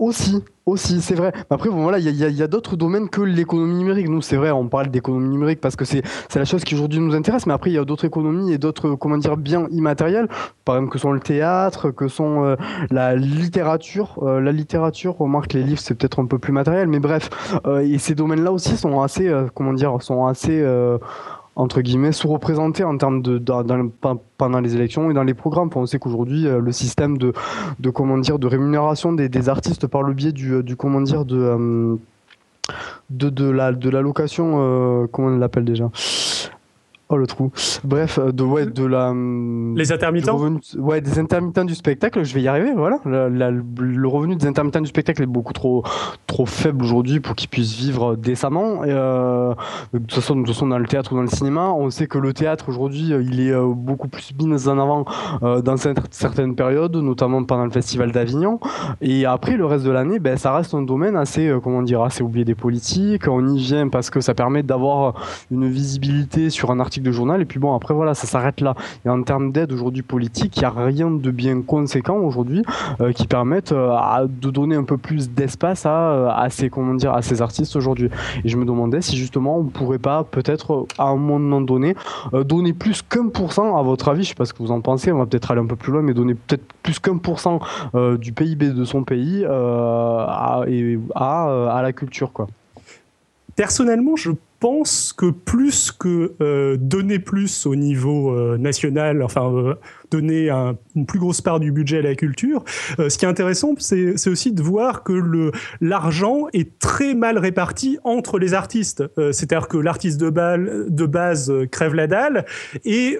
Aussi, 0.00 0.42
aussi, 0.64 1.02
c'est 1.02 1.14
vrai. 1.14 1.30
Après, 1.50 1.68
voilà, 1.68 1.98
il 1.98 2.16
y 2.16 2.42
a, 2.42 2.46
d'autres 2.46 2.74
domaines 2.74 3.10
que 3.10 3.20
l'économie 3.20 3.74
numérique. 3.74 4.08
Nous, 4.08 4.22
c'est 4.22 4.36
vrai, 4.36 4.50
on 4.50 4.66
parle 4.66 4.88
d'économie 4.88 5.28
numérique 5.28 5.60
parce 5.60 5.76
que 5.76 5.84
c'est 5.84 6.02
la 6.34 6.46
chose 6.46 6.64
qui 6.64 6.74
aujourd'hui 6.74 7.00
nous 7.00 7.14
intéresse, 7.14 7.46
mais 7.46 7.52
après, 7.52 7.68
il 7.68 7.74
y 7.74 7.78
a 7.78 7.84
d'autres 7.84 8.06
économies 8.06 8.50
et 8.50 8.56
d'autres, 8.56 8.94
comment 8.94 9.18
dire, 9.18 9.36
biens 9.36 9.68
immatériels, 9.70 10.26
par 10.64 10.76
exemple, 10.76 10.92
que 10.92 10.98
sont 10.98 11.12
le 11.12 11.20
théâtre, 11.20 11.90
que 11.90 12.08
sont 12.08 12.44
euh, 12.44 12.56
la 12.90 13.14
littérature. 13.14 14.18
Euh, 14.22 14.40
la 14.40 14.52
littérature, 14.52 15.18
remarque, 15.18 15.52
les 15.52 15.62
livres, 15.62 15.80
c'est 15.80 15.94
peut-être 15.94 16.18
un 16.18 16.26
peu 16.26 16.38
plus 16.38 16.54
matériel, 16.54 16.88
mais 16.88 16.98
bref. 16.98 17.28
Euh, 17.66 17.80
et 17.80 17.98
ces 17.98 18.14
domaines-là 18.14 18.52
aussi 18.52 18.78
sont 18.78 19.02
assez, 19.02 19.30
comment 19.54 19.74
dire, 19.74 20.00
sont 20.00 20.24
assez 20.26 20.64
entre 21.56 21.80
guillemets, 21.80 22.12
sous-représentés 22.12 22.84
en 22.84 22.96
termes 22.96 23.22
de, 23.22 23.42
pendant 24.38 24.60
les 24.60 24.74
élections 24.74 25.10
et 25.10 25.14
dans 25.14 25.24
les 25.24 25.34
programmes. 25.34 25.70
On 25.74 25.86
sait 25.86 25.98
qu'aujourd'hui, 25.98 26.46
euh, 26.46 26.60
le 26.60 26.72
système 26.72 27.18
de, 27.18 27.32
de, 27.78 27.90
comment 27.90 28.18
dire, 28.18 28.38
de 28.38 28.46
rémunération 28.46 29.12
des, 29.12 29.48
artistes 29.48 29.86
par 29.86 30.02
le 30.02 30.12
biais 30.12 30.32
du, 30.32 30.62
du 30.62 30.76
comment 30.76 31.00
dire, 31.00 31.24
de, 31.24 31.36
euh, 31.36 31.96
de, 33.10 33.30
de, 33.30 33.50
la, 33.50 33.72
de 33.72 33.90
l'allocation, 33.90 34.58
euh, 34.58 35.06
comment 35.10 35.28
on 35.28 35.38
l'appelle 35.38 35.64
déjà? 35.64 35.90
Oh 37.12 37.16
le 37.16 37.26
trou. 37.26 37.50
Bref, 37.82 38.20
euh, 38.20 38.30
de 38.30 38.44
ouais, 38.44 38.66
de 38.66 38.84
la. 38.84 39.12
Les 39.74 39.90
intermittents. 39.90 40.38
ouais, 40.78 41.00
des 41.00 41.18
intermittents 41.18 41.64
du 41.64 41.74
spectacle. 41.74 42.22
Je 42.22 42.32
vais 42.32 42.42
y 42.42 42.46
arriver. 42.46 42.72
Voilà. 42.72 43.00
le 43.04 44.06
revenu 44.06 44.36
des 44.36 44.46
intermittents 44.46 44.80
du 44.80 44.86
spectacle 44.86 45.24
est 45.24 45.26
beaucoup 45.26 45.52
trop 45.52 45.82
trop 46.28 46.46
faible 46.46 46.84
aujourd'hui 46.84 47.18
pour 47.18 47.34
qu'ils 47.34 47.48
puissent 47.48 47.74
vivre 47.74 48.14
décemment. 48.14 48.84
Et, 48.84 48.90
euh, 48.92 49.54
de 49.92 49.98
toute 49.98 50.12
façon, 50.12 50.36
de 50.36 50.42
toute 50.44 50.54
façon, 50.54 50.68
dans 50.68 50.78
le 50.78 50.86
théâtre 50.86 51.12
ou 51.12 51.16
dans 51.16 51.22
le 51.22 51.28
cinéma, 51.28 51.70
on 51.70 51.90
sait 51.90 52.06
que 52.06 52.18
le 52.18 52.32
théâtre 52.32 52.68
aujourd'hui, 52.68 53.12
euh, 53.12 53.24
il 53.24 53.40
est 53.40 53.54
beaucoup 53.74 54.06
plus 54.06 54.32
mis 54.40 54.68
en 54.68 54.78
avant 54.78 55.04
dans 55.42 55.76
certaines 56.10 56.54
périodes, 56.54 56.94
notamment 56.94 57.42
pendant 57.42 57.64
le 57.64 57.72
festival 57.72 58.12
d'Avignon. 58.12 58.60
Et 59.00 59.26
après, 59.26 59.56
le 59.56 59.66
reste 59.66 59.84
de 59.84 59.90
l'année, 59.90 60.20
ben, 60.20 60.36
ça 60.36 60.54
reste 60.54 60.74
un 60.74 60.82
domaine 60.82 61.16
assez, 61.16 61.52
comment 61.60 61.82
dire, 61.82 62.02
assez 62.02 62.22
oublié 62.22 62.44
des 62.44 62.54
politiques. 62.54 63.26
On 63.26 63.48
y 63.48 63.58
vient 63.58 63.88
parce 63.88 64.10
que 64.10 64.20
ça 64.20 64.34
permet 64.34 64.62
d'avoir 64.62 65.14
une 65.50 65.68
visibilité 65.68 66.50
sur 66.50 66.70
un 66.70 66.78
article 66.78 66.99
de 67.00 67.12
journal. 67.12 67.40
Et 67.40 67.44
puis 67.44 67.58
bon, 67.58 67.74
après 67.74 67.94
voilà, 67.94 68.14
ça 68.14 68.26
s'arrête 68.26 68.60
là. 68.60 68.74
Et 69.04 69.08
en 69.08 69.22
termes 69.22 69.52
d'aide 69.52 69.72
aujourd'hui 69.72 70.02
politique, 70.02 70.56
il 70.56 70.60
n'y 70.60 70.66
a 70.66 70.70
rien 70.70 71.10
de 71.10 71.30
bien 71.30 71.62
conséquent 71.62 72.16
aujourd'hui 72.16 72.62
euh, 73.00 73.12
qui 73.12 73.26
permette 73.26 73.72
euh, 73.72 74.26
de 74.28 74.50
donner 74.50 74.76
un 74.76 74.84
peu 74.84 74.96
plus 74.96 75.30
d'espace 75.30 75.86
à, 75.86 75.90
euh, 75.90 76.28
à, 76.28 76.50
ces, 76.50 76.70
comment 76.70 76.94
dire, 76.94 77.12
à 77.12 77.22
ces 77.22 77.42
artistes 77.42 77.76
aujourd'hui. 77.76 78.10
Et 78.44 78.48
je 78.48 78.56
me 78.56 78.64
demandais 78.64 79.00
si 79.00 79.16
justement 79.16 79.58
on 79.58 79.64
pourrait 79.64 79.98
pas 79.98 80.24
peut-être 80.24 80.86
à 80.98 81.08
un 81.08 81.16
moment 81.16 81.60
donné 81.60 81.94
donner 82.32 82.72
plus 82.72 83.02
qu'un 83.02 83.28
pour 83.28 83.52
cent 83.52 83.76
à 83.76 83.82
votre 83.82 84.08
avis, 84.08 84.24
je 84.24 84.30
sais 84.30 84.34
pas 84.34 84.44
ce 84.44 84.52
que 84.52 84.62
vous 84.62 84.70
en 84.70 84.80
pensez, 84.80 85.12
on 85.12 85.18
va 85.18 85.26
peut-être 85.26 85.50
aller 85.50 85.60
un 85.60 85.66
peu 85.66 85.76
plus 85.76 85.92
loin, 85.92 86.02
mais 86.02 86.14
donner 86.14 86.34
peut-être 86.34 86.64
plus 86.82 86.98
qu'un 86.98 87.18
pour 87.18 87.40
cent 87.40 87.60
du 87.94 88.32
PIB 88.32 88.70
de 88.70 88.84
son 88.84 89.04
pays 89.04 89.44
à, 89.46 90.62
et, 90.66 90.98
à 91.14 91.80
la 91.82 91.92
culture 91.92 92.32
quoi. 92.32 92.46
Personnellement, 93.56 94.16
je 94.16 94.30
pense 94.60 95.12
que 95.14 95.30
plus 95.30 95.90
que 95.90 96.34
euh, 96.40 96.76
donner 96.78 97.18
plus 97.18 97.66
au 97.66 97.74
niveau 97.74 98.30
euh, 98.30 98.58
national, 98.58 99.22
enfin 99.22 99.76
donner 100.10 100.50
une 100.96 101.06
plus 101.06 101.18
grosse 101.18 101.40
part 101.40 101.60
du 101.60 101.72
budget 101.72 101.98
à 101.98 102.02
la 102.02 102.14
culture. 102.14 102.64
Euh, 102.98 103.08
ce 103.08 103.18
qui 103.18 103.24
est 103.24 103.28
intéressant, 103.28 103.74
c'est 103.78 104.28
aussi 104.28 104.52
de 104.52 104.62
voir 104.62 105.02
que 105.02 105.52
l'argent 105.80 106.46
est 106.52 106.78
très 106.78 107.14
mal 107.14 107.38
réparti 107.38 107.98
entre 108.04 108.38
les 108.38 108.54
artistes. 108.54 109.04
Euh, 109.18 109.32
c'est-à-dire 109.32 109.68
que 109.68 109.76
l'artiste 109.76 110.20
de, 110.20 110.30
base 111.06 111.50
euh, 111.50 111.66
crève 111.66 111.94
la 111.94 112.06
dalle 112.06 112.44
et 112.84 113.18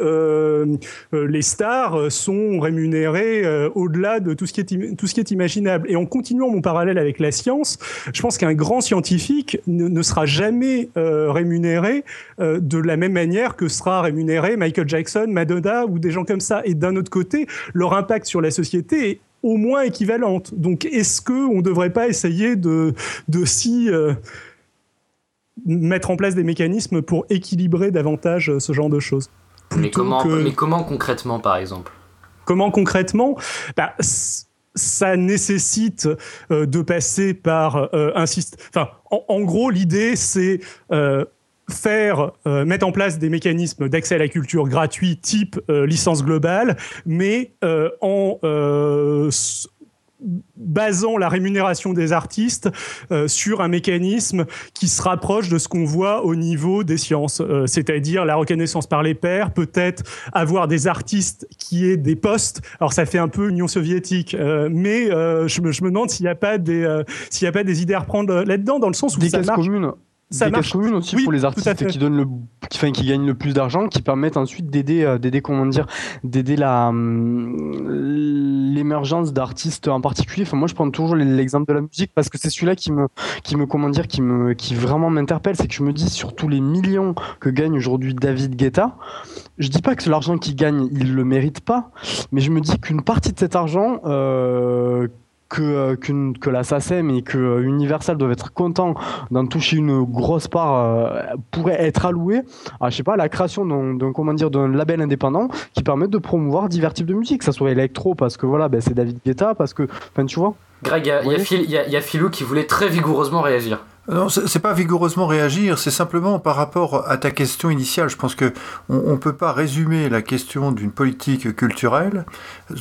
les 1.13 1.43
stars 1.43 2.11
sont 2.11 2.61
rémunérées 2.61 3.43
au-delà 3.75 4.21
de 4.21 4.35
tout 4.35 4.47
ce, 4.47 4.53
qui 4.53 4.61
est, 4.61 4.97
tout 4.97 5.07
ce 5.07 5.15
qui 5.15 5.21
est 5.21 5.31
imaginable. 5.31 5.91
Et 5.91 5.97
en 5.97 6.07
continuant 6.07 6.51
mon 6.51 6.61
parallèle 6.61 6.99
avec 6.99 7.19
la 7.21 7.31
science, 7.31 7.79
je 8.13 8.21
pense 8.21 8.39
qu'un 8.39 8.55
grand 8.55 8.81
scientifique 8.81 9.61
ne, 9.67 10.03
sera 10.03 10.27
jamais 10.27 10.89
rémunéré 10.97 12.05
de 12.39 12.79
la 12.79 12.97
même 12.97 13.13
manière 13.13 13.57
que 13.57 13.69
sera 13.69 14.03
rémunéré 14.03 14.57
Michael 14.57 14.89
Jackson, 14.89 15.27
Madonna 15.29 15.87
ou 15.87 15.99
des 15.99 16.11
gens 16.11 16.25
comme 16.25 16.41
ça. 16.41 16.63
D'un 16.81 16.97
autre 16.97 17.11
côté, 17.11 17.47
leur 17.75 17.95
impact 17.95 18.27
sur 18.27 18.41
la 18.41 18.51
société 18.51 19.11
est 19.11 19.21
au 19.43 19.57
moins 19.57 19.83
équivalente. 19.83 20.55
Donc, 20.55 20.85
est-ce 20.85 21.23
qu'on 21.23 21.59
ne 21.59 21.63
devrait 21.63 21.93
pas 21.93 22.09
essayer 22.09 22.57
de, 22.57 22.95
de 23.29 23.45
s'y 23.45 23.89
euh, 23.89 24.15
mettre 25.65 26.11
en 26.11 26.17
place 26.17 26.35
des 26.35 26.45
mécanismes 26.45 27.03
pour 27.03 27.27
équilibrer 27.31 27.91
davantage 27.91 28.59
ce 28.59 28.73
genre 28.73 28.91
de 28.91 29.01
choses? 29.01 29.31
Mais 29.77 29.91
comment, 29.91 30.25
mais 30.25 30.53
comment 30.53 30.83
concrètement, 30.83 31.39
par 31.39 31.57
exemple? 31.57 31.93
Comment 32.45 32.71
concrètement? 32.71 33.37
Bah, 33.77 33.95
ça 34.75 35.17
nécessite 35.17 36.09
euh, 36.51 36.67
de 36.67 36.83
passer 36.83 37.35
par 37.35 37.95
euh, 37.95 38.13
un 38.15 38.27
système. 38.27 38.61
Enfin, 38.69 38.91
en, 39.11 39.41
gros, 39.43 39.71
l'idée, 39.71 40.17
c'est 40.17 40.61
faire 41.71 42.33
euh, 42.47 42.65
mettre 42.65 42.87
en 42.87 42.93
place 42.93 43.19
des 43.19 43.29
mécanismes 43.29 43.89
d'accès 43.89 44.17
à 44.17 44.19
la 44.19 44.29
culture 44.29 44.69
gratuit 44.69 45.17
type 45.17 45.61
euh, 45.71 45.87
licence 45.87 46.25
globale, 46.25 46.77
mais 47.07 47.53
euh, 47.65 47.91
en 48.01 48.39
basant 50.55 51.17
la 51.17 51.31
rémunération 51.31 51.95
des 51.95 52.13
artistes 52.13 52.69
sur 53.27 53.63
un 53.63 53.69
mécanisme 53.69 54.45
qui 54.75 54.87
se 54.87 55.01
rapproche 55.01 55.49
de 55.49 55.57
ce 55.57 55.67
qu'on 55.67 55.87
voit 55.87 56.27
au 56.27 56.35
niveau 56.35 56.85
des 56.85 56.99
sciences, 56.99 57.41
c'est-à-dire 57.65 58.27
la 58.27 58.37
reconnaissance 58.37 58.87
par 58.87 59.03
les 59.03 59.15
pairs, 59.15 59.51
peut-être 59.55 60.03
avoir 60.35 60.69
des 60.69 60.89
artistes 60.89 61.49
qui 61.57 61.87
aient 61.87 61.97
des 61.97 62.17
postes. 62.17 62.61
Alors 62.81 62.93
ça 62.93 63.07
fait 63.07 63.17
un 63.17 63.29
peu 63.29 63.49
Union 63.49 63.67
soviétique, 63.67 64.37
mais 64.39 65.07
je 65.07 65.61
me, 65.63 65.73
je, 65.73 65.83
me, 65.85 65.89
demande 65.89 66.11
s'il 66.11 66.25
n'y 66.25 66.31
a 66.31 66.35
pas 66.35 66.59
des 66.59 67.03
s'il 67.31 67.47
y 67.47 67.49
a 67.49 67.53
pas 67.53 67.65
des 67.65 67.81
idées 67.81 67.95
à 67.95 68.01
reprendre 68.01 68.43
là-dedans, 68.43 68.79
dans 68.79 68.89
le 68.89 68.95
sens 68.95 69.17
où 69.17 69.21
des 69.21 69.31
ça 69.31 69.41
marche 69.41 69.71
ça 70.31 70.47
des 70.47 70.53
marche. 70.53 70.73
communes 70.73 70.95
aussi 70.95 71.17
pour 71.23 71.33
les 71.33 71.45
artistes 71.45 71.87
qui 71.87 71.99
donnent 71.99 72.17
le 72.17 72.27
qui, 72.69 72.79
enfin, 72.79 72.93
qui 72.93 73.05
gagnent 73.05 73.27
le 73.27 73.35
plus 73.35 73.53
d'argent 73.53 73.89
qui 73.89 74.01
permettent 74.01 74.37
ensuite 74.37 74.71
d'aider 74.71 75.03
euh, 75.03 75.19
d'aider 75.19 75.43
comment 75.43 75.67
dire 75.67 75.87
d'aider 76.23 76.57
la 76.57 76.89
hum, 76.89 77.89
l'émergence 78.75 79.33
d'artistes 79.33 79.89
en 79.89 80.01
particulier. 80.01 80.45
Enfin 80.47 80.57
moi 80.57 80.69
je 80.69 80.75
prends 80.75 80.91
toujours 80.91 81.17
l'exemple 81.17 81.67
de 81.69 81.73
la 81.75 81.81
musique 81.81 82.13
parce 82.15 82.29
que 82.29 82.39
c'est 82.39 82.51
celui-là 82.51 82.77
qui 82.77 82.93
me 82.93 83.09
qui 83.43 83.57
me 83.57 83.67
comment 83.67 83.89
dire 83.89 84.07
qui 84.07 84.23
me 84.23 84.55
qui 84.55 84.75
vraiment 84.75 85.11
m'interpelle. 85.11 85.57
C'est 85.57 85.67
que 85.67 85.75
je 85.75 85.83
me 85.83 85.93
dis 85.93 86.09
sur 86.09 86.35
tous 86.35 86.49
les 86.49 86.61
millions 86.61 87.15
que 87.41 87.51
gagne 87.51 87.77
aujourd'hui 87.77 88.15
David 88.15 88.55
Guetta 88.57 88.97
je 89.59 89.69
dis 89.69 89.83
pas 89.83 89.95
que 89.97 90.09
l'argent 90.09 90.39
qu'il 90.39 90.55
gagne 90.55 90.89
il 90.93 91.15
le 91.15 91.25
mérite 91.25 91.61
pas 91.61 91.91
mais 92.33 92.41
je 92.41 92.51
me 92.51 92.61
dis 92.61 92.79
qu'une 92.79 93.03
partie 93.03 93.33
de 93.33 93.39
cet 93.39 93.57
argent 93.57 94.01
euh, 94.05 95.09
que, 95.51 95.63
euh, 95.63 96.33
que 96.41 96.49
la 96.49 96.65
SACEM 96.65 97.11
et 97.11 97.23
que 97.23 97.37
euh, 97.37 97.63
Universal 97.63 98.17
doivent 98.17 98.33
être 98.33 98.55
contents 98.55 98.95
d'en 99.31 99.47
toucher 99.47 99.77
une 99.77 100.05
grosse 100.05 100.49
part 100.49 100.75
euh, 100.75 101.21
pourrait 101.51 101.83
être 101.83 102.07
alloué 102.07 102.41
à 102.81 102.89
je 102.89 102.97
sais 102.97 103.03
pas 103.03 103.17
la 103.17 103.29
création 103.29 103.67
d'un 103.67 104.13
comment 104.13 104.33
dire 104.33 104.51
d'un 104.51 104.69
label 104.69 105.03
indépendant 105.03 105.49
qui 105.75 105.83
permette 105.83 106.11
de 106.11 106.19
promouvoir 106.19 106.69
divers 106.69 106.95
types 106.95 107.07
de 107.07 107.15
musique, 107.15 107.41
que 107.41 107.45
ça 107.45 107.53
soit 107.53 107.73
électro 107.73 108.15
parce 108.15 108.37
que 108.37 108.47
voilà 108.47 108.69
ben, 108.69 108.81
c'est 108.81 108.95
David 108.95 109.19
Guetta 109.27 109.55
parce 109.55 109.75
que 109.75 109.83
enfin 109.83 110.25
tu 110.25 110.39
vois. 110.39 110.55
Greg, 110.83 111.13
il 111.27 111.61
y, 111.61 111.73
y, 111.73 111.97
a 111.97 112.01
Philou 112.01 112.31
qui 112.31 112.43
voulait 112.43 112.65
très 112.65 112.89
vigoureusement 112.89 113.43
réagir. 113.43 113.85
Non, 114.09 114.29
c'est 114.29 114.61
pas 114.61 114.73
vigoureusement 114.73 115.27
réagir, 115.27 115.79
c'est 115.79 115.91
simplement 115.91 116.39
par 116.39 116.57
rapport 116.57 117.09
à 117.09 117.17
ta 117.19 117.31
question 117.31 117.71
initiale. 117.71 118.09
Je 118.09 118.17
pense 118.17 118.35
que 118.35 118.53
on, 118.89 119.19
peut 119.19 119.35
pas 119.35 119.53
résumer 119.53 120.09
la 120.09 120.23
question 120.23 120.73
d'une 120.73 120.91
politique 120.91 121.55
culturelle 121.55 122.25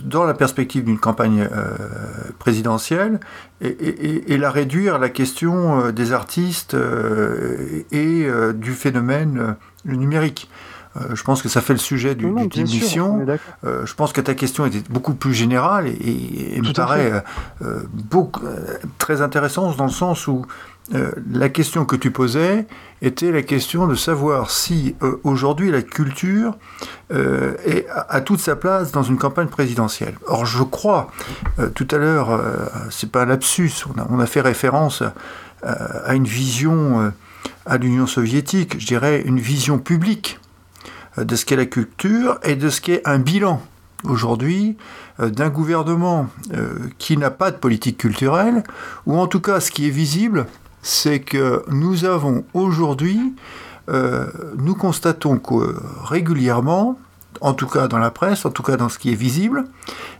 dans 0.05 0.23
la 0.23 0.33
perspective 0.33 0.85
d'une 0.85 0.97
campagne 0.97 1.47
euh, 1.51 1.75
présidentielle 2.39 3.19
et, 3.61 4.37
la 4.37 4.49
réduire 4.49 4.95
à 4.95 4.97
la 4.97 5.09
question 5.09 5.81
euh, 5.81 5.91
des 5.91 6.13
artistes 6.13 6.73
euh, 6.73 7.83
et 7.91 8.25
du 8.53 8.71
phénomène 8.71 9.55
numérique. 9.85 10.49
Euh, 11.01 11.15
je 11.15 11.23
pense 11.23 11.41
que 11.41 11.49
ça 11.49 11.61
fait 11.61 11.73
le 11.73 11.79
sujet 11.79 12.15
du, 12.15 12.25
Non, 12.27 12.45
du 12.45 12.49
sûr, 12.67 12.75
émission. 12.75 13.25
Euh, 13.63 13.85
je 13.85 13.93
pense 13.93 14.11
que 14.13 14.21
ta 14.21 14.33
question 14.35 14.65
était 14.65 14.81
beaucoup 14.89 15.13
plus 15.13 15.33
générale 15.33 15.87
et, 15.87 15.91
et- 15.91 16.57
et 16.57 16.61
me 16.61 16.73
paraît 16.73 17.23
euh, 17.61 17.79
beaucoup, 17.93 18.41
très 18.97 19.21
intéressante 19.21 19.77
dans 19.77 19.85
le 19.85 19.91
sens 19.91 20.27
où 20.27 20.45
la 21.31 21.49
question 21.49 21.85
que 21.85 21.95
tu 21.95 22.09
posais 22.09 22.65
était 23.03 23.31
la 23.31 23.43
question 23.43 23.85
de 23.85 23.93
savoir 23.93 24.49
si 24.49 24.95
aujourd'hui 25.23 25.69
la 25.69 25.83
culture 25.83 26.57
est- 27.11 27.87
a, 27.93 28.07
a 28.09 28.21
toute 28.21 28.39
sa 28.39 28.55
place 28.55 28.91
dans 28.91 29.03
une 29.03 29.17
campagne 29.19 29.47
présidentielle. 29.49 30.15
Or, 30.25 30.47
je 30.47 30.63
crois, 30.63 31.11
tout 31.75 31.87
à 31.91 31.97
l'heure, 31.97 32.41
c'est 32.89 33.11
pas 33.11 33.21
un 33.21 33.25
lapsus, 33.27 33.71
on 33.95 34.01
a, 34.01 34.07
on 34.09 34.19
a 34.19 34.25
fait 34.25 34.41
référence 34.41 35.03
à, 35.63 36.15
une 36.15 36.25
vision 36.25 37.11
à 37.67 37.77
l'Union 37.77 38.07
soviétique, 38.07 38.79
je 38.79 38.87
dirais 38.87 39.21
une 39.21 39.39
vision 39.39 39.77
publique 39.77 40.39
de 41.23 41.35
ce 41.35 41.45
qu'est 41.45 41.55
la 41.55 41.65
culture 41.65 42.39
et 42.43 42.55
de 42.55 42.69
ce 42.69 42.81
qu'est 42.81 43.01
un 43.07 43.19
bilan 43.19 43.61
aujourd'hui 44.03 44.77
euh, 45.19 45.29
d'un 45.29 45.49
gouvernement 45.49 46.27
euh, 46.53 46.77
qui 46.97 47.17
n'a 47.17 47.31
pas 47.31 47.51
de 47.51 47.57
politique 47.57 47.97
culturelle, 47.97 48.63
ou 49.05 49.17
en 49.17 49.27
tout 49.27 49.41
cas 49.41 49.59
ce 49.59 49.71
qui 49.71 49.87
est 49.87 49.91
visible, 49.91 50.45
c'est 50.81 51.19
que 51.19 51.63
nous 51.69 52.05
avons 52.05 52.45
aujourd'hui, 52.53 53.33
euh, 53.89 54.27
nous 54.57 54.75
constatons 54.75 55.37
que 55.37 55.55
euh, 55.55 55.79
régulièrement, 56.03 56.97
en 57.41 57.53
tout 57.53 57.67
cas 57.67 57.87
dans 57.87 57.97
la 57.97 58.11
presse, 58.11 58.45
en 58.45 58.51
tout 58.51 58.63
cas 58.63 58.77
dans 58.77 58.89
ce 58.89 58.97
qui 58.99 59.11
est 59.11 59.15
visible, 59.15 59.65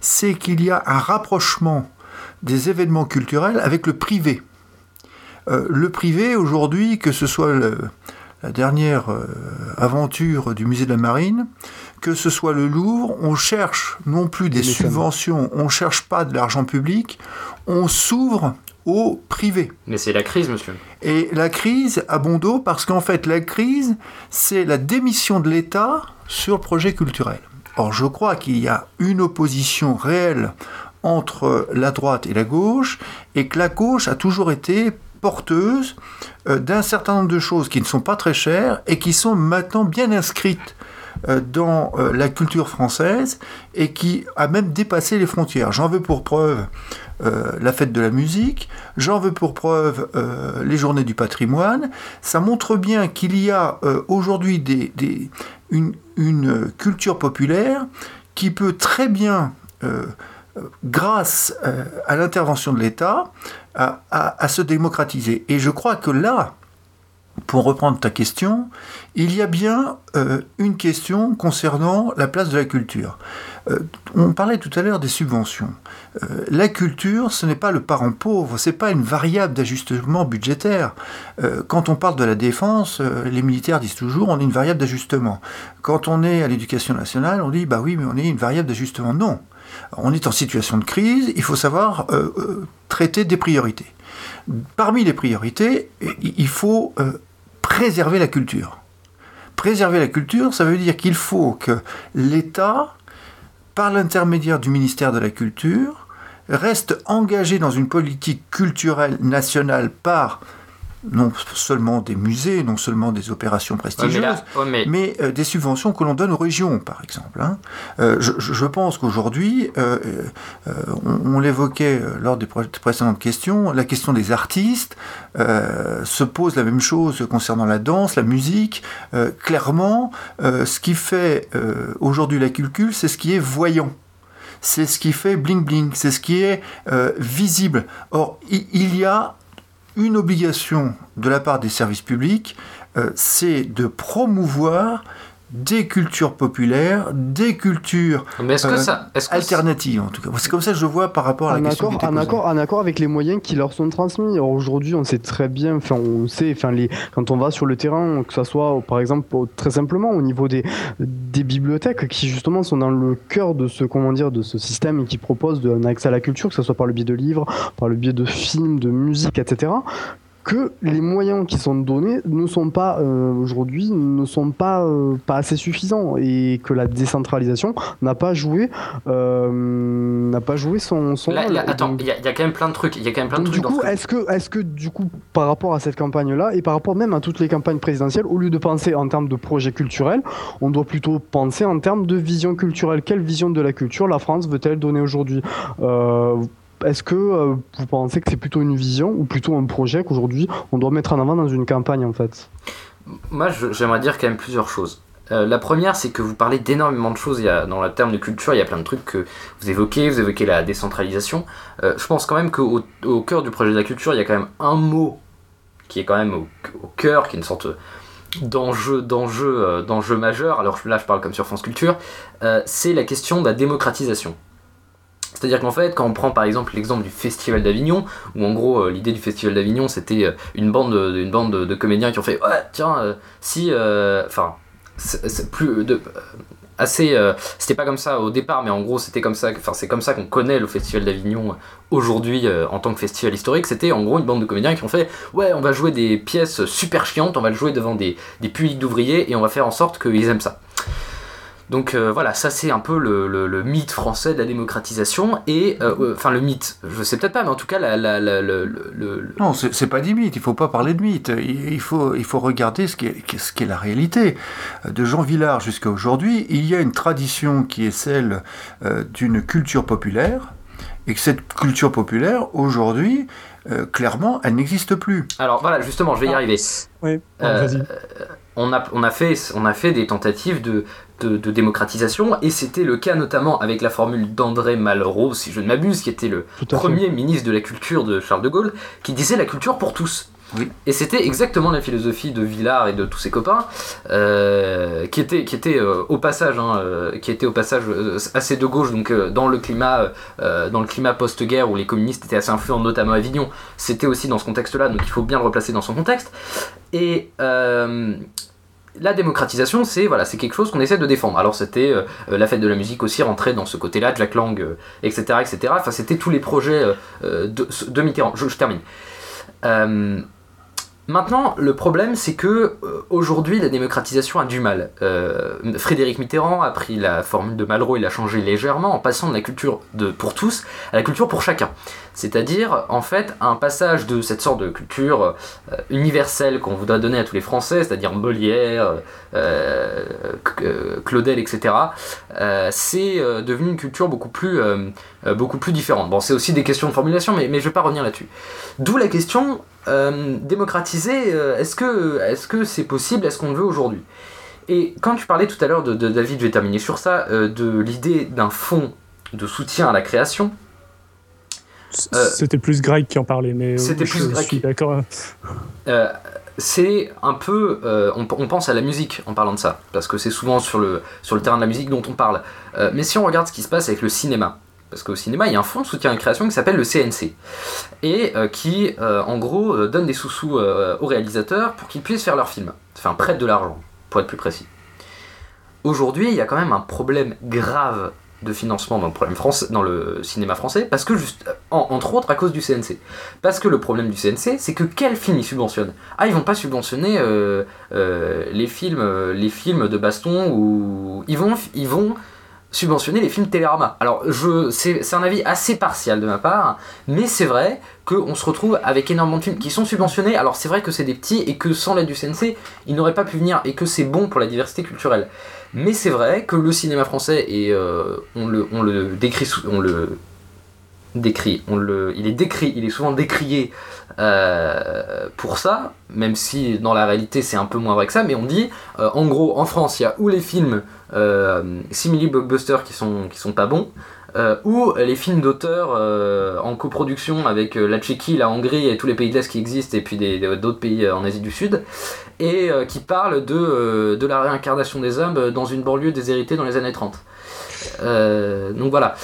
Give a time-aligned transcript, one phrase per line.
[0.01, 1.89] c'est qu'il y a un rapprochement
[2.43, 4.41] des événements culturels avec le privé.
[5.49, 7.77] Euh, le privé aujourd'hui, que ce soit le-
[8.41, 9.27] la dernière euh,
[9.77, 11.47] aventure du musée de la Marine,
[12.01, 16.33] que ce soit le Louvre, on cherche non plus des subventions, on cherche pas de
[16.33, 17.19] l'argent public,
[17.67, 19.71] on s'ouvre au privé.
[19.87, 20.75] Mais c'est la crise, monsieur.
[21.01, 23.97] Et la crise a bon dos parce qu'en fait, la crise,
[24.29, 27.39] c'est la démission de l'État sur le projet culturel.
[27.77, 30.53] Or, je crois qu'il y a une opposition réelle
[31.03, 32.99] entre la droite et la gauche,
[33.35, 34.91] et que la gauche a toujours été
[35.21, 35.95] porteuse
[36.47, 39.35] euh, d'un certain nombre de choses qui ne sont pas très chères et qui sont
[39.35, 40.75] maintenant bien inscrites
[41.27, 43.39] euh, dans euh, la culture française
[43.75, 45.71] et qui a même dépassé les frontières.
[45.71, 46.67] J'en veux pour preuve
[47.59, 50.07] la fête de la musique, j'en veux pour preuve
[50.63, 51.91] les journées du patrimoine.
[52.21, 54.63] Ça montre bien qu'il y a aujourd'hui
[55.69, 57.87] une, culture populaire
[58.35, 59.51] qui peut très bien,
[60.83, 63.25] grâce euh, à l'intervention de l'État,
[63.75, 65.45] à, se démocratiser.
[65.47, 66.55] Et je crois que là,
[67.47, 68.67] pour reprendre ta question,
[69.15, 73.17] il y a bien euh, une question concernant la place de la culture.
[73.69, 73.79] Euh,
[74.15, 75.69] on parlait tout à l'heure des subventions.
[76.49, 80.93] La culture, ce n'est pas le parent pauvre, c'est pas une variable d'ajustement budgétaire.
[81.67, 85.39] Quand on parle de la défense, les militaires disent toujours on est une variable d'ajustement.
[85.83, 88.67] Quand on est à l'éducation nationale, on dit bah oui, mais on est une variable
[88.67, 89.13] d'ajustement.
[89.13, 89.39] Non.
[89.97, 93.87] On est en situation de crise, il faut savoir euh, euh, traiter des priorités.
[94.75, 95.89] Parmi les priorités,
[96.21, 97.13] il faut euh,
[97.61, 98.79] préserver la culture.
[99.55, 101.79] Préserver la culture, ça veut dire qu'il faut que
[102.15, 102.95] l'État,
[103.75, 106.07] par l'intermédiaire du ministère de la Culture,
[106.47, 110.41] reste engagé dans une politique culturelle nationale par
[111.09, 115.45] non seulement des musées, non seulement des opérations mais prestigieuses, là, mais mais euh, des
[115.45, 117.41] subventions que l'on donne aux régions, par exemple.
[117.41, 117.57] hein.
[117.99, 119.97] Euh, je, pense qu'aujourd'hui, euh,
[121.05, 124.97] on, on l'évoquait lors des pré- précédentes questions, la question des artistes
[125.37, 128.83] se pose la même chose concernant la danse, la musique.
[129.43, 131.49] Clairement, ce qui fait
[131.99, 133.91] aujourd'hui la culture, c'est ce qui est voyant.
[134.61, 137.85] C'est ce qui fait bling bling, c'est ce qui est euh, visible.
[138.11, 139.35] Or, il y a
[139.99, 142.55] une obligation de la part des services publics,
[142.97, 145.03] euh, c'est de promouvoir
[145.51, 149.09] des cultures populaires, des cultures mais est-ce que euh, ça.
[149.15, 150.29] Est-ce que alternatives en tout cas.
[150.37, 152.21] C'est comme ça que je le vois par rapport à la en question accord, posée.
[152.21, 154.33] accord, en accord avec les moyens qui leur sont transmis.
[154.35, 157.65] Alors aujourd'hui, on sait très bien, enfin, on sait, enfin, les, quand on va sur
[157.65, 160.63] le terrain, que ce soit par exemple très simplement au niveau des,
[160.99, 164.99] des bibliothèques qui justement sont dans le cœur de ce, comment dire, de ce système
[165.01, 167.13] et qui proposent un accès à la culture, que ce soit par le biais de
[167.13, 167.45] livres,
[167.75, 169.71] par le biais de films, de musique, etc.
[170.49, 175.15] que les moyens qui sont donnés ne sont pas euh, aujourd'hui ne sont pas euh,
[175.25, 178.69] pas assez suffisants et que la décentralisation n'a pas joué
[179.07, 181.53] euh, n'a pas joué son, son Là, rôle.
[181.53, 182.95] là, attends, il y, a- il y a quand même plein de trucs.
[182.95, 184.89] Il y a quand même plein de trucs du coup, est-ce que, est-ce que du
[184.89, 188.25] coup, par rapport à cette campagne-là et par rapport même à toutes les campagnes présidentielles,
[188.25, 190.21] au lieu de penser en termes de projet culturel,
[190.61, 193.01] on doit plutôt penser en termes de vision culturelle.
[193.03, 195.41] Quelle vision de la culture la France veut-elle donner aujourd'hui?
[196.85, 200.47] Est-ce que euh, vous pensez que c'est plutôt une vision ou plutôt un projet qu'aujourd'hui
[200.71, 202.49] on doit mettre en avant dans une campagne en fait?
[203.31, 205.01] Moi, j'aimerais dire quand même plusieurs choses.
[205.31, 207.41] Euh, la première, c'est que vous parlez d'énormément de choses.
[207.43, 209.25] Dans le terme de culture, il y a plein de trucs que
[209.59, 210.09] vous évoquez.
[210.09, 211.45] Vous évoquez la décentralisation.
[211.83, 214.21] Euh, je pense quand même qu'au au cœur du projet de la culture, il y
[214.21, 215.19] a quand même un mot
[215.87, 216.47] qui est quand même au,
[216.97, 217.67] cœur, qui est une sorte
[218.41, 220.59] d'enjeu, d'enjeu, d'enjeu majeur.
[220.59, 221.97] Alors là, je parle comme sur France Culture.
[222.65, 224.35] C'est la question de la démocratisation.
[225.33, 228.05] C'est-à-dire qu'en fait, quand on prend par exemple l'exemple du Festival d'Avignon,
[228.35, 232.19] où en gros euh, l'idée du Festival d'Avignon c'était euh, une bande, de, comédiens qui
[232.19, 234.55] ont fait ouais tiens euh, si euh, enfin
[234.97, 235.99] c'est plus de euh,
[236.77, 239.73] assez euh, c'était pas comme ça au départ mais en gros c'était comme ça enfin
[239.73, 241.55] c'est comme ça qu'on connaît le Festival d'Avignon
[241.91, 243.65] aujourd'hui euh, en tant que festival historique.
[243.65, 246.17] C'était en gros une bande de comédiens qui ont fait ouais on va jouer des
[246.17, 249.49] pièces super chiantes on va le jouer devant des, des publics d'ouvriers et on va
[249.49, 250.59] faire en sorte qu'ils aiment ça
[251.69, 255.39] Donc euh, voilà, ça c'est un peu le, le- le mythe français de la démocratisation
[255.45, 257.95] et euh, euh, enfin le mythe, je sais peut-être pas, mais en tout cas la,
[257.95, 261.01] la- la- le- le- le- Non, c'est pas des mythes, il faut pas parler de
[261.03, 261.31] mythes.
[261.37, 264.35] Il il faut, il faut regarder ce qui est, ce qui est la réalité.
[264.89, 268.41] De Jean Villard jusqu'à aujourd'hui, il y a une tradition qui est celle
[268.83, 270.53] euh, d'une culture populaire,
[271.07, 273.27] et que cette culture populaire, aujourd'hui,
[273.69, 275.27] euh, clairement, elle n'existe plus.
[275.37, 276.55] Alors voilà, justement, je vais y arriver.
[277.03, 277.83] Ouais, Euh, vas-y.
[278.55, 280.85] on a, on, a fait, on a fait des tentatives de,
[281.19, 285.61] de, de démocratisation et c'était le cas notamment avec la formule d'André Malraux, si je
[285.61, 286.65] ne m'abuse, qui était le fait.
[286.75, 290.29] premier ministre de la culture de Charles de Gaulle, qui disait la culture pour tous.
[290.57, 290.67] Oui.
[290.87, 293.65] Et c'était exactement la philosophie de Villard et de tous ses copains,
[294.09, 298.17] euh, qui était, qui était euh, au passage, hein, euh, qui était au passage euh,
[298.33, 301.85] assez de gauche, donc euh, dans le climat, euh, dans le climat post-guerre où les
[301.85, 303.49] communistes étaient assez influents, notamment à Avignon.
[303.77, 306.31] C'était aussi dans ce contexte-là, donc il faut bien le replacer dans son contexte.
[306.93, 308.15] Et euh,
[309.01, 311.37] la démocratisation, c'est voilà, c'est quelque chose qu'on essaie de défendre.
[311.37, 314.59] Alors c'était euh, la fête de la musique aussi rentrait dans ce côté-là, Jack Lang,
[314.59, 315.73] euh, etc., etc.
[315.77, 316.83] Enfin, c'était tous les projets
[317.23, 318.33] euh, de, Mitterrand.
[318.35, 318.79] Je termine.
[321.09, 324.91] Maintenant, le problème, c'est que euh, aujourd'hui, la démocratisation a du mal.
[325.01, 329.27] Euh, Frédéric Mitterrand a pris la formule de Malraux et l'a changée légèrement en passant
[329.27, 331.71] de la culture de pour tous à la culture pour chacun.
[332.13, 335.35] C'est-à-dire, en fait, un passage de cette sorte de culture
[335.71, 338.97] euh, universelle qu'on voudrait donner à tous les Français, c'est-à-dire Molière,
[341.05, 341.73] Claudel, etc.
[342.69, 344.59] c'est devenu une culture beaucoup plus,
[345.35, 346.09] beaucoup plus différente.
[346.09, 348.27] Bon, c'est aussi des questions de formulation, mais, je vais pas revenir là-dessus.
[348.77, 353.57] D'où la question euh, démocratiser, euh, est-ce que est-ce que c'est possible, est-ce qu'on le
[353.57, 354.01] veut aujourd'hui?
[354.67, 357.25] Et quand tu parlais tout à l'heure de, de- David, je vais terminer sur ça,
[357.29, 358.93] euh, de l'idée d'un fonds
[359.33, 360.51] de soutien à la création.
[361.91, 365.01] C'était plus Greg qui en parlait, mais C'était je plus Greg suis d'accord.
[366.59, 367.79] C'est un peu,
[368.15, 370.77] on, on pense à la musique en parlant de ça, parce que c'est souvent sur
[370.77, 372.41] le, sur le terrain de la musique dont on parle.
[372.93, 374.59] Mais si on regarde ce qui se passe avec le cinéma,
[374.89, 376.75] parce qu'au cinéma, il y a un fonds de soutien à la création qui s'appelle
[376.75, 377.33] le CNC,
[378.03, 382.23] et euh, qui, euh, en gros, euh, donne des sous-sous aux réalisateurs pour qu'ils puissent
[382.23, 382.73] faire leurs films.
[382.97, 383.79] Enfin, prête de l'argent,
[384.09, 384.65] pour être plus précis.
[385.83, 388.11] Aujourd'hui, il y a quand même un problème grave
[388.41, 391.13] de financement dans le, cinéma français, parce que
[391.71, 392.97] entre autres à cause du CNC.
[393.41, 395.93] Parce que le problème du CNC, c'est que quel film ils subventionnent?
[396.17, 397.19] Ah, ils vont pas subventionner
[397.91, 402.15] les films, les films de baston ou ils vont, ils vont
[402.71, 403.97] subventionner les films Télérama.
[403.99, 404.23] Alors,
[404.71, 409.09] c'est, un avis assez partial de ma part, mais c'est vrai qu'on se retrouve avec
[409.09, 410.35] énormément de films qui sont subventionnés.
[410.35, 412.55] Alors, c'est vrai que c'est des petits et que sans l'aide du CNC,
[412.87, 415.27] ils n'auraient pas pu venir et que c'est bon pour la diversité culturelle.
[415.73, 420.17] Mais c'est vrai que le cinéma français, et euh, on, le, décrit, on le
[421.15, 423.71] décrit, on le, il est décrit, il est souvent décrié
[424.19, 428.23] euh, pour ça, même si dans la réalité c'est un peu moins vrai que ça,
[428.23, 431.81] mais on dit, euh, en gros, en France, il y a ou les films euh,
[431.91, 433.89] simili blockbusters qui sont, sont pas bons,
[434.63, 439.15] ou les films d'auteur euh, en coproduction avec la Tchéquie, la Hongrie et tous les
[439.15, 441.81] pays de l'Est qui existent, et puis d'autres pays en Asie du Sud,
[442.39, 446.77] et qui parlent de, de la réincarnation des hommes dans une banlieue déshéritée dans les
[446.77, 447.15] années 30.
[448.01, 449.15] Euh, donc voilà.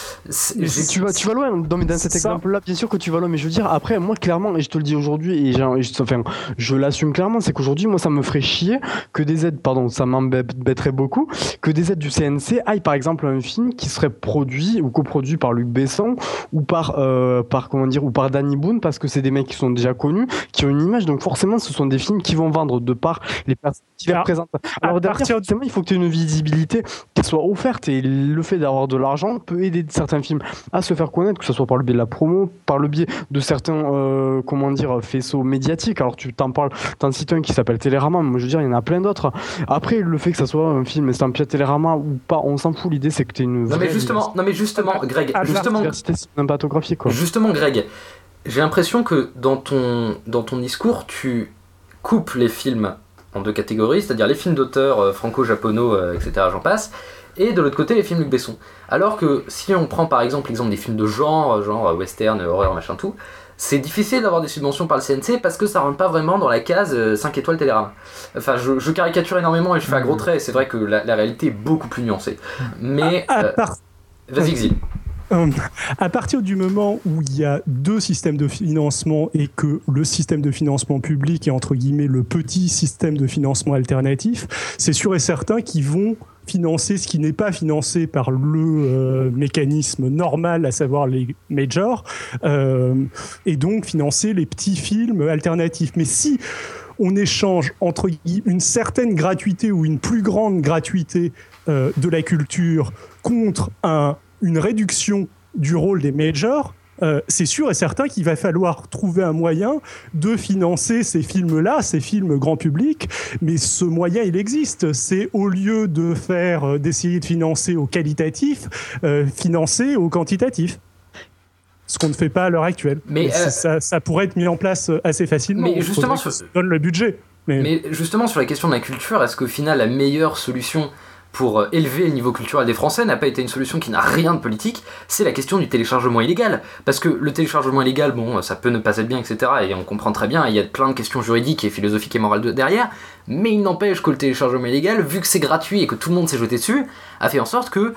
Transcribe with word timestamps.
Tu 0.89 0.99
vas, 1.01 1.13
tu 1.13 1.27
vas 1.27 1.33
loin 1.33 1.57
dans, 1.57 1.77
mais 1.77 1.85
dans 1.85 1.97
cet 1.97 2.15
exemple-là, 2.15 2.59
bien 2.65 2.75
sûr 2.75 2.89
que 2.89 2.97
tu 2.97 3.11
vas 3.11 3.19
loin, 3.19 3.27
mais 3.29 3.37
je 3.37 3.45
veux 3.45 3.49
dire, 3.51 3.67
après, 3.67 3.99
moi, 3.99 4.15
clairement, 4.15 4.55
et 4.55 4.61
je 4.61 4.69
te 4.69 4.77
le 4.77 4.83
dis 4.83 4.95
aujourd'hui, 4.95 5.47
et, 5.49 5.53
je, 5.53 6.01
enfin, 6.01 6.23
je 6.57 6.75
l'assume 6.75 7.13
clairement, 7.13 7.39
c'est 7.39 7.53
qu'aujourd'hui, 7.53 7.87
moi, 7.87 7.99
ça 7.99 8.09
me 8.09 8.21
ferait 8.21 8.41
chier 8.41 8.79
que 9.13 9.23
des 9.23 9.45
aides, 9.45 9.59
pardon, 9.59 9.89
ça 9.89 10.05
m'embêterait 10.05 10.91
beaucoup, 10.91 11.27
que 11.61 11.71
des 11.71 11.91
aides 11.91 11.99
du 11.99 12.09
CNC 12.09 12.61
aillent, 12.65 12.81
par 12.81 12.93
exemple, 12.93 13.25
à 13.27 13.29
un 13.29 13.41
film 13.41 13.73
qui 13.73 13.89
serait 13.89 14.09
produit 14.09 14.81
ou 14.81 14.89
coproduit 14.89 15.37
par 15.37 15.53
Luc 15.53 15.67
Besson, 15.67 16.15
ou 16.53 16.61
par, 16.61 16.95
euh, 16.97 17.43
par, 17.43 17.69
comment 17.69 17.87
dire, 17.87 18.03
ou 18.03 18.11
par 18.11 18.29
Danny 18.29 18.55
Boone, 18.55 18.79
parce 18.79 18.99
que 18.99 19.07
c'est 19.07 19.21
des 19.21 19.31
mecs 19.31 19.47
qui 19.47 19.55
sont 19.55 19.69
déjà 19.69 19.93
connus, 19.93 20.27
qui 20.51 20.65
ont 20.65 20.69
une 20.69 20.81
image, 20.81 21.05
donc 21.05 21.21
forcément, 21.21 21.59
ce 21.59 21.73
sont 21.73 21.85
des 21.85 21.97
films 21.97 22.21
qui 22.21 22.35
vont 22.35 22.49
vendre 22.49 22.79
de 22.79 22.93
par 22.93 23.19
les 23.47 23.55
personnes 23.55 23.85
qui 23.97 24.07
les 24.07 24.13
représentent. 24.17 24.49
Alors, 24.81 25.01
derrière, 25.01 25.17
partir 25.17 25.35
de- 25.39 25.45
forcément, 25.45 25.61
il 25.63 25.69
faut 25.71 25.81
que 25.81 25.87
tu 25.87 25.93
aies 25.93 25.97
une 25.97 26.07
visibilité 26.07 26.83
qui 27.13 27.23
soit 27.23 27.43
offerte, 27.43 27.87
et 27.89 28.01
le 28.01 28.41
fait 28.45 28.57
d'avoir 28.57 28.87
de 28.87 28.97
l'argent 28.97 29.39
peut 29.39 29.63
aider 29.63 29.85
certains 29.89 30.21
films 30.21 30.39
à 30.71 30.81
se 30.81 30.93
faire 30.93 31.11
connaître, 31.11 31.39
que 31.39 31.45
ce 31.45 31.53
soit 31.53 31.65
par 31.65 31.77
le 31.77 31.83
biais 31.83 31.93
de 31.93 31.97
la 31.97 32.05
promo, 32.05 32.51
par 32.65 32.79
le 32.79 32.87
biais 32.87 33.07
de 33.31 33.39
certains, 33.39 33.73
euh, 33.75 34.41
comment 34.45 34.71
dire, 34.71 34.99
faisceaux 35.01 35.43
médiatiques. 35.43 35.99
Alors 36.01 36.15
tu 36.15 36.33
t'en 36.33 36.51
parles, 36.51 36.69
t'en 36.99 37.11
cites 37.11 37.33
un 37.33 37.41
qui 37.41 37.53
s'appelle 37.53 37.79
Télérama, 37.79 38.21
moi 38.21 38.39
je 38.39 38.45
veux 38.45 38.49
dire, 38.49 38.61
il 38.61 38.65
y 38.65 38.67
en 38.67 38.73
a 38.73 38.81
plein 38.81 39.01
d'autres. 39.01 39.31
Après, 39.67 39.99
le 39.99 40.17
fait 40.17 40.31
que 40.31 40.37
ça 40.37 40.47
soit 40.47 40.67
un 40.69 40.85
film 40.85 41.09
estampillé 41.09 41.45
Télérama 41.45 41.95
ou 41.95 42.19
pas, 42.27 42.39
on 42.43 42.57
s'en 42.57 42.73
fout, 42.73 42.91
l'idée 42.91 43.09
c'est 43.09 43.25
que 43.25 43.33
tu 43.33 43.43
une 43.43 43.63
Non 43.63 43.69
mais 43.71 43.85
vraie 43.87 43.89
justement, 43.89 44.33
non 44.35 44.43
mais 44.43 44.53
justement, 44.53 44.93
Greg, 45.03 45.31
Ah, 45.33 45.43
justement, 45.43 45.79
diversité 45.79 46.13
cinématographique. 46.15 46.99
Quoi. 46.99 47.11
Justement, 47.11 47.49
Greg, 47.51 47.85
j'ai 48.45 48.61
l'impression 48.61 49.03
que 49.03 49.29
dans 49.35 49.57
ton, 49.57 50.17
dans 50.27 50.43
ton 50.43 50.57
discours, 50.57 51.05
tu 51.05 51.51
coupes 52.01 52.33
les 52.35 52.49
films 52.49 52.95
en 53.33 53.41
deux 53.41 53.51
catégories, 53.53 54.01
c'est-à-dire 54.01 54.27
les 54.27 54.35
films 54.35 54.55
d'auteur 54.55 54.99
euh, 54.99 55.11
franco-japonaux, 55.11 55.93
euh, 55.93 56.13
etc., 56.13 56.47
j'en 56.51 56.59
passe, 56.59 56.91
et 57.37 57.53
de 57.53 57.61
l'autre 57.61 57.75
côté 57.77 57.93
les 57.95 58.03
films 58.03 58.19
Luc 58.19 58.29
Besson. 58.29 58.57
Alors 58.89 59.17
que 59.17 59.43
si 59.47 59.73
on 59.75 59.87
prend 59.87 60.05
par 60.05 60.21
exemple 60.21 60.49
l'exemple 60.49 60.69
des 60.69 60.77
films 60.77 60.97
de 60.97 61.05
genre, 61.05 61.61
genre 61.61 61.87
euh, 61.89 61.93
western, 61.95 62.39
euh, 62.41 62.47
horreur, 62.47 62.73
machin 62.73 62.95
tout, 62.95 63.15
c'est 63.57 63.79
difficile 63.79 64.21
d'avoir 64.21 64.41
des 64.41 64.47
subventions 64.49 64.85
par 64.87 64.97
le 64.97 65.03
CNC 65.03 65.41
parce 65.41 65.55
que 65.57 65.65
ça 65.65 65.79
rentre 65.79 65.97
pas 65.97 66.07
vraiment 66.09 66.37
dans 66.37 66.49
la 66.49 66.59
case 66.59 66.93
euh, 66.93 67.15
5 67.15 67.37
étoiles 67.37 67.57
Télérama. 67.57 67.93
Enfin, 68.37 68.57
je, 68.57 68.79
je 68.79 68.91
caricature 68.91 69.37
énormément 69.37 69.75
et 69.75 69.79
je 69.79 69.85
fais 69.85 69.95
un 69.95 70.01
gros 70.01 70.15
trait, 70.15 70.39
c'est 70.39 70.51
vrai 70.51 70.67
que 70.67 70.75
la, 70.77 71.03
la 71.05 71.15
réalité 71.15 71.47
est 71.47 71.51
beaucoup 71.51 71.87
plus 71.87 72.03
nuancée. 72.03 72.37
Mais... 72.81 73.25
Euh, 73.41 73.51
part- 73.53 73.75
Vas-y, 74.27 74.53
Xil. 74.53 74.73
Euh, 75.31 75.47
à 75.97 76.09
partir 76.09 76.41
du 76.41 76.55
moment 76.55 76.99
où 77.05 77.21
il 77.21 77.37
y 77.37 77.45
a 77.45 77.61
deux 77.65 77.99
systèmes 77.99 78.37
de 78.37 78.47
financement 78.47 79.29
et 79.33 79.47
que 79.47 79.81
le 79.91 80.03
système 80.03 80.41
de 80.41 80.51
financement 80.51 80.99
public 80.99 81.47
est 81.47 81.51
entre 81.51 81.75
guillemets 81.75 82.07
le 82.07 82.23
petit 82.23 82.69
système 82.69 83.17
de 83.17 83.25
financement 83.25 83.73
alternatif, 83.73 84.47
c'est 84.77 84.93
sûr 84.93 85.15
et 85.15 85.19
certain 85.19 85.61
qu'ils 85.61 85.85
vont 85.85 86.15
financer 86.45 86.97
ce 86.97 87.07
qui 87.07 87.17
n'est 87.17 87.33
pas 87.33 87.51
financé 87.51 88.05
par 88.05 88.29
le 88.29 88.59
euh, 88.59 89.31
mécanisme 89.31 90.09
normal, 90.09 90.65
à 90.67 90.71
savoir 90.71 91.07
les 91.07 91.35
majors, 91.49 92.03
euh, 92.43 92.93
et 93.47 93.55
donc 93.55 93.85
financer 93.85 94.33
les 94.33 94.45
petits 94.45 94.75
films 94.75 95.27
alternatifs. 95.27 95.93
Mais 95.95 96.05
si 96.05 96.39
on 96.99 97.15
échange 97.15 97.73
entre 97.81 98.09
une 98.45 98.59
certaine 98.59 99.15
gratuité 99.15 99.71
ou 99.71 99.85
une 99.85 99.97
plus 99.97 100.21
grande 100.21 100.61
gratuité 100.61 101.33
de 101.67 102.09
la 102.09 102.21
culture 102.21 102.93
contre 103.21 103.69
un, 103.83 104.15
une 104.45 104.59
réduction 104.59 105.27
du 105.55 105.75
rôle 105.75 106.01
des 106.01 106.11
majors, 106.11 106.73
euh, 107.03 107.19
c'est 107.27 107.45
sûr 107.45 107.69
et 107.69 107.73
certain 107.73 108.07
qu'il 108.07 108.23
va 108.23 108.35
falloir 108.35 108.87
trouver 108.87 109.23
un 109.23 109.33
moyen 109.33 109.81
de 110.13 110.37
financer 110.37 111.03
ces 111.03 111.23
films-là, 111.23 111.81
ces 111.81 111.99
films 111.99 112.37
grand 112.37 112.55
public, 112.55 113.09
mais 113.41 113.57
ce 113.57 113.83
moyen, 113.83 114.21
il 114.23 114.37
existe. 114.37 114.93
C'est 114.93 115.29
au 115.33 115.49
lieu 115.49 115.87
de 115.87 116.13
faire, 116.13 116.63
euh, 116.63 116.79
d'essayer 116.79 117.19
de 117.19 117.25
financer 117.25 117.75
au 117.75 117.85
qualitatif, 117.85 118.69
financer 119.35 119.95
au 119.95 120.09
quantitatif 120.09 120.79
ce 121.87 121.99
qu'on 121.99 122.09
ne 122.09 122.13
fait 122.13 122.29
pas 122.29 122.45
à 122.45 122.49
l'heure 122.49 122.63
actuelle. 122.63 122.99
Mais 123.07 123.29
ça, 123.29 123.79
ça, 123.79 123.99
pourrait 123.99 124.25
être 124.25 124.35
mis 124.35 124.47
en 124.47 124.57
place 124.57 124.89
assez 125.03 125.27
facilement. 125.27 125.63
Mais 125.63 125.81
justement, 125.81 126.15
sur... 126.15 126.31
donne 126.53 126.67
le 126.67 126.79
budget. 126.79 127.19
Mais... 127.47 127.83
justement, 127.91 128.27
sur 128.27 128.39
la 128.39 128.45
question 128.45 128.67
de 128.69 128.73
la 128.73 128.79
culture, 128.79 129.21
est-ce 129.23 129.35
qu'au 129.35 129.47
final, 129.47 129.77
la 129.77 129.87
meilleure 129.87 130.37
solution 130.37 130.89
pour 131.35 131.59
euh, 131.59 131.67
élever 131.73 132.05
le 132.05 132.13
niveau 132.13 132.31
culturel 132.31 132.65
des 132.65 132.73
Français 132.73 133.03
n'a 133.03 133.17
pas 133.17 133.27
été 133.27 133.41
une 133.41 133.49
solution 133.49 133.77
qui 133.77 133.91
n'a 133.91 133.99
rien 133.99 134.33
de 134.33 134.39
politique, 134.39 134.83
c'est 135.09 135.25
la 135.25 135.33
question 135.33 135.57
du 135.57 135.67
téléchargement 135.67 136.21
illégal. 136.21 136.61
Parce 136.85 137.01
que 137.01 137.09
le 137.09 137.33
téléchargement 137.33 137.81
illégal, 137.81 138.13
bon, 138.13 138.41
ça 138.41 138.55
peut 138.55 138.69
ne 138.69 138.77
pas 138.77 138.97
être 138.97 139.07
bien, 139.07 139.19
etc. 139.19 139.51
Et 139.67 139.73
on 139.75 139.83
comprend 139.83 140.13
très 140.13 140.29
bien, 140.29 140.47
il 140.47 140.55
y 140.55 140.59
a 140.59 140.63
plein 140.63 140.87
de 140.87 140.93
questions 140.93 141.21
juridiques 141.21 141.65
et 141.65 141.69
philosophiques 141.69 142.15
et 142.15 142.19
morales 142.19 142.53
derrière, 142.53 142.89
mais 143.27 143.51
il 143.51 143.61
n'empêche 143.61 144.01
que 144.01 144.11
le 144.11 144.17
téléchargement 144.17 144.65
illégal, 144.65 145.01
vu 145.01 145.19
que 145.19 145.27
c'est 145.27 145.41
gratuit 145.41 145.81
et 145.81 145.87
que 145.87 145.95
tout 145.95 146.09
le 146.09 146.15
monde 146.15 146.29
s'est 146.29 146.37
jeté 146.37 146.55
dessus, 146.55 146.87
a 147.19 147.27
fait 147.27 147.41
en 147.41 147.45
sorte 147.45 147.69
que 147.69 147.93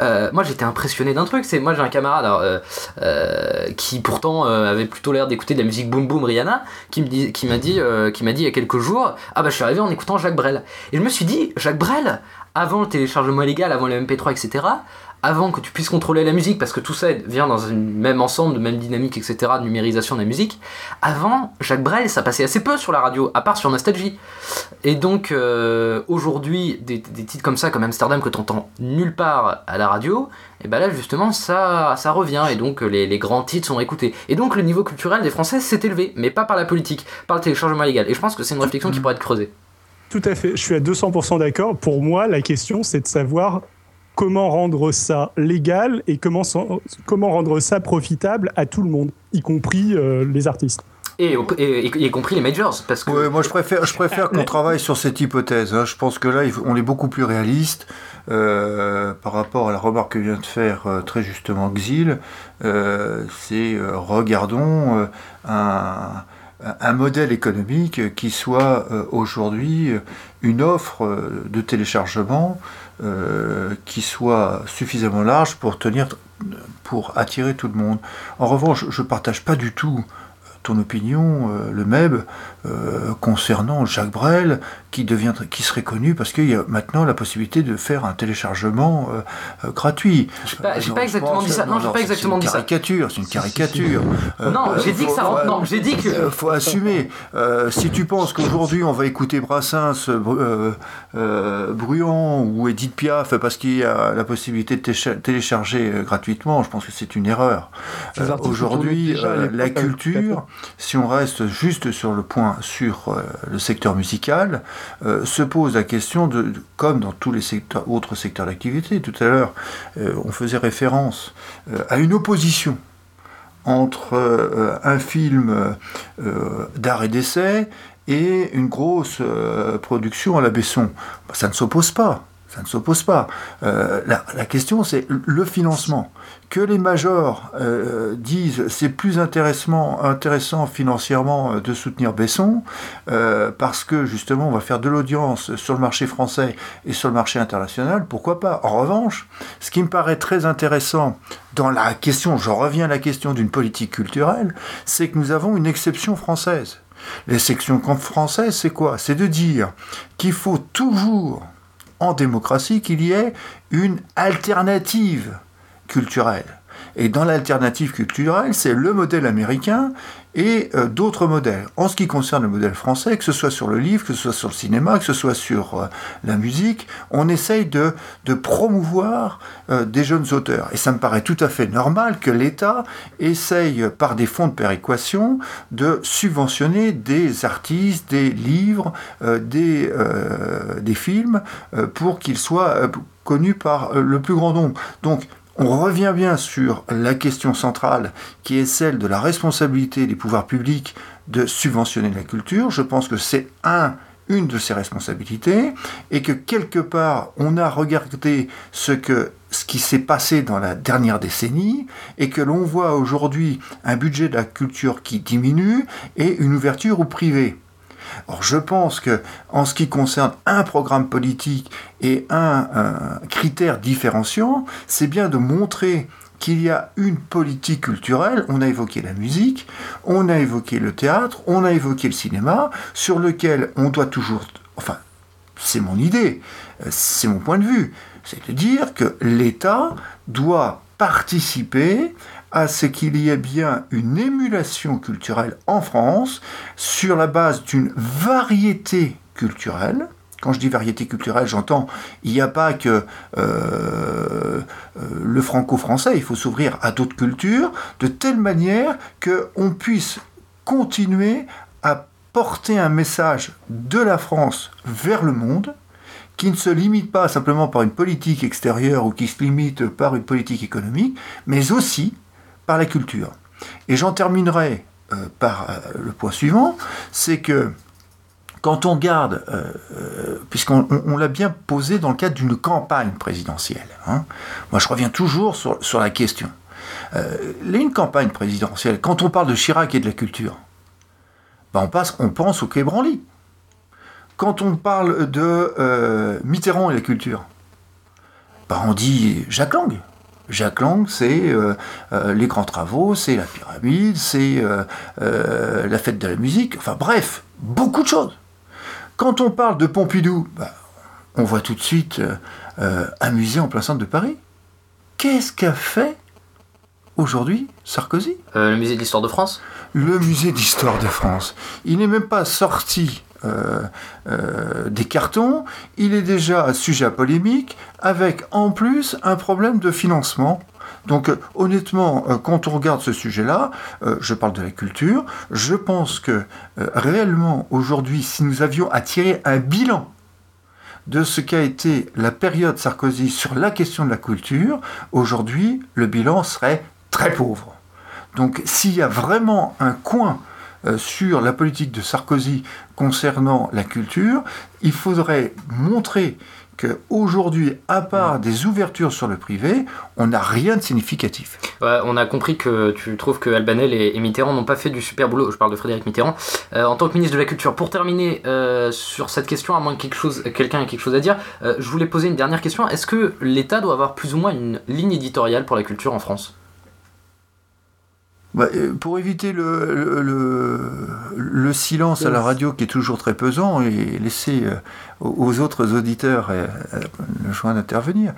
euh, 0.00 0.30
moi 0.32 0.42
j'étais 0.44 0.64
impressionné 0.64 1.14
d'un 1.14 1.24
truc, 1.24 1.44
c'est 1.44 1.60
moi 1.60 1.74
j'ai 1.74 1.82
un 1.82 1.88
camarade 1.88 2.24
euh, 2.24 2.58
euh, 3.02 3.70
qui 3.76 4.00
pourtant 4.00 4.44
avait 4.44 4.86
plutôt 4.86 5.12
l'air 5.12 5.26
d'écouter 5.26 5.54
de 5.54 5.60
la 5.60 5.64
musique 5.64 5.90
boom 5.90 6.06
boom 6.06 6.24
Rihanna, 6.24 6.64
qui 6.90 7.02
m'a 7.02 7.08
dit, 7.08 7.32
qui 7.32 7.46
m'a 7.46 7.58
dit, 7.58 7.80
qui 8.14 8.24
m'a 8.24 8.32
dit 8.32 8.42
il 8.42 8.44
y 8.44 8.48
a 8.48 8.52
quelques 8.52 8.78
jours, 8.78 9.14
ah 9.34 9.42
bah 9.42 9.50
je 9.50 9.54
suis 9.54 9.64
arrivé 9.64 9.80
en 9.80 9.90
écoutant 9.90 10.18
Jacques 10.18 10.36
Brel. 10.36 10.62
Et 10.92 10.96
je 10.96 11.02
me 11.02 11.08
suis 11.08 11.24
dit, 11.24 11.52
Jacques 11.56 11.78
Brel, 11.78 12.20
avant 12.54 12.80
le 12.80 12.88
téléchargement 12.88 13.42
illégal, 13.42 13.72
avant 13.72 13.86
le 13.86 14.00
MP3, 14.00 14.32
etc., 14.32 14.64
avant 15.22 15.50
que 15.50 15.60
tu 15.60 15.70
puisses 15.72 15.88
contrôler 15.90 16.24
la 16.24 16.32
musique, 16.32 16.58
parce 16.58 16.72
que 16.72 16.80
tout 16.80 16.94
ça 16.94 17.12
vient 17.12 17.46
dans 17.46 17.66
un 17.66 17.74
même 17.74 18.20
ensemble, 18.20 18.54
de 18.54 18.58
même 18.58 18.78
dynamique, 18.78 19.16
etc., 19.18 19.36
de 19.58 19.64
numérisation 19.64 20.16
de 20.16 20.20
la 20.20 20.26
musique, 20.26 20.58
avant, 21.02 21.52
Jacques 21.60 21.82
Brel, 21.82 22.08
ça 22.08 22.22
passait 22.22 22.44
assez 22.44 22.62
peu 22.62 22.76
sur 22.76 22.92
la 22.92 23.00
radio, 23.00 23.30
à 23.34 23.42
part 23.42 23.56
sur 23.56 23.70
Nostalgie. 23.70 24.18
Et 24.84 24.94
donc, 24.94 25.30
euh, 25.32 26.02
aujourd'hui, 26.08 26.78
des, 26.80 27.00
titres 27.00 27.42
comme 27.42 27.56
ça, 27.56 27.70
comme 27.70 27.84
Amsterdam, 27.84 28.20
que 28.20 28.28
tu 28.28 28.38
entends 28.38 28.70
nulle 28.78 29.14
part 29.14 29.62
à 29.66 29.78
la 29.78 29.88
radio, 29.88 30.28
et 30.64 30.68
ben 30.68 30.78
là, 30.78 30.90
justement, 30.90 31.32
ça, 31.32 31.94
ça 31.96 32.12
revient, 32.12 32.46
et 32.50 32.56
donc 32.56 32.80
les, 32.80 33.18
grands 33.18 33.42
titres 33.42 33.66
sont 33.66 33.80
écoutés. 33.80 34.14
Et 34.28 34.36
donc, 34.36 34.56
le 34.56 34.62
niveau 34.62 34.84
culturel 34.84 35.22
des 35.22 35.30
Français 35.30 35.60
s'est 35.60 35.80
élevé, 35.82 36.12
mais 36.16 36.30
pas 36.30 36.44
par 36.44 36.56
la 36.56 36.64
politique, 36.64 37.04
par 37.26 37.36
le 37.36 37.42
téléchargement 37.42 37.84
légal. 37.84 38.08
Et 38.08 38.14
je 38.14 38.20
pense 38.20 38.34
que 38.34 38.42
c'est 38.42 38.54
une 38.54 38.62
réflexion 38.62 38.90
qui 38.90 39.00
pourrait 39.00 39.14
être 39.14 39.20
creusée. 39.20 39.50
Tout 40.08 40.22
à 40.24 40.34
fait, 40.34 40.50
je 40.50 40.62
suis 40.62 40.74
à 40.74 40.80
200% 40.80 41.38
d'accord. 41.38 41.76
Pour 41.76 42.02
moi, 42.02 42.26
la 42.26 42.42
question, 42.42 42.82
c'est 42.82 43.00
de 43.00 43.06
savoir 43.06 43.62
comment 44.20 44.50
rendre 44.50 44.92
ça 44.92 45.32
légal 45.38 46.02
et 46.06 46.18
comment, 46.18 46.42
comment 47.06 47.30
rendre 47.30 47.58
ça 47.58 47.80
profitable 47.80 48.52
à 48.54 48.66
tout 48.66 48.82
le 48.82 48.90
monde, 48.90 49.12
y 49.32 49.40
compris 49.40 49.94
euh, 49.94 50.26
les 50.30 50.46
artistes. 50.46 50.82
Et, 51.18 51.38
y 51.56 52.10
compris 52.10 52.34
les 52.34 52.42
majors. 52.42 52.82
Parce 52.86 53.02
que... 53.02 53.28
moi, 53.28 53.40
je 53.40 53.48
préfère, 53.48 53.86
je 53.86 53.94
préfère 53.94 54.28
qu'on 54.28 54.44
travaille 54.44 54.78
sur 54.78 54.98
cette 54.98 55.22
hypothèse. 55.22 55.72
Hein. 55.72 55.86
Je 55.86 55.96
pense 55.96 56.18
que 56.18 56.28
là, 56.28 56.42
on 56.66 56.76
est 56.76 56.82
beaucoup 56.82 57.08
plus 57.08 57.24
réaliste 57.24 57.86
euh, 58.30 59.14
par 59.14 59.32
rapport 59.32 59.70
à 59.70 59.72
la 59.72 59.78
remarque 59.78 60.12
que 60.12 60.18
vient 60.18 60.36
de 60.36 60.44
faire 60.44 60.86
euh, 60.86 61.00
très 61.00 61.22
justement 61.22 61.70
Xil. 61.70 62.18
C'est 62.62 63.78
regardons 63.94 65.08
un, 65.48 66.24
un, 66.60 66.92
modèle 66.92 67.32
économique 67.32 68.14
qui 68.14 68.30
soit 68.30 68.86
aujourd'hui 69.12 69.92
une 70.42 70.60
offre 70.60 71.18
de 71.48 71.60
téléchargement 71.62 72.60
euh, 73.02 73.74
qui 73.84 74.02
soit 74.02 74.62
suffisamment 74.66 75.22
large 75.22 75.56
pour 75.56 75.78
tenir, 75.78 76.08
pour 76.84 77.16
attirer 77.16 77.54
tout 77.54 77.68
le 77.68 77.74
monde. 77.74 77.98
En 78.38 78.46
revanche, 78.46 78.84
je 78.90 79.02
ne 79.02 79.06
partage 79.06 79.44
pas 79.44 79.56
du 79.56 79.72
tout 79.72 80.04
ton 80.62 80.78
opinion, 80.78 81.50
euh, 81.50 81.70
le 81.70 81.84
MEB, 81.84 82.24
euh, 82.66 83.14
concernant 83.20 83.86
Jacques 83.86 84.10
Brel, 84.10 84.60
qui, 84.90 85.04
devient, 85.04 85.32
qui 85.50 85.62
serait 85.62 85.82
connu 85.82 86.14
parce 86.14 86.32
qu'il 86.32 86.48
y 86.48 86.54
a 86.54 86.64
maintenant 86.68 87.04
la 87.04 87.14
possibilité 87.14 87.62
de 87.62 87.76
faire 87.76 88.04
un 88.04 88.12
téléchargement 88.12 89.10
euh, 89.64 89.70
gratuit. 89.72 90.28
Je 90.46 90.56
n'ai 90.56 90.94
pas, 90.94 91.02
exactement 91.02 91.42
dit 91.42 91.50
ça. 91.50 91.66
Non, 91.66 91.80
j'ai 91.80 91.88
pas 91.88 92.00
exactement 92.00 92.38
dit 92.38 92.46
ça. 92.46 92.64
C'est 92.68 93.16
une 93.16 93.26
caricature. 93.26 94.02
non, 94.40 94.72
j'ai 94.82 94.92
dit 94.92 95.06
que 95.06 95.12
ça 95.12 95.24
rentre. 95.24 95.46
Non, 95.46 95.64
j'ai 95.64 95.80
dit 95.80 95.96
que. 95.96 96.08
Il 96.08 96.30
faut 96.30 96.50
assumer. 96.50 97.10
si 97.70 97.90
tu 97.90 98.04
penses 98.04 98.32
qu'aujourd'hui 98.32 98.84
on 98.84 98.92
va 98.92 99.06
écouter 99.06 99.40
Brassens, 99.40 100.08
Bruant 101.12 102.42
ou 102.42 102.68
Edith 102.68 102.94
Piaf 102.94 103.34
parce 103.36 103.56
qu'il 103.56 103.76
y 103.78 103.84
a 103.84 104.12
la 104.12 104.24
possibilité 104.24 104.76
de 104.76 105.14
télécharger 105.14 105.92
gratuitement, 106.04 106.62
je 106.62 106.70
pense 106.70 106.86
que 106.86 106.92
c'est 106.92 107.16
une 107.16 107.26
erreur. 107.26 107.70
Aujourd'hui, 108.42 109.16
la 109.52 109.70
culture 109.70 110.46
si 110.78 110.96
on 110.96 111.06
reste 111.06 111.46
juste 111.46 111.92
sur 111.92 112.12
le 112.12 112.22
point 112.22 112.56
sur 112.60 113.08
euh, 113.08 113.22
le 113.50 113.58
secteur 113.58 113.94
musical, 113.94 114.62
euh, 115.04 115.24
se 115.24 115.42
pose 115.42 115.74
la 115.74 115.82
question 115.82 116.26
de, 116.26 116.52
comme 116.76 117.00
dans 117.00 117.12
tous 117.12 117.32
les 117.32 117.42
autres 117.86 118.14
secteurs 118.14 118.46
d'activité, 118.46 119.00
tout 119.00 119.14
à 119.20 119.24
l'heure, 119.24 119.54
euh, 119.98 120.14
on 120.24 120.32
faisait 120.32 120.58
référence 120.58 121.34
à 121.88 121.98
une 121.98 122.12
opposition 122.12 122.76
entre 123.64 124.80
un 124.82 124.98
film 124.98 125.76
d'art 126.76 127.04
et 127.04 127.08
d'essai 127.08 127.68
et 128.08 128.50
une 128.54 128.68
grosse 128.68 129.20
production 129.82 130.38
à 130.38 130.40
la 130.40 130.48
Besson. 130.48 130.90
Ça 131.34 131.48
ne 131.48 131.52
s'oppose 131.52 131.90
pas. 131.90 132.24
Ça 132.54 132.62
ne 132.62 132.66
s'oppose 132.66 133.02
pas. 133.04 133.28
la, 133.62 134.44
question, 134.46 134.82
c'est 134.82 135.06
le 135.08 135.44
financement 135.44 136.12
que 136.50 136.60
les 136.60 136.78
majors 136.78 137.52
euh, 137.54 138.16
disent 138.16 138.66
c'est 138.68 138.88
plus 138.88 139.20
intéressant, 139.20 140.66
financièrement 140.66 141.54
euh, 141.54 141.60
de 141.60 141.72
soutenir 141.72 142.12
Besson, 142.12 142.64
euh, 143.08 143.52
parce 143.56 143.84
que 143.84 144.04
justement 144.04 144.48
on 144.48 144.50
va 144.50 144.60
faire 144.60 144.80
de 144.80 144.88
l'audience 144.88 145.54
sur 145.54 145.74
le 145.74 145.80
marché 145.80 146.08
français 146.08 146.56
et 146.84 146.92
sur 146.92 147.08
le 147.08 147.14
marché 147.14 147.38
international, 147.38 148.04
pourquoi 148.06 148.40
pas? 148.40 148.60
En 148.64 148.80
revanche, 148.80 149.28
ce 149.60 149.70
qui 149.70 149.80
me 149.80 149.88
paraît 149.88 150.16
très 150.16 150.44
intéressant 150.44 151.18
dans 151.54 151.70
la 151.70 151.94
question, 151.94 152.36
je 152.36 152.50
reviens 152.50 152.86
à 152.86 152.88
la 152.88 152.98
question 152.98 153.32
d'une 153.32 153.50
politique 153.50 153.92
culturelle, 153.92 154.52
c'est 154.84 155.08
que 155.08 155.18
nous 155.18 155.30
avons 155.30 155.56
une 155.56 155.66
exception 155.66 156.16
française. 156.16 156.80
L'exception 157.28 157.80
française, 157.96 158.56
c'est 158.56 158.70
quoi? 158.70 158.98
C'est 158.98 159.14
de 159.14 159.28
dire 159.28 159.72
qu'il 160.18 160.32
faut 160.32 160.58
toujours, 160.58 161.46
en 162.00 162.14
démocratie, 162.14 162.80
qu'il 162.80 163.00
y 163.02 163.12
ait 163.12 163.32
une 163.70 163.98
alternative 164.16 165.38
culturelle. 165.86 166.58
Et 166.96 167.08
dans 167.08 167.24
l'alternative 167.24 167.92
culturelle, 167.92 168.54
c'est 168.54 168.74
le 168.74 168.92
modèle 168.92 169.26
américain 169.26 169.92
et 170.34 170.70
euh, 170.74 170.86
d'autres 170.86 171.26
modèles. 171.26 171.66
En 171.76 171.88
ce 171.88 171.96
qui 171.96 172.06
concerne 172.06 172.44
le 172.44 172.48
modèle 172.48 172.74
français, 172.74 173.16
que 173.16 173.24
ce 173.24 173.32
soit 173.32 173.50
sur 173.50 173.68
le 173.68 173.78
livre, 173.78 174.04
que 174.04 174.12
ce 174.12 174.22
soit 174.22 174.32
sur 174.32 174.48
le 174.48 174.54
cinéma, 174.54 174.98
que 174.98 175.04
ce 175.04 175.12
soit 175.12 175.34
sur 175.34 175.74
euh, 175.74 175.86
la 176.24 176.36
musique, 176.36 176.86
on 177.10 177.28
essaye 177.28 177.66
de, 177.66 177.92
promouvoir 178.42 179.40
euh, 179.70 179.84
des 179.84 180.04
jeunes 180.04 180.26
auteurs. 180.32 180.68
Et 180.72 180.76
ça 180.76 180.92
me 180.92 180.98
paraît 180.98 181.22
tout 181.22 181.36
à 181.40 181.48
fait 181.48 181.66
normal 181.66 182.18
que 182.20 182.30
l'État 182.30 182.84
essaye, 183.18 183.88
par 183.98 184.14
des 184.14 184.26
fonds 184.26 184.48
de 184.48 184.52
péréquation, 184.52 185.40
de 185.72 185.98
subventionner 186.02 186.92
des 186.92 187.44
artistes, 187.44 188.08
des 188.10 188.30
livres, 188.30 188.92
des, 189.22 189.92
des 190.80 190.94
films, 190.94 191.42
pour 191.94 192.18
qu'ils 192.18 192.38
soient 192.38 192.90
connus 193.24 193.54
par 193.54 193.94
le 193.94 194.20
plus 194.20 194.34
grand 194.34 194.52
nombre. 194.52 194.80
Donc, 195.02 195.28
on 195.56 195.78
revient 195.78 196.12
bien 196.14 196.36
sur 196.36 196.84
la 196.88 197.14
question 197.14 197.54
centrale 197.54 198.12
qui 198.42 198.58
est 198.58 198.66
celle 198.66 198.98
de 198.98 199.06
la 199.06 199.20
responsabilité 199.20 200.06
des 200.06 200.16
pouvoirs 200.16 200.46
publics 200.46 200.94
de 201.28 201.46
subventionner 201.46 202.10
la 202.10 202.22
culture. 202.22 202.70
Je 202.70 202.82
pense 202.82 203.08
que 203.08 203.16
c'est 203.16 203.48
un 203.64 203.94
une 204.30 204.46
de 204.46 204.58
ces 204.58 204.72
responsabilités 204.72 205.72
et 206.10 206.22
que 206.22 206.32
quelque 206.32 206.78
part 206.78 207.32
on 207.36 207.56
a 207.56 207.68
regardé 207.68 208.48
ce 208.70 208.92
qui 208.92 209.78
s'est 209.78 209.98
passé 209.98 210.42
dans 210.42 210.58
la 210.58 210.74
dernière 210.74 211.18
décennie 211.18 211.86
et 212.16 212.30
que 212.30 212.40
l'on 212.40 212.62
voit 212.62 212.94
aujourd'hui 212.94 213.58
un 213.84 213.96
budget 213.96 214.28
de 214.28 214.36
la 214.36 214.44
culture 214.44 215.02
qui 215.02 215.18
diminue 215.18 215.84
et 216.16 216.36
une 216.36 216.54
ouverture 216.54 217.00
au 217.00 217.04
privé. 217.04 217.56
Or, 218.30 218.44
je 218.44 218.58
pense 218.58 219.00
que, 219.00 219.22
en 219.48 219.64
ce 219.64 219.74
qui 219.74 219.88
concerne 219.88 220.32
un 220.46 220.62
programme 220.62 221.08
politique 221.08 221.70
et 222.00 222.26
un, 222.30 222.68
critère 223.28 223.78
différenciant, 223.78 224.66
c'est 224.86 225.08
bien 225.08 225.28
de 225.28 225.36
montrer 225.36 226.08
qu'il 226.38 226.62
y 226.62 226.70
a 226.70 226.92
une 226.96 227.16
politique 227.16 227.82
culturelle, 227.82 228.44
on 228.48 228.62
a 228.62 228.68
évoqué 228.68 229.02
la 229.02 229.14
musique, 229.14 229.66
on 230.04 230.28
a 230.28 230.38
évoqué 230.38 230.78
le 230.78 230.92
théâtre, 230.92 231.42
on 231.48 231.64
a 231.64 231.72
évoqué 231.72 232.06
le 232.06 232.14
cinéma, 232.14 232.70
sur 232.94 233.18
lequel 233.18 233.72
on 233.76 233.90
doit 233.90 234.06
toujours, 234.06 234.42
enfin, 234.76 234.98
c'est 235.56 235.80
mon 235.80 235.96
idée, 235.96 236.40
c'est 236.88 237.26
mon 237.26 237.40
point 237.40 237.58
de 237.58 237.66
vue, 237.66 237.92
c'est 238.22 238.46
de 238.46 238.52
dire 238.52 238.94
que 238.94 239.16
l'État 239.20 239.96
doit 240.28 240.82
participer 240.98 242.14
à 242.52 242.68
ce 242.68 242.86
qu'il 242.86 243.16
y 243.16 243.30
ait 243.30 243.36
bien 243.36 243.84
une 243.90 244.18
émulation 244.18 244.98
culturelle 244.98 245.56
en 245.66 245.80
France 245.80 246.40
sur 246.76 247.16
la 247.16 247.26
base 247.26 247.64
d'une 247.64 247.92
variété 247.96 249.16
culturelle. 249.34 250.08
Quand 250.40 250.52
je 250.54 250.58
dis 250.58 250.68
variété 250.68 251.06
culturelle, 251.06 251.46
j'entends, 251.46 251.86
il 252.22 252.32
n'y 252.32 252.40
a 252.40 252.48
pas 252.48 252.72
que 252.72 252.88
euh, 252.88 253.02
euh, 253.36 254.60
le 255.22 255.42
franco-français, 255.42 256.12
il 256.14 256.22
faut 256.22 256.34
s'ouvrir 256.34 256.78
à 256.80 256.92
d'autres 256.92 257.16
cultures, 257.16 257.72
de 258.00 258.06
telle 258.06 258.38
manière 258.38 258.96
qu'on 259.22 259.70
puisse 259.70 260.18
continuer 260.64 261.46
à 261.82 262.06
porter 262.32 262.78
un 262.78 262.88
message 262.88 263.52
de 263.68 263.98
la 263.98 264.16
France 264.16 264.70
vers 264.86 265.22
le 265.22 265.32
monde, 265.32 265.74
qui 266.38 266.50
ne 266.50 266.56
se 266.56 266.70
limite 266.70 267.12
pas 267.12 267.28
simplement 267.28 267.68
par 267.68 267.82
une 267.82 267.90
politique 267.90 268.42
extérieure 268.42 269.04
ou 269.04 269.10
qui 269.10 269.26
se 269.26 269.44
limite 269.44 269.86
par 269.88 270.16
une 270.16 270.22
politique 270.22 270.62
économique, 270.62 271.18
mais 271.46 271.70
aussi 271.70 272.14
la 272.78 272.86
culture. 272.86 273.30
Et 273.88 273.96
j'en 273.96 274.12
terminerai 274.12 274.84
euh, 275.12 275.26
par 275.38 275.68
euh, 275.68 275.78
le 275.98 276.12
point 276.12 276.30
suivant, 276.30 276.76
c'est 277.10 277.40
que 277.40 277.72
quand 278.62 278.86
on 278.86 278.94
garde, 278.94 279.42
euh, 279.48 280.38
puisqu'on 280.50 281.16
l'a 281.16 281.28
bien 281.28 281.52
posé 281.66 281.98
dans 281.98 282.10
le 282.10 282.14
cadre 282.14 282.34
d'une 282.34 282.56
campagne 282.56 283.10
présidentielle, 283.12 283.88
hein, 284.06 284.24
moi 284.70 284.78
je 284.78 284.86
reviens 284.86 285.08
toujours 285.08 285.56
sur, 285.56 285.82
sur 285.82 285.98
la 285.98 286.10
question. 286.10 286.50
une 287.64 287.92
campagne 287.92 288.28
présidentielle, 288.28 289.00
quand 289.00 289.22
on 289.22 289.30
parle 289.30 289.46
de 289.46 289.54
Chirac 289.54 289.94
et 289.94 290.00
de 290.00 290.06
la 290.06 290.12
culture, 290.12 290.58
ben 291.72 291.80
on, 291.84 291.88
passe, 291.88 292.14
on 292.18 292.28
pense 292.28 292.62
au 292.62 292.66
Quai 292.66 292.84
Branly. 292.84 293.22
Quand 294.36 294.62
on 294.62 294.76
parle 294.76 295.30
de 295.30 296.40
Mitterrand 296.44 296.90
et 296.90 296.94
la 296.94 297.00
culture, 297.00 297.44
ben 298.68 298.80
on 298.86 298.94
dit 298.94 299.44
Jacques 299.48 299.74
Lang. 299.74 300.00
Jacques 300.50 300.80
Lang, 300.80 301.06
c'est 301.08 301.48
euh, 301.48 301.74
euh, 302.12 302.34
les 302.34 302.46
grands 302.46 302.64
travaux, 302.64 303.14
c'est 303.14 303.36
la 303.36 303.44
pyramide, 303.44 304.16
c'est 304.16 304.62
euh, 304.62 305.86
la 305.86 305.98
fête 305.98 306.18
de 306.18 306.26
la 306.26 306.36
musique, 306.36 306.76
enfin 306.76 306.96
bref, 306.98 307.42
beaucoup 307.58 308.02
de 308.02 308.08
choses. 308.08 308.36
Quand 309.16 309.40
on 309.40 309.50
parle 309.50 309.78
de 309.78 309.86
Pompidou, 309.86 310.48
bah, 310.56 310.70
on 311.36 311.44
voit 311.44 311.60
tout 311.60 311.74
de 311.74 311.80
suite 311.80 312.20
un 312.78 313.30
musée 313.30 313.60
en 313.60 313.68
plein 313.68 313.82
centre 313.82 313.98
de 313.98 314.06
Paris. 314.06 314.36
Qu'est-ce 315.18 315.52
qu'a 315.52 315.74
fait 315.74 316.16
aujourd'hui 317.16 317.68
Sarkozy? 317.84 318.36
Le 318.54 318.76
musée 318.76 318.94
de 318.94 319.00
l'histoire 319.00 319.22
de 319.22 319.28
France? 319.28 319.60
Le 319.92 320.18
musée 320.18 320.52
d'histoire 320.52 320.98
de 320.98 321.06
France. 321.06 321.54
Il 321.84 321.98
n'est 321.98 322.06
même 322.06 322.28
pas 322.28 322.44
sorti 322.44 323.22
euh, 323.44 323.82
euh, 324.28 324.88
des 324.90 325.04
cartons, 325.04 325.64
il 325.96 326.14
est 326.14 326.22
déjà 326.22 326.74
sujet 326.74 327.06
à 327.06 327.10
polémique, 327.10 327.76
avec 327.98 328.44
en 328.50 328.70
plus 328.70 329.16
un 329.22 329.36
problème 329.36 329.78
de 329.78 329.90
financement. 329.90 330.60
Donc 331.06 331.28
euh, 331.28 331.36
honnêtement, 331.54 332.22
quand 332.42 332.68
on 332.68 332.72
regarde 332.72 333.00
ce 333.00 333.12
sujet-là, 333.12 333.70
je 334.20 334.34
parle 334.34 334.52
de 334.52 334.62
la 334.62 334.70
culture, 334.70 335.24
je 335.50 335.74
pense 335.74 336.20
que 336.20 336.42
réellement 336.76 337.66
aujourd'hui, 337.70 338.22
si 338.22 338.44
nous 338.44 338.62
avions 338.62 338.90
à 338.90 339.00
tirer 339.00 339.40
un 339.44 339.56
bilan 339.56 340.12
de 341.06 341.24
ce 341.24 341.40
qu'a 341.40 341.62
été 341.62 342.10
la 342.14 342.30
période 342.30 342.78
Sarkozy 342.78 343.30
sur 343.30 343.54
la 343.54 343.70
question 343.70 344.04
de 344.04 344.10
la 344.10 344.18
culture, 344.18 344.80
aujourd'hui, 345.12 345.82
le 345.94 346.06
bilan 346.06 346.42
serait 346.42 346.84
très 347.10 347.32
pauvre. 347.32 347.74
Donc 348.36 348.62
s'il 348.64 348.94
y 348.94 349.02
a 349.02 349.08
vraiment 349.08 349.74
un 349.80 349.92
coin 349.92 350.40
sur 350.96 351.40
la 351.40 351.52
politique 351.52 351.92
de 351.92 352.00
Sarkozy 352.00 352.62
concernant 352.96 353.68
la 353.72 353.84
culture, 353.84 354.42
il 354.82 354.92
faudrait 354.92 355.52
montrer 355.68 356.36
qu'aujourd'hui, 356.80 357.76
à 357.88 358.00
part 358.00 358.40
des 358.40 358.66
ouvertures 358.66 359.12
sur 359.12 359.26
le 359.26 359.36
privé, 359.36 359.84
on 360.16 360.28
n'a 360.28 360.40
rien 360.40 360.76
de 360.76 360.82
significatif. 360.82 361.58
on 361.80 362.16
a 362.16 362.26
compris 362.26 362.56
que 362.56 362.92
tu 362.92 363.16
trouves 363.16 363.38
que 363.38 363.50
Albanel 363.50 363.92
et, 363.92 364.18
Mitterrand 364.18 364.52
n'ont 364.52 364.64
pas 364.64 364.76
fait 364.76 364.90
du 364.90 365.02
super 365.02 365.28
boulot. 365.28 365.50
Je 365.50 365.56
parle 365.56 365.70
de 365.70 365.76
Frédéric 365.76 366.06
Mitterrand. 366.06 366.34
Euh, 366.74 366.84
en 366.84 366.96
tant 366.96 367.08
que 367.08 367.14
ministre 367.14 367.34
de 367.34 367.40
la 367.40 367.46
Culture, 367.46 367.74
pour 367.74 367.90
terminer 367.90 368.42
euh, 368.46 368.92
sur 368.92 369.30
cette 369.30 369.46
question, 369.46 369.74
à 369.74 369.80
moins 369.80 369.96
que 369.96 370.48
quelqu'un 370.48 370.82
ait 370.82 370.86
quelque 370.86 371.00
chose 371.00 371.14
à 371.14 371.20
dire, 371.20 371.36
je 371.62 371.88
voulais 371.88 372.06
poser 372.06 372.28
une 372.28 372.36
dernière 372.36 372.60
question. 372.60 372.88
Est-ce 372.88 373.06
que 373.06 373.34
l'État 373.40 373.80
doit 373.80 373.92
avoir 373.92 374.14
plus 374.14 374.34
ou 374.34 374.38
moins 374.38 374.52
une 374.52 374.80
ligne 374.88 375.12
éditoriale 375.12 375.64
pour 375.64 375.76
la 375.76 375.82
culture 375.82 376.14
en 376.14 376.18
France? 376.18 376.59
Bah, 378.52 378.68
euh, 378.74 378.92
pour 378.94 379.18
éviter 379.18 379.52
le, 379.52 380.20
le, 381.36 381.72
silence 381.72 382.26
à 382.26 382.30
la 382.30 382.40
radio 382.40 382.72
qui 382.72 382.84
est 382.84 382.88
toujours 382.88 383.16
très 383.16 383.34
pesant 383.34 383.80
et 383.80 384.18
laisser 384.18 384.62
euh, 384.64 384.74
aux 385.20 385.60
autres 385.60 385.94
auditeurs 385.94 386.48
euh, 386.50 386.66
le 387.46 387.52
choix 387.52 387.72
d'intervenir. 387.74 388.32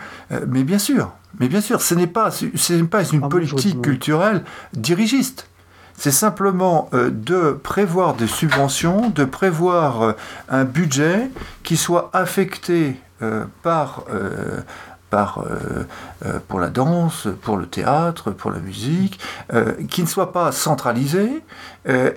Mais 0.47 0.65
bien 0.65 0.79
sûr, 0.79 1.13
mais 1.41 1.49
bien 1.49 1.63
sûr, 1.63 1.81
ce 1.81 1.95
n'est 1.95 2.07
pas, 2.07 2.31
ce 2.31 2.83
pas 2.83 3.05
une 3.05 3.23
ah, 3.25 3.29
politique 3.29 3.81
culturelle 3.81 4.45
dirigiste. 4.75 5.49
C'est 5.97 6.11
simplement 6.11 6.91
de 6.93 7.53
prévoir 7.53 8.15
des 8.15 8.27
subventions, 8.27 9.11
de 9.11 9.25
prévoir 9.25 10.15
un 10.49 10.65
budget 10.65 11.31
qui 11.63 11.77
soit 11.77 12.11
affecté 12.13 12.97
par 13.63 14.05
par, 15.13 15.45
euh, 15.47 15.85
pour 16.49 16.61
la 16.61 16.69
danse, 16.69 17.29
pour 17.43 17.57
le 17.57 17.67
théâtre, 17.67 18.31
pour 18.31 18.51
la 18.51 18.61
musique, 18.61 19.19
euh, 19.53 19.73
qui 19.89 20.03
ne 20.03 20.07
soit 20.07 20.33
pas 20.33 20.53
centralisé 20.53 21.43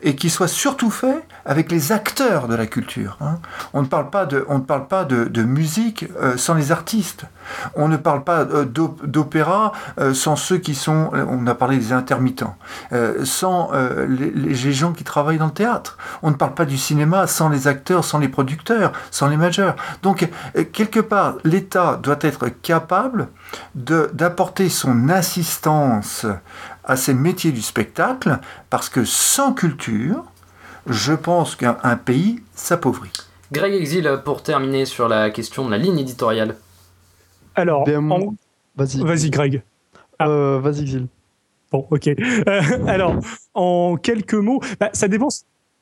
et 0.03 0.15
qui 0.15 0.29
soit 0.29 0.47
surtout 0.47 0.91
fait 0.91 1.25
avec 1.43 1.71
les 1.71 1.91
acteurs 1.91 2.47
de 2.47 2.53
la 2.53 2.67
culture. 2.67 3.17
Hein. 3.19 3.39
On 3.73 3.81
ne 3.81 3.87
parle 3.87 4.11
pas 4.11 4.27
de, 4.27 4.45
on 4.47 4.59
ne 4.59 4.63
parle 4.63 4.87
pas 4.87 5.05
de, 5.05 5.41
musique 5.41 6.05
sans 6.37 6.53
les 6.53 6.71
artistes. 6.71 7.25
On 7.73 7.87
ne 7.87 7.97
parle 7.97 8.23
pas 8.23 8.45
d'opéra 8.45 9.71
sans 10.13 10.35
ceux 10.35 10.59
qui 10.59 10.75
sont, 10.75 11.09
on 11.13 11.47
a 11.47 11.55
parlé 11.55 11.77
des 11.77 11.93
intermittents, 11.93 12.55
sans 13.23 13.71
les, 14.07 14.29
les, 14.29 14.73
gens 14.73 14.93
qui 14.93 15.03
travaillent 15.03 15.39
dans 15.39 15.47
le 15.47 15.51
théâtre. 15.51 15.97
On 16.21 16.29
ne 16.29 16.35
parle 16.35 16.53
pas 16.53 16.65
du 16.65 16.77
cinéma 16.77 17.25
sans 17.25 17.49
les 17.49 17.67
acteurs, 17.67 18.05
sans 18.05 18.19
les 18.19 18.29
producteurs, 18.29 18.91
sans 19.09 19.27
les 19.29 19.37
majeurs. 19.37 19.75
Donc, 20.03 20.29
quelque 20.73 20.99
part, 20.99 21.37
l'État 21.43 21.99
doit 22.03 22.19
être 22.21 22.49
capable 22.49 23.29
d'apporter 23.75 24.69
son 24.69 25.09
assistance 25.09 26.25
à 26.83 26.95
ces 26.95 27.13
métiers 27.13 27.51
du 27.51 27.61
spectacle, 27.61 28.39
parce 28.69 28.89
que 28.89 29.05
sans 29.05 29.53
culture, 29.53 30.23
je 30.87 31.13
pense 31.13 31.55
qu'un 31.55 31.97
pays 31.97 32.39
s'appauvrit. 32.53 33.11
Greg 33.51 33.73
Exil, 33.73 34.21
pour 34.23 34.43
terminer 34.43 34.85
sur 34.85 35.07
la 35.07 35.29
question 35.29 35.65
de 35.65 35.71
la 35.71 35.77
ligne 35.77 35.99
éditoriale. 35.99 36.55
Alors, 37.55 37.85
vas-y. 38.75 39.01
Vas-y, 39.01 39.29
Greg. 39.29 39.63
Euh, 40.21 40.59
vas-y, 40.59 40.81
Exil. 40.81 41.07
Bon, 41.71 41.87
ok. 41.89 42.09
Euh, 42.47 42.61
alors, 42.87 43.15
en 43.53 43.97
quelques 43.97 44.35
mots, 44.35 44.61
bah, 44.79 44.89
ça 44.93 45.07
dépend 45.07 45.29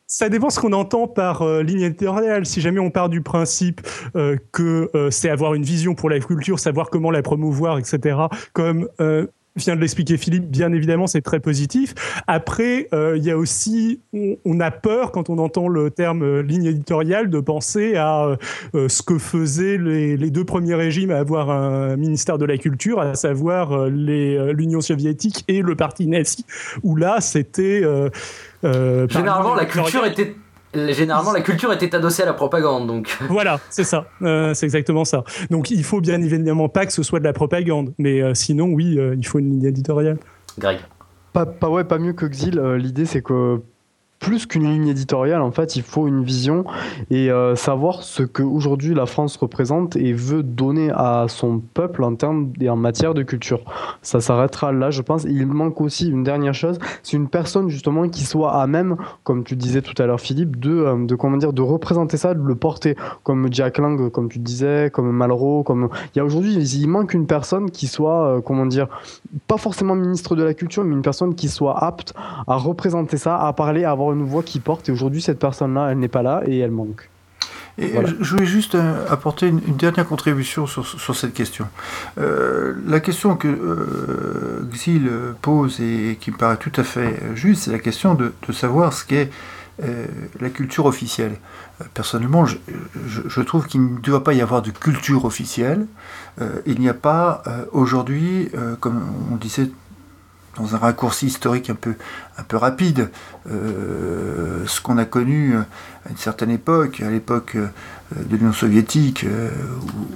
ça 0.08 0.30
dépend 0.30 0.50
ce 0.50 0.60
qu'on 0.60 0.74
entend 0.74 1.08
par 1.08 1.42
euh, 1.42 1.64
ligne 1.64 1.82
éditoriale. 1.82 2.46
Si 2.46 2.62
jamais 2.62 2.80
on 2.80 2.92
part 2.92 3.10
du 3.10 3.22
principe 3.22 3.82
euh, 4.16 4.38
que 4.52 4.90
euh, 4.96 5.10
c'est 5.10 5.30
avoir 5.30 5.54
une 5.54 5.64
vision 5.64 5.96
pour 5.96 6.10
la 6.10 6.20
culture, 6.20 6.60
savoir 6.60 6.90
comment 6.90 7.12
la 7.12 7.22
promouvoir, 7.22 7.80
etc., 7.80 8.18
comme 8.54 8.88
vient 9.56 9.76
de 9.76 9.82
l'expliquer 9.82 10.18
Philippe, 10.18 10.50
bien 10.50 10.74
évidemment, 10.74 11.06
c'est 11.06 11.22
très 11.22 11.40
positif. 11.40 11.94
Après, 12.26 12.90
il 12.92 13.24
y 13.24 13.30
a 13.30 13.38
aussi, 13.38 14.02
on, 14.46 14.60
a 14.60 14.72
peur 14.72 15.12
quand 15.12 15.30
on 15.30 15.38
entend 15.38 15.68
le 15.68 15.92
terme 15.92 16.40
ligne 16.40 16.66
éditoriale 16.66 17.30
de 17.30 17.40
penser 17.40 17.96
à 17.96 18.36
ce 18.74 19.04
que 19.04 19.20
faisaient 19.20 19.78
les, 19.78 20.18
les, 20.18 20.32
deux 20.32 20.44
premiers 20.44 20.74
régimes 20.74 21.12
à 21.12 21.20
avoir 21.20 21.52
un 21.52 21.96
ministère 21.98 22.40
de 22.40 22.46
la 22.46 22.58
culture, 22.58 23.00
à 23.00 23.14
savoir 23.14 23.88
l'Union 23.90 24.82
soviétique 24.82 25.46
et 25.48 25.62
le 25.62 25.76
parti 25.76 26.08
nazi, 26.08 26.46
où 26.82 26.96
là, 26.96 27.22
c'était 27.22 27.84
euh, 28.64 29.08
généralement, 29.08 29.56
la 29.56 29.66
culture 29.66 30.06
était 30.06 30.36
généralement 30.76 31.34
la 31.34 31.42
culture 31.42 31.72
était 31.72 31.94
adossée 31.94 32.24
à 32.24 32.26
la 32.26 32.34
propagande 32.34 32.88
donc. 32.88 33.16
Voilà 33.30 33.60
c'est 33.70 33.84
ça. 33.84 34.06
Euh, 34.24 34.56
c'est 34.56 34.66
exactement 34.66 35.06
ça. 35.06 35.24
Donc 35.52 35.70
il 35.70 35.84
faut 35.84 36.02
bien 36.02 36.20
évidemment 36.22 36.68
pas 36.68 36.88
que 36.88 36.94
ce 36.94 37.04
soit 37.04 37.20
de 37.20 37.26
la 37.26 37.34
propagande 37.34 37.94
mais 38.00 38.22
euh, 38.22 38.34
sinon 38.34 38.66
oui 38.66 38.98
il 38.98 39.26
faut 39.26 39.40
une 39.40 39.52
ligne 39.52 39.66
éditoriale. 39.66 40.18
Greg. 40.58 40.80
Pas, 41.32 41.46
pas 41.46 41.70
ouais 41.70 41.84
pas 41.84 42.00
mieux 42.00 42.14
que 42.14 42.26
Xil 42.26 42.60
l'idée 42.78 43.06
c'est 43.06 43.22
que 43.22 43.62
plus 44.24 44.46
qu'une 44.46 44.64
ligne 44.64 44.88
éditoriale, 44.88 45.42
en 45.42 45.52
fait, 45.52 45.76
il 45.76 45.84
faut 45.84 46.08
une 46.08 46.24
vision 46.24 46.64
et 47.12 47.30
euh, 47.30 47.56
savoir 47.56 48.04
ce 48.04 48.24
que 48.24 48.42
aujourd'hui 48.42 48.96
la 48.96 49.06
France 49.06 49.36
représente 49.36 49.98
et 49.98 50.14
veut 50.14 50.44
donner 50.44 50.92
à 50.96 51.26
son 51.28 51.60
peuple 51.60 52.06
en 52.06 52.16
termes 52.16 52.54
et 52.62 52.70
en 52.70 52.78
matière 52.78 53.14
de 53.14 53.22
culture. 53.22 53.60
Ça 54.02 54.22
s'arrêtera 54.22 54.72
là, 54.72 54.92
je 54.92 55.02
pense. 55.02 55.26
il 55.26 55.46
manque 55.46 55.82
aussi 55.82 56.10
une 56.10 56.24
dernière 56.24 56.54
chose, 56.54 56.80
c'est 57.04 57.18
une 57.18 57.28
personne 57.28 57.68
justement 57.68 58.08
qui 58.08 58.24
soit 58.24 58.54
à 58.54 58.66
même, 58.66 58.96
comme 59.26 59.44
tu 59.44 59.58
disais 59.58 59.82
tout 59.82 60.02
à 60.02 60.06
l'heure, 60.06 60.22
Philippe, 60.22 60.58
de, 60.58 60.72
euh, 60.72 61.06
de 61.06 61.16
comment 61.16 61.36
dire, 61.36 61.52
de 61.52 61.62
représenter 61.62 62.16
ça, 62.16 62.34
de 62.34 62.42
le 62.42 62.56
porter, 62.56 62.96
comme 63.24 63.50
Jack 63.52 63.78
Lang, 63.78 64.10
comme 64.10 64.30
tu 64.30 64.40
disais, 64.40 64.90
comme 64.90 65.12
Malraux, 65.12 65.64
comme 65.64 65.90
il 66.16 66.20
y 66.20 66.22
a 66.22 66.26
aujourd'hui, 66.26 66.56
il 66.56 66.88
manque 66.88 67.14
une 67.14 67.28
personne 67.28 67.72
qui 67.72 67.88
soit, 67.88 68.38
euh, 68.38 68.42
comment 68.42 68.66
dire, 68.66 68.88
pas 69.50 69.58
forcément 69.58 69.96
ministre 69.96 70.38
de 70.38 70.44
la 70.44 70.54
culture, 70.54 70.86
mais 70.86 70.96
une 70.96 71.02
personne 71.02 71.36
qui 71.36 71.50
soit 71.50 71.84
apte 71.84 72.14
à 72.48 72.56
représenter 72.56 73.18
ça, 73.18 73.38
à 73.38 73.52
parler, 73.52 73.84
à 73.84 73.92
avoir 73.92 74.13
voix 74.22 74.44
qui 74.44 74.60
porte. 74.60 74.90
Et 74.90 74.92
aujourd'hui, 74.92 75.22
cette 75.22 75.40
personne-là, 75.40 75.90
elle 75.92 76.00
n'est 76.00 76.08
pas 76.08 76.22
là 76.22 76.44
et 76.46 76.60
elle 76.60 76.72
manque. 76.72 77.10
Et 77.80 77.92
je 78.22 78.30
voulais 78.30 78.46
juste 78.46 78.76
euh, 78.76 79.06
apporter 79.10 79.48
une, 79.48 79.60
dernière 79.60 80.08
contribution 80.08 80.68
sur, 80.68 80.86
sur 80.86 81.16
cette 81.16 81.34
question. 81.34 81.68
Euh, 82.20 82.76
la 82.86 83.00
question 83.00 83.36
que 83.36 83.48
euh, 83.48 84.70
Xil 84.72 85.10
pose 85.42 85.82
et 85.82 86.18
qui 86.22 86.30
me 86.32 86.38
paraît 86.38 86.58
tout 86.58 86.72
à 86.76 86.84
fait 86.84 87.20
juste, 87.34 87.64
c'est 87.64 87.72
la 87.72 87.80
question 87.80 88.14
de, 88.14 88.32
de 88.48 88.54
savoir 88.54 88.94
ce 88.94 89.06
qu'est 89.06 89.32
la 90.40 90.50
culture 90.52 90.86
officielle. 90.86 91.36
Personnellement, 91.96 92.46
je, 92.46 92.58
je, 93.08 93.42
trouve 93.42 93.66
qu'il 93.66 93.82
ne 93.82 93.98
doit 93.98 94.24
pas 94.24 94.34
y 94.34 94.42
avoir 94.42 94.62
de 94.62 94.70
culture 94.70 95.26
officielle. 95.26 95.88
il 96.68 96.80
n'y 96.80 96.88
a 96.90 96.94
pas 96.94 97.42
aujourd'hui, 97.72 98.52
comme 98.80 99.02
on 99.32 99.36
disait 99.36 99.72
dans 100.58 100.76
un 100.76 100.78
raccourci 100.78 101.28
historique 101.28 101.70
un 101.70 101.76
peu, 101.76 101.96
un 102.38 102.44
peu 102.44 102.58
rapide, 102.58 103.10
euh, 103.50 104.66
ce 104.68 104.82
qu'on 104.82 104.98
a 104.98 105.06
connu 105.06 105.56
à 105.56 106.10
une 106.10 106.18
certaine 106.18 106.52
époque, 106.52 107.02
à 107.02 107.10
l'époque 107.10 107.56
euh, 107.56 107.68
de 108.16 108.38
l'Union 108.38 108.54
soviétique 108.54 109.24
euh, 109.24 109.50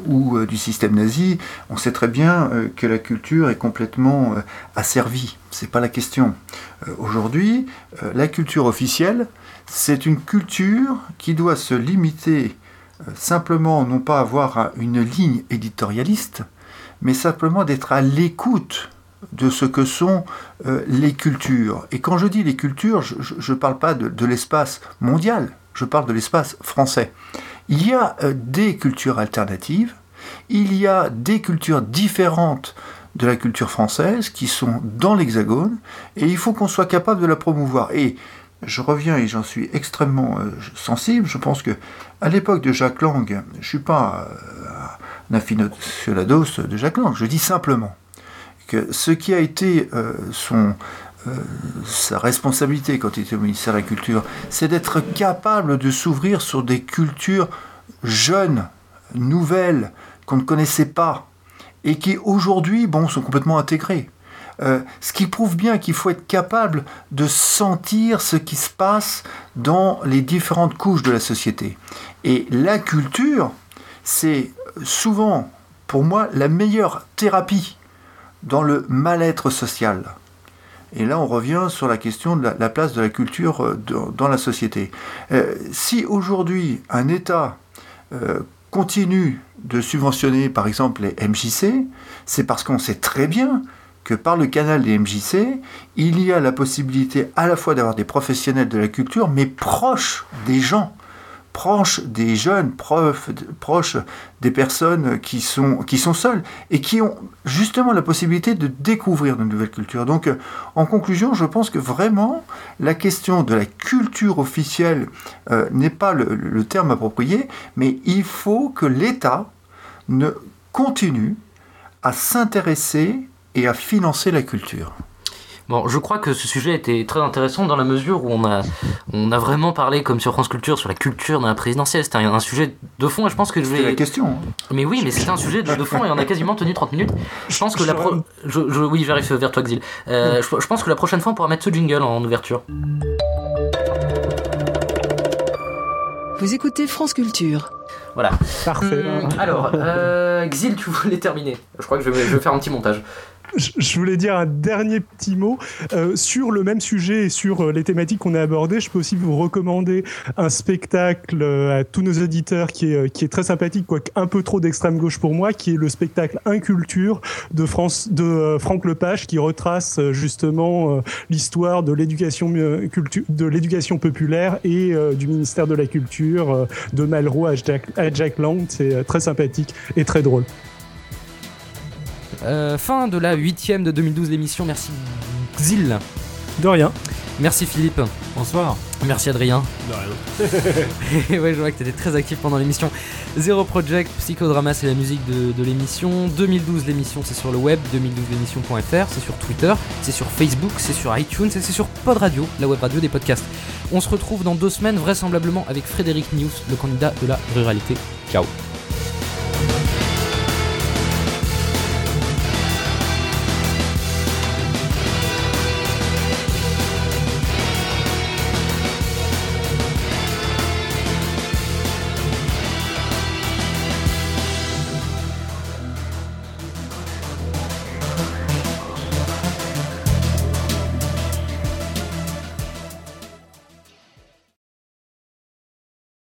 ou, 0.05 0.45
du 0.45 0.57
système 0.57 0.95
nazi, 0.95 1.39
on 1.69 1.77
sait 1.77 1.91
très 1.91 2.07
bien 2.07 2.51
que 2.75 2.85
la 2.85 2.99
culture 2.99 3.49
est 3.49 3.55
complètement 3.55 4.35
asservie. 4.75 5.37
C'est 5.49 5.71
pas 5.71 5.79
la 5.79 5.89
question. 5.89 6.35
Aujourd'hui, 6.99 7.65
la 8.13 8.27
culture 8.27 8.65
officielle, 8.65 9.27
c'est 9.65 10.05
une 10.05 10.19
culture 10.19 10.99
qui 11.17 11.33
doit 11.33 11.55
se 11.55 11.73
limiter 11.73 12.55
simplement 13.15 13.83
non 13.83 13.99
pas 13.99 14.19
avoir 14.19 14.71
une 14.77 15.01
ligne 15.01 15.43
éditorialiste, 15.49 16.43
mais 17.01 17.13
simplement 17.13 17.63
d'être 17.63 17.91
à 17.91 18.01
l'écoute 18.01 18.89
de 19.33 19.49
ce 19.49 19.65
que 19.65 19.85
sont 19.85 20.23
euh, 20.65 20.83
les 20.87 21.13
cultures. 21.13 21.87
Et 21.91 21.99
quand 21.99 22.17
je 22.17 22.27
dis 22.27 22.43
les 22.43 22.55
cultures, 22.55 23.01
je 23.01 23.51
ne 23.51 23.57
parle 23.57 23.79
pas 23.79 23.93
de, 23.93 24.25
l'espace 24.25 24.81
mondial, 25.01 25.51
je 25.73 25.85
parle 25.85 26.05
de 26.05 26.13
l'espace 26.13 26.57
français. 26.61 27.11
Il 27.69 27.85
y 27.87 27.93
a 27.93 28.15
euh, 28.23 28.33
des 28.35 28.77
cultures 28.77 29.19
alternatives, 29.19 29.95
il 30.49 30.73
y 30.73 30.87
a 30.87 31.09
des 31.09 31.41
cultures 31.41 31.81
différentes 31.81 32.75
de 33.15 33.25
la 33.25 33.35
culture 33.35 33.71
française 33.71 34.29
qui 34.29 34.47
sont 34.47 34.81
dans 34.83 35.15
l'hexagone, 35.15 35.77
et 36.15 36.27
il 36.27 36.37
faut 36.37 36.53
qu'on 36.53 36.67
soit 36.67 36.85
capable 36.85 37.21
de 37.21 37.25
la 37.25 37.35
promouvoir. 37.35 37.91
Et 37.93 38.15
je 38.63 38.81
reviens 38.81 39.17
et 39.17 39.27
j'en 39.27 39.43
suis 39.43 39.69
extrêmement 39.73 40.39
euh, 40.39 40.51
sensible, 40.75 41.27
je 41.27 41.37
pense 41.37 41.63
que 41.63 41.71
à 42.21 42.29
l'époque 42.29 42.61
de 42.61 42.71
Jacques 42.71 43.01
Lang, 43.01 43.43
je 43.53 43.57
ne 43.57 43.63
suis 43.63 43.79
pas 43.79 44.27
un 45.31 45.35
aficionados 45.35 46.45
de 46.59 46.77
Jacques 46.77 46.97
Lang, 46.97 47.15
je 47.15 47.25
dis 47.25 47.39
simplement 47.39 47.95
ce 48.91 49.11
qui 49.11 49.33
a 49.33 49.39
été 49.39 49.89
euh, 49.93 50.13
son, 50.31 50.75
euh, 51.27 51.35
sa 51.85 52.19
responsabilité 52.19 52.99
quand 52.99 53.17
il 53.17 53.23
était 53.23 53.35
au 53.35 53.39
ministère 53.39 53.73
de 53.73 53.79
la 53.79 53.83
Culture, 53.83 54.23
c'est 54.49 54.67
d'être 54.67 54.99
capable 54.99 55.77
de 55.77 55.91
s'ouvrir 55.91 56.41
sur 56.41 56.63
des 56.63 56.81
cultures 56.81 57.49
jeunes, 58.03 58.67
nouvelles, 59.15 59.91
qu'on 60.25 60.37
ne 60.37 60.41
connaissait 60.41 60.87
pas, 60.87 61.27
et 61.83 61.97
qui 61.97 62.17
aujourd'hui 62.17 62.87
bon, 62.87 63.07
sont 63.07 63.21
complètement 63.21 63.57
intégrées. 63.57 64.09
Euh, 64.61 64.79
ce 65.01 65.13
qui 65.13 65.27
prouve 65.27 65.55
bien 65.55 65.77
qu'il 65.77 65.93
faut 65.93 66.09
être 66.09 66.25
capable 66.25 66.83
de 67.11 67.27
sentir 67.27 68.21
ce 68.21 68.35
qui 68.35 68.55
se 68.55 68.69
passe 68.69 69.23
dans 69.55 69.99
les 70.03 70.21
différentes 70.21 70.75
couches 70.75 71.03
de 71.03 71.11
la 71.11 71.19
société. 71.19 71.77
Et 72.23 72.47
la 72.49 72.79
culture, 72.79 73.51
c'est 74.03 74.51
souvent, 74.83 75.51
pour 75.85 76.03
moi, 76.03 76.27
la 76.33 76.47
meilleure 76.47 77.05
thérapie 77.15 77.76
dans 78.47 78.63
le 78.63 78.85
mal-être 78.89 79.49
social. 79.49 80.03
Et 80.95 81.05
là, 81.05 81.19
on 81.19 81.27
revient 81.27 81.67
sur 81.69 81.87
la 81.87 81.97
question 81.97 82.37
de 82.37 82.49
la, 82.57 82.69
place 82.69 82.93
de 82.93 83.01
la 83.01 83.09
culture 83.09 83.63
euh, 83.63 83.75
dans, 83.75 84.27
la 84.27 84.37
société. 84.37 84.91
Euh, 85.31 85.55
si 85.71 86.05
aujourd'hui 86.05 86.81
un 86.89 87.09
État 87.09 87.57
euh, 88.13 88.39
continue 88.71 89.41
de 89.63 89.81
subventionner, 89.81 90.49
par 90.49 90.67
exemple, 90.67 91.01
les 91.01 91.27
MJC, 91.27 91.85
c'est 92.25 92.45
parce 92.45 92.63
qu'on 92.63 92.79
sait 92.79 92.95
très 92.95 93.27
bien 93.27 93.63
que 94.05 94.13
par 94.13 94.37
le 94.37 94.47
canal 94.47 94.83
des 94.83 94.97
MJC, 94.97 95.59
il 95.97 96.21
y 96.21 96.31
a 96.31 96.39
la 96.39 96.53
possibilité 96.53 97.29
à 97.35 97.47
la 97.47 97.57
fois 97.57 97.75
d'avoir 97.75 97.95
des 97.95 98.05
professionnels 98.05 98.69
de 98.69 98.77
la 98.77 98.87
culture, 98.87 99.27
mais 99.27 99.45
proches 99.45 100.25
des 100.45 100.61
gens 100.61 100.95
proche 101.57 102.01
des 102.01 102.35
jeunes, 102.35 102.73
proche 102.75 103.97
des 104.41 104.51
personnes 104.51 105.19
qui 105.19 105.41
sont, 105.41 105.77
qui 105.77 105.97
sont 105.97 106.13
seules 106.13 106.43
et 106.69 106.81
qui 106.81 107.01
ont 107.01 107.15
justement 107.45 107.93
la 107.93 108.03
possibilité 108.03 108.53
de 108.53 108.67
découvrir 108.67 109.37
de 109.37 109.43
nouvelles 109.43 109.71
cultures. 109.71 110.05
Donc, 110.05 110.29
en 110.75 110.85
conclusion, 110.85 111.33
je 111.33 111.45
pense 111.45 111.71
que 111.71 111.79
vraiment, 111.79 112.45
la 112.79 112.93
question 112.93 113.41
de 113.41 113.55
la 113.55 113.65
culture 113.65 114.37
officielle 114.37 115.07
euh, 115.49 115.67
n'est 115.71 115.89
pas 115.89 116.13
le, 116.13 116.63
terme 116.63 116.91
approprié, 116.91 117.47
mais 117.75 117.97
il 118.05 118.23
faut 118.23 118.69
que 118.69 118.85
l'État 118.85 119.49
ne 120.09 120.29
continue 120.71 121.37
à 122.03 122.13
s'intéresser 122.13 123.27
et 123.55 123.67
à 123.67 123.73
financer 123.73 124.29
la 124.29 124.43
culture. 124.43 124.93
Bon, 125.69 125.85
je 125.89 125.97
crois 125.97 126.17
que 126.17 126.33
ce 126.33 126.47
sujet 126.47 126.73
était 126.73 127.05
très 127.05 127.19
intéressant 127.19 127.65
dans 127.65 127.75
la 127.75 127.83
mesure 127.83 128.23
où 128.23 128.31
on 128.31 128.45
a, 128.45 128.61
on 129.11 129.33
a 129.33 129.37
vraiment 129.37 129.73
parlé, 129.73 130.01
comme 130.01 130.21
sur 130.21 130.31
France 130.31 130.47
Culture, 130.47 130.79
sur 130.79 130.87
la 130.87 130.95
culture 130.95 131.41
dans 131.41 131.47
la 131.47 131.55
présidentielle. 131.55 132.05
C'était 132.05 132.19
un, 132.19 132.39
sujet 132.39 132.77
de 132.99 133.07
fond 133.09 133.27
et 133.27 133.29
je 133.29 133.35
pense 133.35 133.51
que 133.51 133.61
je 133.61 133.67
vais. 133.67 133.81
la 133.83 133.93
question. 133.93 134.27
Hein. 134.27 134.37
Mais 134.71 134.85
oui, 134.85 135.01
mais 135.03 135.11
c'était 135.11 135.29
un 135.29 135.35
sujet 135.35 135.63
de, 135.63 135.83
fond 135.83 136.05
et 136.05 136.09
on 136.09 136.17
a 136.17 136.23
quasiment 136.23 136.55
tenu 136.55 136.73
30 136.73 136.93
minutes. 136.93 137.11
Je 137.49 137.57
pense 137.57 137.75
que 137.75 137.83
la 137.83 137.95
pro... 137.95 138.15
je, 138.45 138.59
Oui, 138.61 139.03
j'arrive 139.05 139.29
vers 139.33 139.51
toi, 139.51 139.61
Xil. 139.61 139.81
Euh, 140.07 140.41
je, 140.41 140.67
pense 140.67 140.83
que 140.83 140.89
la 140.89 140.95
prochaine 140.95 141.19
fois, 141.19 141.33
on 141.33 141.35
pourra 141.35 141.49
mettre 141.49 141.65
ce 141.65 141.69
jingle 141.69 142.01
en 142.01 142.23
ouverture. 142.23 142.63
Vous 146.39 146.53
écoutez 146.53 146.87
France 146.87 147.13
Culture. 147.13 147.71
Voilà. 148.13 148.31
Parfait. 148.63 149.03
Hum, 149.05 149.29
alors, 149.37 149.71
euh, 149.73 150.47
Xil, 150.47 150.75
tu 150.75 150.89
voulais 150.89 151.17
terminer. 151.17 151.57
Je 151.77 151.85
crois 151.85 151.97
que 151.97 152.03
je 152.05 152.09
vais, 152.09 152.25
je 152.25 152.35
vais 152.35 152.41
faire 152.41 152.53
un 152.53 152.59
petit 152.59 152.69
montage 152.69 153.03
je 153.55 153.99
voulais 153.99 154.17
dire 154.17 154.35
un 154.35 154.45
dernier 154.45 154.99
petit 154.99 155.35
mot 155.35 155.57
euh, 155.93 156.15
sur 156.15 156.51
le 156.51 156.63
même 156.63 156.81
sujet 156.81 157.25
et 157.25 157.29
sur 157.29 157.61
euh, 157.61 157.71
les 157.71 157.83
thématiques 157.83 158.19
qu'on 158.19 158.35
a 158.35 158.41
abordées. 158.41 158.79
Je 158.79 158.89
peux 158.89 158.99
aussi 158.99 159.15
vous 159.15 159.37
recommander 159.37 160.03
un 160.37 160.49
spectacle 160.49 161.41
euh, 161.41 161.79
à 161.79 161.83
tous 161.83 162.01
nos 162.01 162.13
auditeurs 162.13 162.67
qui 162.67 162.93
est, 162.93 163.09
qui 163.09 163.25
est 163.25 163.29
très 163.29 163.43
sympathique, 163.43 163.85
quoique 163.87 164.11
un 164.15 164.27
peu 164.27 164.43
trop 164.43 164.59
d'extrême 164.59 164.97
gauche 164.97 165.19
pour 165.19 165.33
moi, 165.33 165.53
qui 165.53 165.73
est 165.73 165.77
le 165.77 165.89
spectacle 165.89 166.39
Inculture 166.45 167.21
de, 167.53 167.65
France, 167.65 168.09
de 168.11 168.57
Franck 168.59 168.85
Lepage 168.85 169.27
qui 169.27 169.37
retrace 169.37 169.99
justement 170.11 171.01
l'histoire 171.29 171.83
de 171.83 171.93
l'éducation 171.93 173.97
populaire 173.97 174.59
et 174.63 174.93
du 175.15 175.27
ministère 175.27 175.67
de 175.67 175.75
la 175.75 175.85
Culture 175.85 176.67
de 176.93 177.03
Malraux 177.03 177.47
à 177.47 177.55
Jack, 177.55 177.83
à 177.95 178.11
Jack 178.11 178.37
Lang. 178.37 178.65
C'est 178.69 179.05
très 179.05 179.19
sympathique 179.19 179.73
et 179.95 180.05
très 180.05 180.21
drôle. 180.21 180.43
Euh, 182.43 182.77
fin 182.77 183.07
de 183.07 183.17
la 183.17 183.33
huitième 183.33 183.83
de 183.83 183.91
2012 183.91 184.29
l'émission. 184.29 184.65
Merci 184.65 184.89
Xil. 185.57 185.99
De 186.59 186.67
rien. 186.67 186.91
Merci 187.39 187.65
Philippe. 187.65 188.01
Bonsoir. 188.35 188.75
Merci 189.05 189.29
Adrien. 189.29 189.63
De 189.89 189.93
rien. 189.93 191.39
ouais, 191.41 191.53
je 191.53 191.59
vois 191.59 191.71
que 191.71 191.77
tu 191.77 191.83
étais 191.83 191.91
très 191.97 192.15
actif 192.15 192.39
pendant 192.39 192.57
l'émission. 192.57 192.89
Zero 193.37 193.63
Project, 193.63 194.11
Psychodrama, 194.17 194.73
c'est 194.73 194.87
la 194.87 194.95
musique 194.95 195.21
de, 195.27 195.63
l'émission. 195.63 196.27
2012 196.29 196.87
l'émission, 196.87 197.21
c'est 197.23 197.35
sur 197.35 197.51
le 197.51 197.57
web. 197.57 197.79
2012 197.91 198.23
l'émission.fr, 198.31 199.07
c'est 199.11 199.23
sur 199.23 199.35
Twitter, 199.35 199.73
c'est 200.01 200.11
sur 200.11 200.25
Facebook, 200.25 200.71
c'est 200.77 200.93
sur 200.93 201.15
iTunes 201.15 201.47
et 201.47 201.61
c'est 201.61 201.73
sur 201.73 201.85
Pod 201.87 202.17
Radio, 202.17 202.47
la 202.59 202.67
web 202.67 202.79
radio 202.81 202.99
des 202.99 203.09
podcasts. 203.09 203.45
On 203.91 204.01
se 204.01 204.09
retrouve 204.09 204.43
dans 204.43 204.55
deux 204.55 204.71
semaines, 204.71 204.97
vraisemblablement 204.97 205.65
avec 205.69 205.85
Frédéric 205.85 206.33
News, 206.33 206.49
le 206.69 206.75
candidat 206.75 207.13
de 207.21 207.27
la 207.27 207.39
ruralité. 207.55 207.93
Ciao. 208.31 208.45